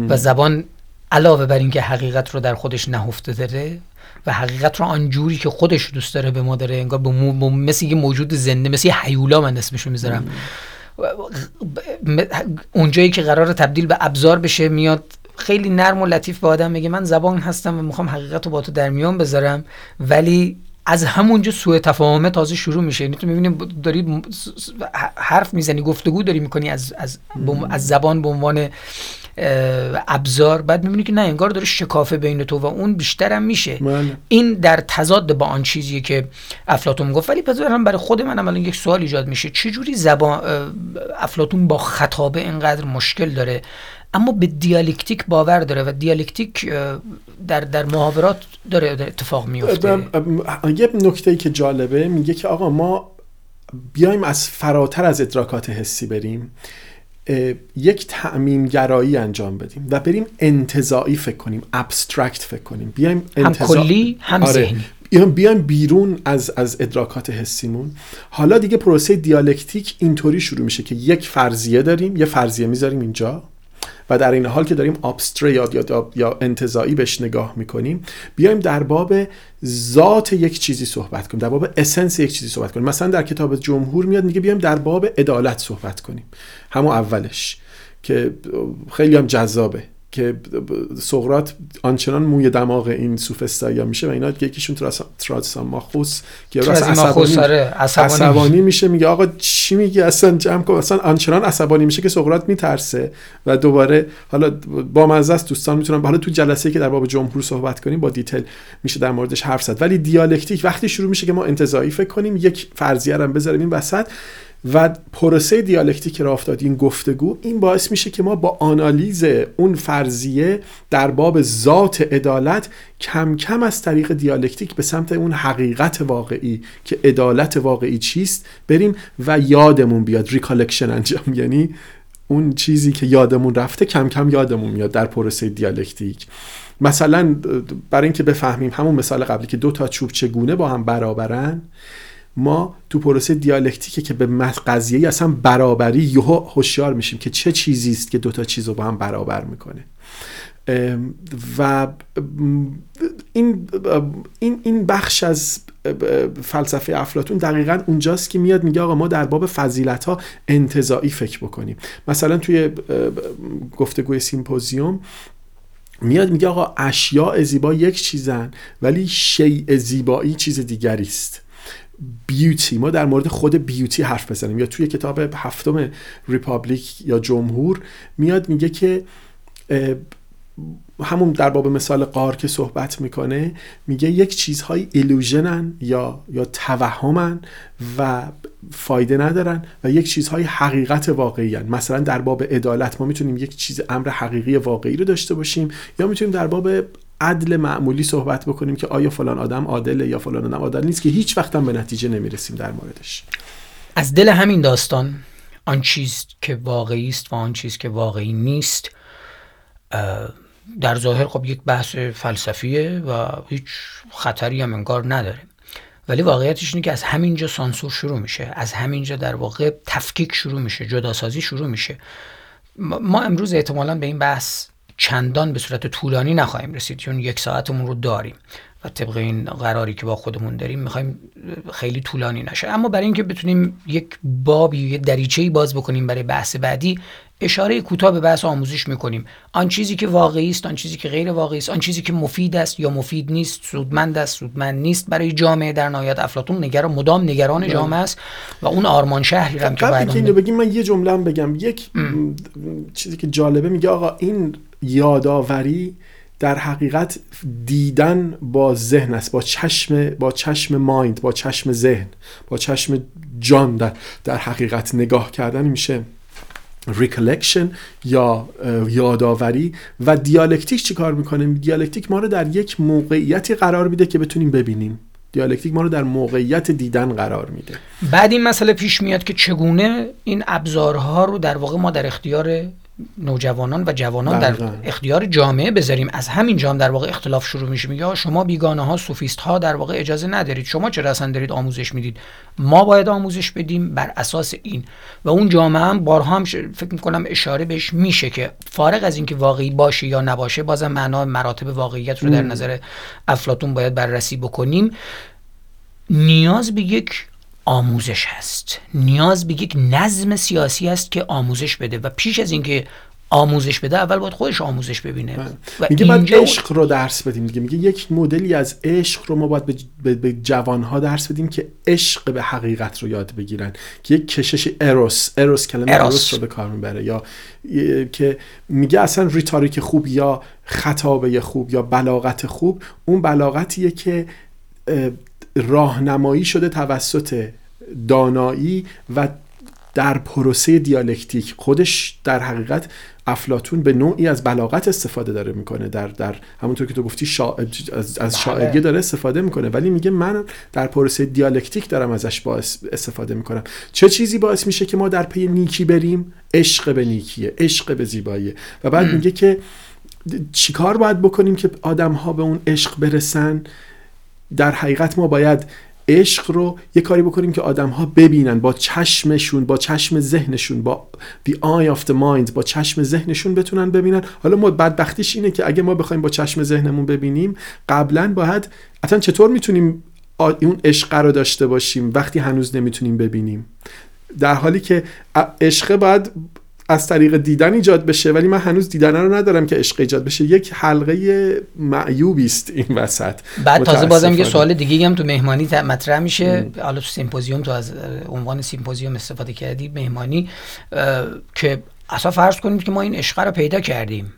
و 0.08 0.16
زبان 0.16 0.64
علاوه 1.12 1.46
بر 1.46 1.58
اینکه 1.58 1.80
حقیقت 1.80 2.30
رو 2.30 2.40
در 2.40 2.54
خودش 2.54 2.88
نهفته 2.88 3.32
داره 3.32 3.78
و 4.26 4.32
حقیقت 4.32 4.80
رو 4.80 4.86
آنجوری 4.86 5.36
که 5.36 5.50
خودش 5.50 5.90
دوست 5.94 6.14
داره 6.14 6.30
به 6.30 6.42
ما 6.42 6.56
داره 6.56 6.76
انگار 6.76 6.98
به 6.98 7.10
مثل 7.10 7.86
یه 7.86 7.94
موجود 7.94 8.34
زنده 8.34 8.68
مثل 8.68 8.88
یه 8.88 9.04
حیولا 9.04 9.40
من 9.40 9.56
اسمشو 9.56 9.90
می‌ذارم. 9.90 10.30
اونجایی 12.72 13.10
که 13.10 13.22
قرار 13.22 13.52
تبدیل 13.52 13.86
به 13.86 13.96
ابزار 14.00 14.38
بشه 14.38 14.68
میاد 14.68 15.04
خیلی 15.36 15.70
نرم 15.70 16.02
و 16.02 16.06
لطیف 16.06 16.38
به 16.38 16.48
آدم 16.48 16.70
میگه 16.70 16.88
من 16.88 17.04
زبان 17.04 17.38
هستم 17.38 17.78
و 17.78 17.82
می‌خوام 17.82 18.08
حقیقت 18.08 18.46
رو 18.46 18.52
با 18.52 18.60
تو 18.60 18.72
در 18.72 18.90
میان 18.90 19.18
بذارم 19.18 19.64
ولی 20.00 20.56
از 20.90 21.04
همونجا 21.04 21.52
سوء 21.52 21.78
تفاهمه 21.78 22.30
تازه 22.30 22.54
شروع 22.54 22.84
میشه. 22.84 23.04
یعنی 23.04 23.16
تو 23.16 23.26
می‌بینی 23.26 23.56
داری 23.82 24.22
حرف 25.16 25.54
می‌زنی 25.54 25.82
گفتگو 25.82 26.22
داری 26.22 26.40
می‌کنی 26.40 26.70
از 26.70 26.94
از, 26.98 27.18
از 27.70 27.86
زبان 27.86 28.22
به 28.22 28.28
عنوان 28.28 28.68
ابزار. 30.08 30.62
بعد 30.62 30.84
می‌بینی 30.84 31.02
که 31.02 31.12
نه 31.12 31.20
انگار 31.20 31.50
داره 31.50 31.66
شکافه 31.66 32.16
بین 32.16 32.44
تو 32.44 32.58
و 32.58 32.66
اون 32.66 32.94
بیشتر 32.94 33.32
هم 33.32 33.42
میشه. 33.42 33.78
من. 33.80 34.16
این 34.28 34.54
در 34.54 34.84
تضاد 34.88 35.32
با 35.32 35.46
آن 35.46 35.62
چیزیه 35.62 36.00
که 36.00 36.28
افلاتون 36.68 37.12
گفت 37.12 37.30
ولی 37.30 37.42
پس 37.42 37.58
برای 37.58 37.98
خود 37.98 38.22
منم 38.22 38.48
الان 38.48 38.60
یک 38.60 38.74
سوال 38.74 39.00
ایجاد 39.00 39.28
میشه. 39.28 39.50
چجوری 39.50 39.94
زبان 39.94 40.40
افلاطون 41.18 41.68
با 41.68 41.78
خطابه 41.78 42.40
اینقدر 42.40 42.84
مشکل 42.84 43.30
داره؟ 43.30 43.62
اما 44.14 44.32
به 44.32 44.46
دیالکتیک 44.46 45.26
باور 45.26 45.60
داره 45.60 45.82
و 45.82 45.92
دیالکتیک 45.92 46.70
در 47.48 47.60
در 47.60 47.84
محاورات 47.84 48.44
داره, 48.70 48.96
داره 48.96 49.10
اتفاق 49.10 49.48
میفته. 49.48 49.98
یه 50.76 50.90
نکته 50.94 51.30
ای 51.30 51.36
که 51.36 51.50
جالبه 51.50 52.08
میگه 52.08 52.34
که 52.34 52.48
آقا 52.48 52.70
ما 52.70 53.10
بیایم 53.92 54.24
از 54.24 54.48
فراتر 54.48 55.04
از 55.04 55.20
ادراکات 55.20 55.70
حسی 55.70 56.06
بریم 56.06 56.50
یک 57.76 58.06
تعمیم 58.06 58.66
گرایی 58.66 59.16
انجام 59.16 59.58
بدیم 59.58 59.86
و 59.90 60.00
بریم 60.00 60.26
انتزاعی 60.38 61.16
فکر 61.16 61.36
کنیم 61.36 61.62
abstract 61.72 62.42
فکر 62.42 62.62
کنیم. 62.62 62.92
بیایم 62.96 63.22
انتزا... 63.36 63.74
هم 63.74 63.82
کلی 63.82 64.16
هم 64.20 64.42
آره. 64.42 64.52
ذهنی. 64.52 64.84
بیایم 65.26 65.62
بیرون 65.62 66.18
از 66.24 66.50
از 66.50 66.76
ادراکات 66.80 67.30
حسیمون. 67.30 67.90
حالا 68.30 68.58
دیگه 68.58 68.76
پروسه 68.76 69.16
دیالکتیک 69.16 69.94
اینطوری 69.98 70.40
شروع 70.40 70.64
میشه 70.64 70.82
که 70.82 70.94
یک 70.94 71.28
فرضیه 71.28 71.82
داریم 71.82 72.16
یه 72.16 72.24
فرضیه 72.24 72.66
می‌ذاریم 72.66 73.00
اینجا. 73.00 73.42
و 74.10 74.18
در 74.18 74.32
این 74.32 74.46
حال 74.46 74.64
که 74.64 74.74
داریم 74.74 74.94
ابستره 75.04 75.52
یا, 75.52 75.68
یا, 75.72 76.10
یا 76.16 76.38
انتظایی 76.40 76.94
بهش 76.94 77.20
نگاه 77.20 77.52
می‌کنیم 77.56 78.02
بیایم 78.36 78.60
در 78.60 78.82
باب 78.82 79.14
ذات 79.64 80.32
یک 80.32 80.60
چیزی 80.60 80.86
صحبت 80.86 81.28
کنیم 81.28 81.40
در 81.40 81.48
باب 81.48 81.68
اسنس 81.76 82.18
یک 82.18 82.32
چیزی 82.32 82.48
صحبت 82.48 82.72
کنیم. 82.72 82.88
مثلا 82.88 83.08
در 83.08 83.22
کتاب 83.22 83.56
جمهور 83.56 84.06
میاد 84.06 84.24
میگه 84.24 84.40
بیایم 84.40 84.58
در 84.58 84.76
باب 84.76 85.06
عدالت 85.18 85.58
صحبت 85.58 86.00
کنیم. 86.00 86.24
همون 86.70 86.92
اولش 86.92 87.56
که 88.02 88.34
خیلی 88.92 89.16
هم 89.16 89.26
جذابه. 89.26 89.82
که 90.12 90.36
سقرات 91.00 91.54
آنچنان 91.82 92.22
موی 92.22 92.50
دماغ 92.50 92.88
این 92.88 93.16
سوفستایا 93.16 93.84
میشه 93.84 94.06
و 94.06 94.10
اینا 94.10 94.32
که 94.32 94.46
یکیشون 94.46 94.76
تراسیماخوس 95.18 96.22
که 96.50 96.60
عصبانی, 96.60 97.36
آره، 97.36 97.74
عصبانی. 97.76 98.60
میشه 98.60 98.88
میگه 98.88 99.06
آقا 99.06 99.26
چی 99.26 99.74
میگی؟ 99.74 100.00
اصلا 100.00 100.36
جمع 100.36 100.62
کن. 100.62 100.74
اصلا 100.74 100.98
آنچنان 100.98 101.42
عصبانی 101.42 101.84
میشه 101.84 102.02
که 102.02 102.08
سقراط 102.08 102.48
میترسه 102.48 103.12
و 103.46 103.56
دوباره 103.56 104.06
حالا 104.28 104.50
با 104.92 105.06
مزه 105.06 105.34
است 105.34 105.48
دوستان 105.48 105.78
می‌تونم 105.78 106.02
حالا 106.02 106.18
تو 106.18 106.30
جلسه 106.30 106.70
که 106.70 106.78
در 106.78 106.88
باب 106.88 107.06
جمهور 107.06 107.42
صحبت 107.42 107.80
کنیم 107.80 108.00
با 108.00 108.10
detail 108.10 108.44
میشه 108.82 109.00
در 109.00 109.10
موردش 109.10 109.42
حرف 109.42 109.62
زد. 109.62 109.82
ولی 109.82 109.98
دیالکتیک 109.98 110.60
وقتی 110.64 110.88
شروع 110.88 111.08
میشه 111.08 111.26
که 111.26 111.32
ما 111.32 111.44
انتزاعی 111.44 111.90
فکر 111.90 112.08
کنیم 112.08 112.36
یک 112.36 112.68
فرضیه 112.74 113.16
رو 113.16 113.28
بذاریم 113.32 113.60
این 113.60 113.70
وسط. 113.70 114.06
و 114.64 114.88
پروسه 115.12 115.62
دیالکتیک 115.62 116.20
راه 116.20 116.32
افتاد 116.32 116.62
این 116.62 116.76
گفتگو 116.76 117.38
این 117.42 117.60
باعث 117.60 117.90
میشه 117.90 118.10
که 118.10 118.22
ما 118.22 118.34
با 118.34 118.56
آنالیز 118.60 119.24
اون 119.56 119.74
فرضیه 119.74 120.60
در 120.90 121.10
باب 121.10 121.42
ذات 121.42 122.00
عدالت 122.00 122.68
کم 123.00 123.36
کم 123.36 123.62
از 123.62 123.82
طریق 123.82 124.12
دیالکتیک 124.12 124.74
به 124.74 124.82
سمت 124.82 125.12
اون 125.12 125.32
حقیقت 125.32 126.00
واقعی 126.00 126.62
که 126.84 126.98
عدالت 127.04 127.56
واقعی 127.56 127.98
چیست 127.98 128.46
بریم 128.68 128.94
و 129.26 129.38
یادمون 129.38 130.04
بیاد 130.04 130.28
recollection 130.28 130.90
انجام. 130.90 131.34
یعنی 131.34 131.74
اون 132.28 132.52
چیزی 132.52 132.92
که 132.92 133.06
یادمون 133.06 133.54
رفته 133.54 133.84
کم 133.84 134.08
کم 134.08 134.28
یادمون 134.28 134.70
میاد 134.70 134.92
در 134.92 135.06
پروسه 135.06 135.48
دیالکتیک. 135.48 136.26
مثلا 136.80 137.36
برای 137.90 138.06
اینکه 138.06 138.22
بفهمیم 138.22 138.70
همون 138.74 138.94
مثال 138.94 139.24
قبلی 139.24 139.46
که 139.46 139.56
دو 139.56 139.72
تا 139.72 139.88
چوب 139.88 140.10
چگونه 140.10 140.54
با 140.54 140.68
هم 140.68 140.84
برابرن 140.84 141.62
ما 142.40 142.74
تو 142.90 142.98
پروسه 142.98 143.34
دیالکتیکه 143.34 144.02
که 144.02 144.14
به 144.14 144.26
قضیه 144.66 145.08
اصلا 145.08 145.28
برابری 145.28 146.02
یهو 146.02 146.44
هوشیار 146.54 146.94
میشیم 146.94 147.18
که 147.18 147.30
چه 147.30 147.52
چیزی 147.52 147.90
است 147.90 148.10
که 148.10 148.18
دوتا 148.18 148.44
چیز 148.44 148.68
رو 148.68 148.74
با 148.74 148.84
هم 148.84 148.98
برابر 148.98 149.44
می‌کنه. 149.44 149.84
و 151.58 151.88
این 153.32 153.68
این 154.38 154.60
این 154.62 154.86
بخش 154.86 155.22
از 155.22 155.60
فلسفه 156.42 156.92
افلاطون 156.96 157.36
دقیقا 157.38 157.82
اونجاست 157.86 158.30
که 158.30 158.38
میاد 158.38 158.64
میگه 158.64 158.80
آقا 158.80 158.94
ما 158.94 159.08
در 159.08 159.24
باب 159.24 159.46
فضیلت 159.46 160.04
ها 160.04 160.20
انتزاعی 160.48 161.10
فکر 161.10 161.38
بکنیم. 161.38 161.76
مثلا 162.08 162.38
توی 162.38 162.70
گفتگوی 163.76 164.20
Symposium 164.20 165.00
میاد 166.02 166.30
میگه 166.30 166.48
آقا 166.48 166.74
اشیاء 166.76 167.42
زیبا 167.42 167.74
یک 167.74 168.02
چیزن 168.02 168.50
ولی 168.82 169.08
شیء 169.08 169.76
زیبایی 169.76 170.34
چیز 170.34 170.60
دیگری 170.60 171.02
است. 171.02 171.42
beauty 172.26 172.78
ما 172.78 172.90
در 172.90 173.06
مورد 173.06 173.28
خود 173.28 173.54
beauty 173.54 174.02
حرف 174.02 174.30
بزنیم 174.30 174.58
یا 174.58 174.66
توی 174.66 174.86
کتاب 174.86 175.20
هفتم 175.34 175.90
Republic 176.28 177.06
یا 177.06 177.18
جمهور 177.18 177.80
میاد 178.18 178.48
میگه 178.48 178.68
که 178.68 179.04
همون 181.02 181.32
در 181.32 181.50
باب 181.50 181.68
مثال 181.68 182.04
قار 182.04 182.36
که 182.36 182.48
صحبت 182.48 183.00
می‌کنه 183.00 183.54
میگه 183.86 184.10
یک 184.10 184.36
چیزهای 184.36 184.88
ایلوژنن 184.92 185.72
یا 185.80 186.20
یا 186.32 186.44
توهمن 186.44 187.40
و 187.98 188.22
فایده 188.70 189.16
ندارن 189.16 189.64
و 189.84 189.90
یک 189.90 190.10
چیزهای 190.10 190.42
حقیقت 190.42 191.08
واقعی 191.08 191.54
هن. 191.54 191.66
مثلا 191.68 192.00
در 192.00 192.20
باب 192.20 192.42
عدالت 192.42 193.00
ما 193.00 193.06
می‌تونیم 193.06 193.36
یک 193.36 193.56
چیز 193.56 193.80
امر 193.88 194.08
حقیقی 194.08 194.56
واقعی 194.56 194.96
رو 194.96 195.04
داشته 195.04 195.34
باشیم 195.34 195.68
یا 195.98 196.06
می‌تونیم 196.06 196.32
در 196.32 196.46
باب 196.46 196.68
عدل 197.20 197.56
معمولی 197.56 198.02
صحبت 198.02 198.44
بکنیم 198.44 198.76
که 198.76 198.86
آیا 198.86 199.10
فلان 199.10 199.38
آدم 199.38 199.66
عادله 199.66 200.08
یا 200.08 200.18
فلان 200.18 200.44
آدم 200.44 200.62
عادل 200.62 200.84
نیست 200.84 201.02
که 201.02 201.08
هیچ 201.08 201.38
وقت 201.38 201.56
هم 201.56 201.66
به 201.66 201.72
نتیجه 201.72 202.08
نمی‌رسیم 202.08 202.56
در 202.56 202.72
موردش. 202.72 203.24
از 203.96 204.14
دل 204.14 204.28
همین 204.28 204.60
داستان 204.60 205.14
آن 205.66 205.80
چیز 205.80 206.26
که 206.40 206.56
واقعی 206.62 207.08
است 207.08 207.32
و 207.32 207.36
آن 207.36 207.52
چیز 207.52 207.78
که 207.78 207.88
واقعی 207.88 208.32
نیست 208.32 208.90
در 210.80 210.94
ظاهر 210.94 211.26
خب 211.26 211.44
یک 211.44 211.60
بحث 211.66 211.96
فلسفیه 211.96 212.98
و 212.98 213.28
هیچ 213.48 213.64
خطری 214.10 214.62
هم 214.62 214.74
انگار 214.74 215.14
نداره. 215.14 215.40
ولی 216.08 216.22
واقعیتش 216.22 216.74
اینه 216.74 216.84
که 216.84 216.92
از 216.92 217.02
همینجا 217.02 217.46
سانسور 217.46 217.90
شروع 217.90 218.18
میشه 218.18 218.52
از 218.54 218.72
همینجا 218.72 219.16
در 219.16 219.34
واقع 219.34 219.70
تفکیک 219.86 220.34
شروع 220.34 220.60
میشه 220.60 220.86
جداسازی 220.86 221.40
شروع 221.40 221.66
میشه. 221.66 221.98
ما 222.78 223.22
امروز 223.22 223.54
احتمالا 223.54 223.94
به 223.94 224.06
این 224.06 224.18
بحث 224.18 224.66
چندان 225.00 225.52
به 225.52 225.58
صورت 225.58 225.86
طولانی 225.86 226.34
نخواهیم 226.34 226.72
رسید 226.72 226.98
چون 226.98 227.20
یک 227.20 227.40
ساعتمون 227.40 227.86
رو 227.86 227.94
داریم 227.94 228.34
و 228.84 228.88
طبق 228.88 229.16
این 229.16 229.44
قراری 229.44 229.94
که 229.94 230.06
با 230.06 230.16
خودمون 230.16 230.56
داریم 230.56 230.78
می‌خوایم 230.78 231.18
خیلی 231.72 232.00
طولانی 232.00 232.42
نشه. 232.42 232.68
اما 232.68 232.88
برای 232.88 233.04
اینکه 233.04 233.22
بتونیم 233.22 233.80
یک 233.86 234.18
بابی 234.22 234.78
یه 234.78 234.98
دریچه‌ای 234.98 235.50
باز 235.50 235.74
بکنیم 235.74 236.06
برای 236.06 236.22
بحث 236.22 236.56
بعدی 236.56 236.98
اشاره 237.40 237.80
کوتاه 237.80 238.10
به 238.10 238.20
بحث 238.20 238.44
آموزش 238.44 238.88
می‌کنیم. 238.88 239.24
آن 239.52 239.68
چیزی 239.68 239.96
که 239.96 240.06
واقعی 240.06 240.50
است 240.50 240.66
آن 240.66 240.74
چیزی 240.74 240.96
که 240.96 241.08
غیر 241.08 241.32
واقعی 241.32 241.58
است 241.58 241.70
آن 241.70 241.78
چیزی 241.78 242.02
که 242.02 242.12
مفید 242.12 242.56
است 242.56 242.80
یا 242.80 242.90
مفید 242.90 243.32
نیست 243.32 243.64
سودمند 243.64 244.18
است 244.18 244.36
سودمند 244.36 244.80
نیست 244.80 245.06
برای 245.08 245.32
جامعه 245.32 245.72
در 245.72 245.88
نهایت 245.88 246.18
افلاطون 246.18 246.64
نگران 246.64 246.92
مدام 246.92 247.22
نگران 247.22 247.60
بله. 247.60 247.72
جامعه 247.72 248.00
است 248.00 248.18
و 248.62 248.66
اون 248.66 248.86
آرمان 248.86 249.22
شهری 249.22 249.58
هم 249.58 249.74
که 249.74 249.86
قبل 249.86 250.10
اینو 250.10 250.32
بگیم 250.32 250.56
من 250.56 250.72
یه 250.72 250.82
جمله 250.82 251.16
بگم. 251.16 251.54
یک 251.54 251.90
چیزی 252.94 253.16
که 253.16 253.26
جالبه 253.26 253.68
میگه 253.68 253.88
آقا 253.88 254.16
این 254.18 254.56
یادآوری 254.82 255.96
در 256.38 256.58
حقیقت 256.58 257.18
دیدن 257.66 258.38
با 258.42 258.74
ذهن 258.74 259.14
است 259.14 259.32
با 259.32 259.42
چشم 259.42 260.10
با 260.10 260.32
چشم 260.32 260.76
mind 260.76 261.20
با 261.20 261.32
چشم 261.32 261.72
ذهن 261.72 262.06
با 262.48 262.56
چشم 262.56 263.02
جان 263.38 263.76
در, 263.76 263.92
در 264.24 264.36
حقیقت 264.36 264.94
نگاه 264.94 265.30
کردن 265.30 265.64
میشه. 265.64 266.02
recollection 266.88 267.70
یا 268.04 268.48
یادآوری 268.88 269.72
و 270.06 270.16
دیالکتیک 270.16 270.82
چی 270.82 270.94
کار 270.94 271.14
می‌کنه؟ 271.14 271.46
دیالکتیک 271.46 272.10
ما 272.10 272.18
رو 272.18 272.28
در 272.28 272.56
یک 272.56 272.80
موقعیتی 272.80 273.54
قرار 273.54 273.88
میده 273.88 274.06
که 274.06 274.18
بتونیم 274.18 274.50
ببینیم. 274.50 275.00
دیالکتیک 275.32 275.74
ما 275.74 275.82
رو 275.82 275.88
در 275.88 276.02
موقعیت 276.02 276.70
دیدن 276.70 277.12
قرار 277.12 277.50
میده. 277.50 277.74
بعد 278.10 278.32
این 278.32 278.42
مسئله 278.42 278.72
پیش 278.72 279.02
میاد 279.02 279.24
که 279.24 279.32
چگونه 279.32 280.06
این 280.24 280.44
ابزارها 280.46 281.24
رو 281.24 281.38
در 281.38 281.56
واقع 281.56 281.78
ما 281.78 281.90
در 281.90 282.06
اختیار 282.06 282.62
نوجوانان 283.18 283.84
و 283.86 283.92
جوانان 283.92 284.38
در 284.38 284.54
اختیار 284.84 285.26
جامعه 285.26 285.70
بذاریم. 285.70 286.08
از 286.12 286.28
همین 286.28 286.56
جام 286.56 286.78
در 286.78 286.90
واقع 286.90 287.08
اختلاف 287.08 287.46
شروع 287.46 287.68
میشه. 287.68 287.88
میگه 287.88 288.14
شما 288.14 288.44
بیگانه 288.44 288.82
ها 288.82 288.96
سوفیست 288.96 289.40
ها 289.40 289.58
در 289.58 289.76
واقع 289.76 289.94
اجازه 289.96 290.26
ندارید. 290.26 290.64
شما 290.66 290.90
چرا 290.90 291.10
اصلا 291.10 291.32
دارید 291.32 291.52
آموزش 291.52 291.94
می‌دید؟ 291.94 292.16
ما 292.58 292.84
باید 292.84 293.08
آموزش 293.08 293.50
بدیم 293.50 293.94
بر 293.94 294.12
اساس 294.16 294.54
این. 294.62 294.84
و 295.24 295.30
اون 295.30 295.48
جامعه 295.48 295.82
هم 295.82 296.04
بارها 296.04 296.36
هم 296.36 296.44
فکر 296.44 296.92
می‌کنم 296.92 297.24
اشاره 297.26 297.64
بهش 297.64 297.92
میشه 297.92 298.30
که 298.30 298.50
فارغ 298.70 299.04
از 299.04 299.16
اینکه 299.16 299.34
واقعی 299.34 299.70
باشه 299.70 300.06
یا 300.06 300.20
نباشه 300.20 300.62
بازم 300.62 300.92
معنا 300.92 301.24
مراتب 301.24 301.76
واقعیت 301.76 302.22
رو 302.22 302.30
در 302.30 302.42
نظر 302.42 302.78
افلاتون 303.28 303.74
باید 303.74 303.94
بررسی 303.94 304.36
بکنیم. 304.36 304.90
نیاز 306.10 306.74
به 306.74 306.82
یک 306.82 307.26
آموزش 307.64 308.24
هست. 308.28 308.80
نیاز 308.94 309.46
به 309.46 309.54
یک 309.54 309.72
نظم 309.76 310.36
سیاسی 310.36 310.88
است 310.88 311.10
که 311.10 311.24
آموزش 311.28 311.76
بده 311.76 311.98
و 311.98 312.10
پیش 312.16 312.38
از 312.38 312.50
اینکه 312.50 312.86
آموزش 313.30 313.80
بده 313.80 313.96
اول 313.96 314.18
باید 314.18 314.32
خودش 314.32 314.60
آموزش 314.60 315.00
ببینه. 315.00 315.36
بله. 315.36 315.48
و 315.80 315.86
میگه 315.90 316.04
باید 316.04 316.34
عشق 316.34 316.72
رو 316.72 316.86
درس 316.86 317.22
بدیم. 317.22 317.46
دیگه 317.46 317.60
میگه 317.60 317.78
یک 317.78 318.12
مدلی 318.12 318.54
از 318.54 318.76
عشق 318.84 319.22
رو 319.26 319.36
ما 319.36 319.46
باید 319.46 319.66
به, 320.02 320.14
به, 320.14 320.32
جوانها 320.32 321.00
درس 321.00 321.32
بدیم 321.32 321.48
که 321.48 321.68
عشق 321.86 322.32
به 322.32 322.42
حقیقت 322.42 322.98
رو 322.98 323.08
یاد 323.08 323.32
بگیرن. 323.34 323.72
که 324.02 324.14
یک 324.14 324.28
کشش 324.28 324.68
اروس 324.80 325.30
اروس 325.36 325.66
کلمه 325.66 325.92
اروس, 325.92 326.34
رو 326.34 326.40
به 326.40 326.46
کار 326.46 326.68
می‌بره. 326.68 327.04
یا 327.04 327.22
که 328.12 328.38
میگه 328.68 329.00
اصلا 329.00 329.24
ریتاریک 329.26 329.80
خوب 329.80 330.06
یا 330.06 330.42
خطابه 330.64 331.40
خوب 331.40 331.70
یا 331.70 331.82
بلاغت 331.82 332.46
خوب 332.46 332.82
اون 333.04 333.22
بلاغتیه 333.22 333.90
که 333.90 334.26
راهنمایی 335.56 336.44
شده 336.44 336.68
توسط 336.68 337.48
دانایی 338.08 338.86
و 339.16 339.28
در 339.94 340.18
پروسه 340.18 340.78
دیالکتیک. 340.78 341.54
خودش 341.58 342.18
در 342.24 342.38
حقیقت 342.38 342.88
افلاطون 343.26 343.82
به 343.82 343.92
نوعی 343.92 344.28
از 344.28 344.44
بلاغت 344.44 344.88
استفاده 344.88 345.32
داره 345.32 345.52
می‌کنه. 345.52 345.88
در 345.88 346.08
در 346.08 346.36
همونطور 346.60 346.86
که 346.86 346.94
تو 346.94 347.02
گفتی 347.02 347.26
شا... 347.26 347.52
از, 347.52 348.18
از 348.18 348.18
بله. 348.18 348.30
شاعری 348.30 348.80
داره 348.80 348.98
استفاده 348.98 349.40
می‌کنه. 349.40 349.68
ولی 349.68 349.90
میگه 349.90 350.10
من 350.10 350.44
در 350.72 350.86
پروسه 350.86 351.24
دیالکتیک 351.24 351.88
دارم 351.88 352.10
ازش 352.10 352.40
باعث 352.40 352.78
استفاده 352.92 353.34
می‌کنم. 353.34 353.64
چه 353.92 354.08
چیزی 354.08 354.38
باعث 354.38 354.66
میشه 354.66 354.86
که 354.86 354.96
ما 354.96 355.08
در 355.08 355.22
پی 355.22 355.46
نیکی 355.46 355.84
بریم؟ 355.84 356.32
عشق 356.54 356.94
به 356.94 357.04
نیکیه. 357.04 357.54
عشق 357.58 357.96
به 357.96 358.04
زیباییه. 358.04 358.54
و 358.84 358.90
بعد 358.90 359.14
میگه 359.14 359.30
که 359.30 359.58
چیکار 360.52 360.96
باید 360.96 361.22
بکنیم 361.22 361.56
که 361.56 361.70
آدم 361.82 362.12
ها 362.12 362.32
به 362.32 362.42
اون 362.42 362.60
عشق 362.66 362.98
برسن؟ 362.98 363.64
در 364.56 364.70
حقیقت 364.70 365.18
ما 365.18 365.26
باید 365.26 365.66
عشق 366.08 366.50
رو 366.50 366.78
یه 366.94 367.02
کاری 367.02 367.22
بکنیم 367.22 367.52
که 367.52 367.60
آدم 367.60 367.88
ها 367.88 368.06
ببینن 368.06 368.60
با 368.60 368.72
چشمشون 368.72 369.64
با 369.64 369.76
چشم 369.76 370.20
ذهنشون 370.20 370.82
با 370.82 371.08
the 371.48 371.52
eye 371.52 371.96
of 371.96 372.00
the 372.00 372.12
mind 372.12 372.52
با 372.52 372.62
چشم 372.62 373.02
ذهنشون 373.02 373.54
بتونن 373.54 373.90
ببینن. 373.90 374.22
حالا 374.42 374.56
ما 374.56 374.70
بدبختیش 374.70 375.36
اینه 375.36 375.50
که 375.50 375.66
اگه 375.66 375.82
ما 375.82 375.94
بخوایم 375.94 376.22
با 376.22 376.28
چشم 376.28 376.62
ذهنمون 376.62 377.06
ببینیم 377.06 377.56
قبلا 377.88 378.32
باید 378.34 378.68
اصلا 379.02 379.18
چطور 379.18 379.50
می‌تونیم 379.50 380.02
اون 380.38 380.80
عشق 380.84 381.14
رو 381.14 381.32
داشته 381.32 381.66
باشیم 381.66 382.10
وقتی 382.14 382.38
هنوز 382.38 382.76
نمی‌تونیم 382.76 383.16
ببینیم؟ 383.16 383.66
در 384.38 384.54
حالی 384.54 384.80
که 384.80 385.02
عشق 385.60 385.96
باید 385.96 386.30
از 386.90 387.06
طریق 387.06 387.36
دیدن 387.36 387.74
ایجاد 387.74 388.06
بشه 388.06 388.32
ولی 388.32 388.48
من 388.48 388.58
هنوز 388.58 388.88
دیدن 388.88 389.16
رو 389.16 389.34
ندارم 389.34 389.66
که 389.66 389.76
عشق 389.76 390.00
ایجاد 390.00 390.24
بشه. 390.24 390.44
یک 390.44 390.70
حلقه 390.74 391.62
معیوبی 391.76 392.44
است 392.44 392.72
این 392.74 392.86
وسط. 392.98 393.34
بعد 393.64 393.82
تازه 393.82 394.06
بازم 394.06 394.32
یه 394.32 394.44
سوال 394.44 394.74
دیگه 394.74 395.06
هم 395.06 395.14
تو 395.14 395.24
مهمانی 395.24 395.68
مطرح 395.84 396.18
میشه. 396.18 396.70
حالا 396.82 397.00
تو 397.00 397.06
Symposium 397.06 397.62
تو 397.62 397.70
از 397.70 397.92
عنوان 398.28 398.62
Symposium 398.62 399.14
استفاده 399.14 399.52
کردی 399.52 399.88
مهمانی 399.88 400.48
که 401.54 401.82
اصلا 402.10 402.30
فرض 402.30 402.60
کنیم 402.60 402.78
که 402.78 402.90
ما 402.90 403.00
این 403.00 403.14
عشق 403.14 403.38
رو 403.38 403.50
پیدا 403.50 403.80
کردیم. 403.80 404.32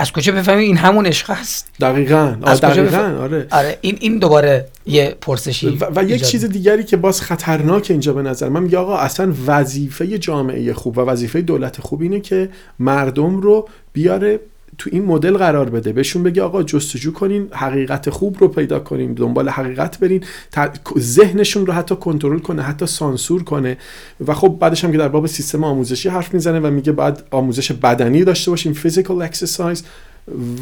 از 0.00 0.12
کجا 0.12 0.32
بفهمیم 0.32 0.66
این 0.66 0.76
همون 0.76 1.06
عشق 1.06 1.30
است 1.30 1.68
دقیقا. 1.80 2.36
از 2.42 2.60
دقیقا 2.60 3.16
آره. 3.20 3.46
آره 3.50 3.78
این 3.80 3.96
این 4.00 4.18
دوباره 4.18 4.66
یه 4.86 5.16
پرسشی 5.20 5.68
و, 5.68 5.86
و 5.96 6.04
یک 6.04 6.22
چیز 6.22 6.44
دیگری 6.44 6.84
که 6.84 6.96
باز 6.96 7.20
خطرناک 7.20 7.86
اینجا 7.90 8.12
به 8.12 8.22
نظر 8.22 8.48
من 8.48 8.62
میگه 8.62 8.78
آقا 8.78 8.96
اصلا 8.96 9.34
وظیفه 9.46 10.18
جامعه 10.18 10.72
خوب 10.72 10.98
و 10.98 11.00
وظیفه 11.00 11.40
دولت 11.40 11.80
خوب 11.80 12.02
اینه 12.02 12.20
که 12.20 12.48
مردم 12.78 13.40
رو 13.40 13.68
بیاره 13.92 14.40
تو 14.78 14.90
این 14.92 15.04
مدل 15.04 15.36
قرار 15.36 15.70
بده. 15.70 15.92
بهشون 15.92 16.22
بگه 16.22 16.42
آقا 16.42 16.62
جستجو 16.62 17.12
کنین 17.12 17.48
حقیقت 17.52 18.10
خوب 18.10 18.36
رو 18.40 18.48
پیدا 18.48 18.78
کنین 18.78 19.14
دنبال 19.14 19.48
حقیقت 19.48 19.98
برین. 19.98 20.24
ذهنشون 20.98 21.66
رو 21.66 21.72
حتی 21.72 21.96
کنترل 21.96 22.38
کنه 22.38 22.62
حتی 22.62 22.86
سانسور 22.86 23.44
کنه. 23.44 23.76
و 24.26 24.34
خب 24.34 24.56
بعدش 24.60 24.84
هم 24.84 24.92
که 24.92 24.98
در 24.98 25.08
باب 25.08 25.26
سیستم 25.26 25.64
آموزشی 25.64 26.08
حرف 26.08 26.34
می‌زنه 26.34 26.60
و 26.60 26.70
میگه 26.70 26.92
بعد 26.92 27.22
آموزش 27.30 27.72
بدنی 27.72 28.24
داشته 28.24 28.50
باشیم 28.50 28.72
فیزیکال 28.72 29.22
اکسرسایز 29.22 29.84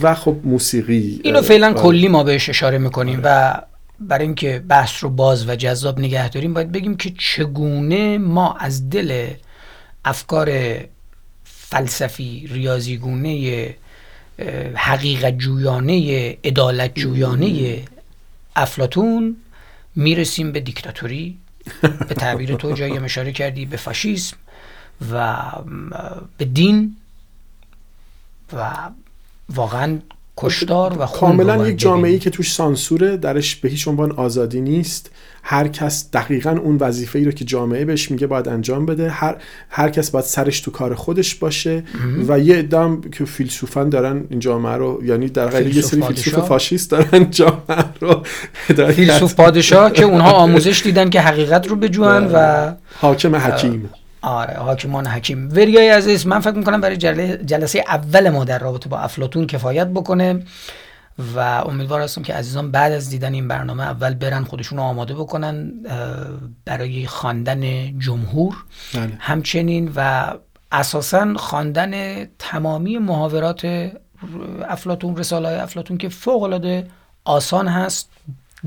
و 0.03 0.15
خب 0.15 0.37
موسیقی. 0.45 1.21
اینو 1.25 1.43
فعلا 1.43 1.73
کلی 1.73 2.09
ما 2.09 2.25
بهش 2.25 2.49
اشاره 2.49 2.79
می‌کنیم 2.79 3.21
و 3.25 3.61
برای 4.01 4.25
اینکه 4.25 4.63
بحث 4.69 5.05
رو 5.05 5.11
باز 5.11 5.49
و 5.49 5.57
جذاب 5.57 5.99
نگه 5.99 6.29
داریم 6.29 6.55
باید 6.55 6.73
بگیم 6.73 6.97
که 6.97 7.13
چگونه 7.19 8.19
ما 8.19 8.55
از 8.61 8.91
دل 8.91 9.27
افکار 10.05 10.51
فلسفی 11.45 12.49
ریاضیگونه 12.53 13.75
حقیقت 14.75 15.39
جویانه 15.39 16.37
عدالت 16.45 16.95
جویانه 16.95 17.83
افلاتون 18.57 19.37
می‌رسیم 19.95 20.53
به 20.53 20.61
دیکتاتوری 20.61 21.39
به 21.83 22.15
تعبیر 22.15 22.55
تو 22.55 22.73
جایی 22.73 22.99
اشاره 22.99 23.33
کردی 23.33 23.67
به 23.67 23.77
فاشیسم 23.77 24.37
و 25.13 25.43
به 26.39 26.45
دین 26.45 26.97
و 28.53 28.75
واقعا 29.49 29.99
کشتار 30.39 30.97
و 30.99 31.07
خون 31.07 31.29
کاملا 31.29 31.69
یک 31.69 31.79
جامعه 31.79 32.11
ای 32.11 32.19
که 32.19 32.31
توش 32.31 32.53
سانسوره 32.53 33.17
درش 33.17 33.57
به 33.57 33.69
هیچ 33.69 33.89
عنوان 33.89 34.13
آزادی 34.13 34.61
نیست. 34.61 35.11
هر 35.43 35.69
کس 35.69 36.11
دقیقا 36.11 36.51
اون 36.51 36.77
وظیفه 36.81 37.19
ای 37.19 37.25
رو 37.25 37.33
که 37.33 37.45
جامعه 37.45 37.85
بهش 37.85 38.11
میگه 38.11 38.27
باید 38.27 38.49
انجام 38.49 38.87
بده. 38.87 39.11
هر 39.11 39.37
هر 39.71 39.91
کس 39.91 40.11
باید 40.11 40.25
سرش 40.25 40.61
تو 40.61 40.71
کار 40.71 40.95
خودش 40.95 41.35
باشه 41.35 41.83
و 42.29 42.39
یه 42.39 42.59
ادام 42.59 43.01
که 43.01 43.25
فیلسوفان 43.25 43.89
دارن 43.89 44.25
این 44.31 44.41
جامعه 44.41 44.77
رو 44.77 45.01
یعنی 45.05 45.29
در 45.29 45.47
غیر 45.47 45.77
یه 45.77 45.83
سری 45.83 46.03
فیلسوف 46.03 46.47
فاشیست 46.47 46.91
دارن 46.91 47.31
جامعه 47.31 47.85
رو 48.01 48.23
فیلسوف 48.93 49.35
پادشاه 49.35 49.93
که 49.93 50.05
اونها 50.05 50.33
آموزش 50.33 50.83
دیدن 50.83 51.11
که 51.11 51.21
حقیقت 51.21 51.69
رو 51.69 51.77
بجوان 51.77 52.31
و 52.35 52.73
حاکم 53.01 53.37
حکیم. 53.37 53.91
آره 54.23 54.55
حاکمان 54.55 55.07
حکیم. 55.07 55.49
وریای 55.53 55.89
عزیز 55.89 56.27
من 56.27 56.41
فکر 56.41 56.55
می‌کنم 56.55 56.81
برای 56.81 56.97
جلسه 57.37 57.85
اول 57.89 58.31
ما 58.31 58.45
در 58.45 58.59
رابطه 58.59 58.89
با 58.89 58.99
افلاتون 58.99 59.47
کفایت 59.47 59.87
بکنه 59.87 60.43
و 61.37 61.39
امیدوار 61.39 62.01
هستم 62.01 62.23
که 62.23 62.35
عزیزان 62.35 62.71
بعد 62.71 62.93
از 62.93 63.11
دیدن 63.11 63.35
این 63.35 63.49
برنامه 63.49 63.83
اول 63.83 64.15
برن 64.15 64.45
خودشون 64.45 64.79
رو 64.79 64.85
آماده 64.85 65.15
بکنن 65.15 65.73
برای 66.65 67.07
خواندن 67.07 67.93
جمهور. 67.99 68.57
بله. 68.95 69.13
همچنین 69.19 69.93
و 69.97 70.33
اساسا 70.73 71.35
خواندن 71.37 72.25
تمامی 72.25 72.99
محاورات 72.99 73.91
افلاتون 74.69 75.17
رساله 75.17 75.63
افلاتون 75.63 75.99
که 75.99 76.09
فوق 76.09 76.43
العاده 76.43 76.87
آسان 77.25 77.69
هست. 77.69 78.11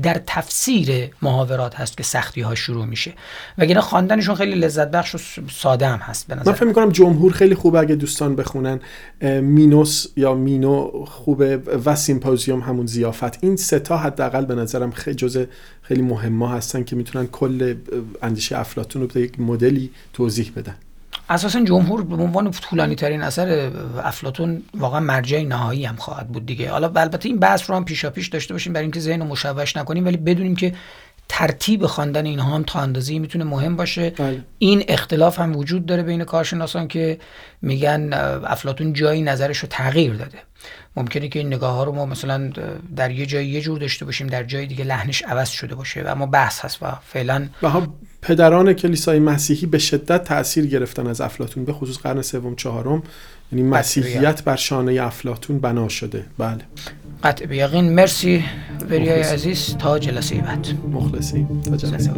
در 0.02 0.20
تفسیر 0.26 1.10
محاورات 1.22 1.74
هست 1.74 1.96
که 1.96 2.02
سختی 2.02 2.40
ها 2.40 2.54
شروع 2.54 2.86
میشه. 2.86 3.12
وگرنه 3.58 3.80
خواندنشون 3.80 4.34
خیلی 4.34 4.54
لذت 4.54 4.90
بخش 4.90 5.14
و 5.14 5.18
ساده 5.50 5.86
هم 5.86 5.98
هست 5.98 6.26
به 6.26 6.34
نظر. 6.34 6.50
من 6.50 6.56
فکر 6.56 6.64
می‌کنم 6.64 6.90
جمهور 6.90 7.32
خیلی 7.32 7.54
خوبه 7.54 7.78
اگه 7.78 7.94
دوستان 7.94 8.36
بخونن. 8.36 8.80
مینوس 9.40 10.06
یا 10.16 10.34
مینو 10.34 11.04
خوبه 11.04 11.56
و 11.56 11.96
سیمپوزیوم 11.96 12.60
همون 12.60 12.86
زیافت 12.86 13.44
این 13.44 13.56
سه 13.56 13.78
تا 13.78 13.96
حداقل 13.96 14.44
به 14.44 14.54
نظرم 14.54 14.90
خیلی 14.90 15.16
جزء 15.16 15.44
خیلی 15.82 16.02
مهم 16.02 16.42
هستن 16.42 16.84
که 16.84 16.96
می‌تونن 16.96 17.26
کل 17.26 17.74
اندیشه 18.22 18.58
افلاطون 18.58 19.02
رو 19.02 19.08
به 19.08 19.20
یک 19.20 19.40
مدلی 19.40 19.90
توضیح 20.12 20.52
بدن. 20.56 20.74
اساسا 21.32 21.60
جمهور 21.60 22.04
به 22.04 22.14
عنوان 22.14 22.50
طولانی 22.50 22.94
ترین 22.94 23.22
اثر 23.22 23.70
افلاتون 24.02 24.62
واقعا 24.74 25.00
مرجع 25.00 25.42
نهایی 25.42 25.84
هم 25.84 25.96
خواهد 25.96 26.28
بود 26.28 26.46
دیگه. 26.46 26.70
حالا 26.70 26.92
البته 26.96 27.28
این 27.28 27.38
بحث 27.38 27.70
رو 27.70 27.76
هم 27.76 27.84
پیشا 27.84 28.10
پیش 28.10 28.28
داشته 28.28 28.54
باشیم 28.54 28.72
برای 28.72 28.84
اینکه 28.84 29.00
ذهن 29.00 29.20
رو 29.20 29.26
مشوش 29.26 29.76
نکنیم 29.76 30.04
ولی 30.04 30.16
بدونیم 30.16 30.56
که 30.56 30.74
ترتیب 31.28 31.86
خواندن 31.86 32.26
اینها 32.26 32.54
هم 32.54 32.62
تا 32.62 32.80
اندازه‌ای 32.80 33.18
می‌تونه 33.18 33.44
مهم 33.44 33.76
باشه. 33.76 34.10
بله. 34.10 34.44
این 34.58 34.84
اختلاف 34.88 35.40
هم 35.40 35.56
وجود 35.56 35.86
داره 35.86 36.02
بین 36.02 36.24
کارشناسان 36.24 36.88
که 36.88 37.18
میگن 37.62 38.12
افلاتون 38.44 38.92
جایی 38.92 39.22
نظرش 39.22 39.58
رو 39.58 39.68
تغییر 39.68 40.14
داده. 40.14 40.38
ممکنه 40.96 41.28
که 41.28 41.38
این 41.38 41.48
نگاه 41.48 41.74
ها 41.74 41.84
رو 41.84 41.92
ما 41.92 42.06
مثلا 42.06 42.52
در 42.96 43.10
یه 43.10 43.26
جایی 43.26 43.48
یه 43.48 43.60
جور 43.60 43.78
داشته 43.78 44.04
باشیم 44.04 44.26
در 44.26 44.44
جای 44.44 44.66
دیگه 44.66 44.84
لحنش 44.84 45.22
عوض 45.22 45.48
شده 45.48 45.74
باشه. 45.74 46.02
و 46.02 46.08
اما 46.08 46.26
بحث 46.26 46.64
هست 46.64 46.82
و 46.82 46.86
فعلا 47.04 47.48
و 47.62 47.68
پدران 48.22 48.72
کلیسای 48.72 49.18
مسیحی 49.18 49.66
به 49.66 49.78
شدت 49.78 50.24
تاثیر 50.24 50.66
گرفتن 50.66 51.06
از 51.06 51.20
افلاتون 51.20 51.64
به 51.64 51.72
خصوص 51.72 51.98
قرن 51.98 52.22
سوم 52.22 52.54
چهارم. 52.54 53.02
یعنی 53.52 53.64
مسیحیت 53.68 54.44
بر 54.44 54.56
شانه 54.56 55.02
افلاتون 55.02 55.58
بنا 55.58 55.88
شده. 55.88 56.24
بله. 56.38 56.60
قطع 57.24 57.46
به 57.46 57.56
یقین. 57.56 57.94
مرسی 57.94 58.44
بریای 58.90 59.22
عزیز. 59.22 59.76
تا 59.76 59.98
جلسه 59.98 60.34
بعد. 60.34 60.66
مخلصی 60.92 61.46
تا 61.64 61.76
جلسه. 61.76 62.10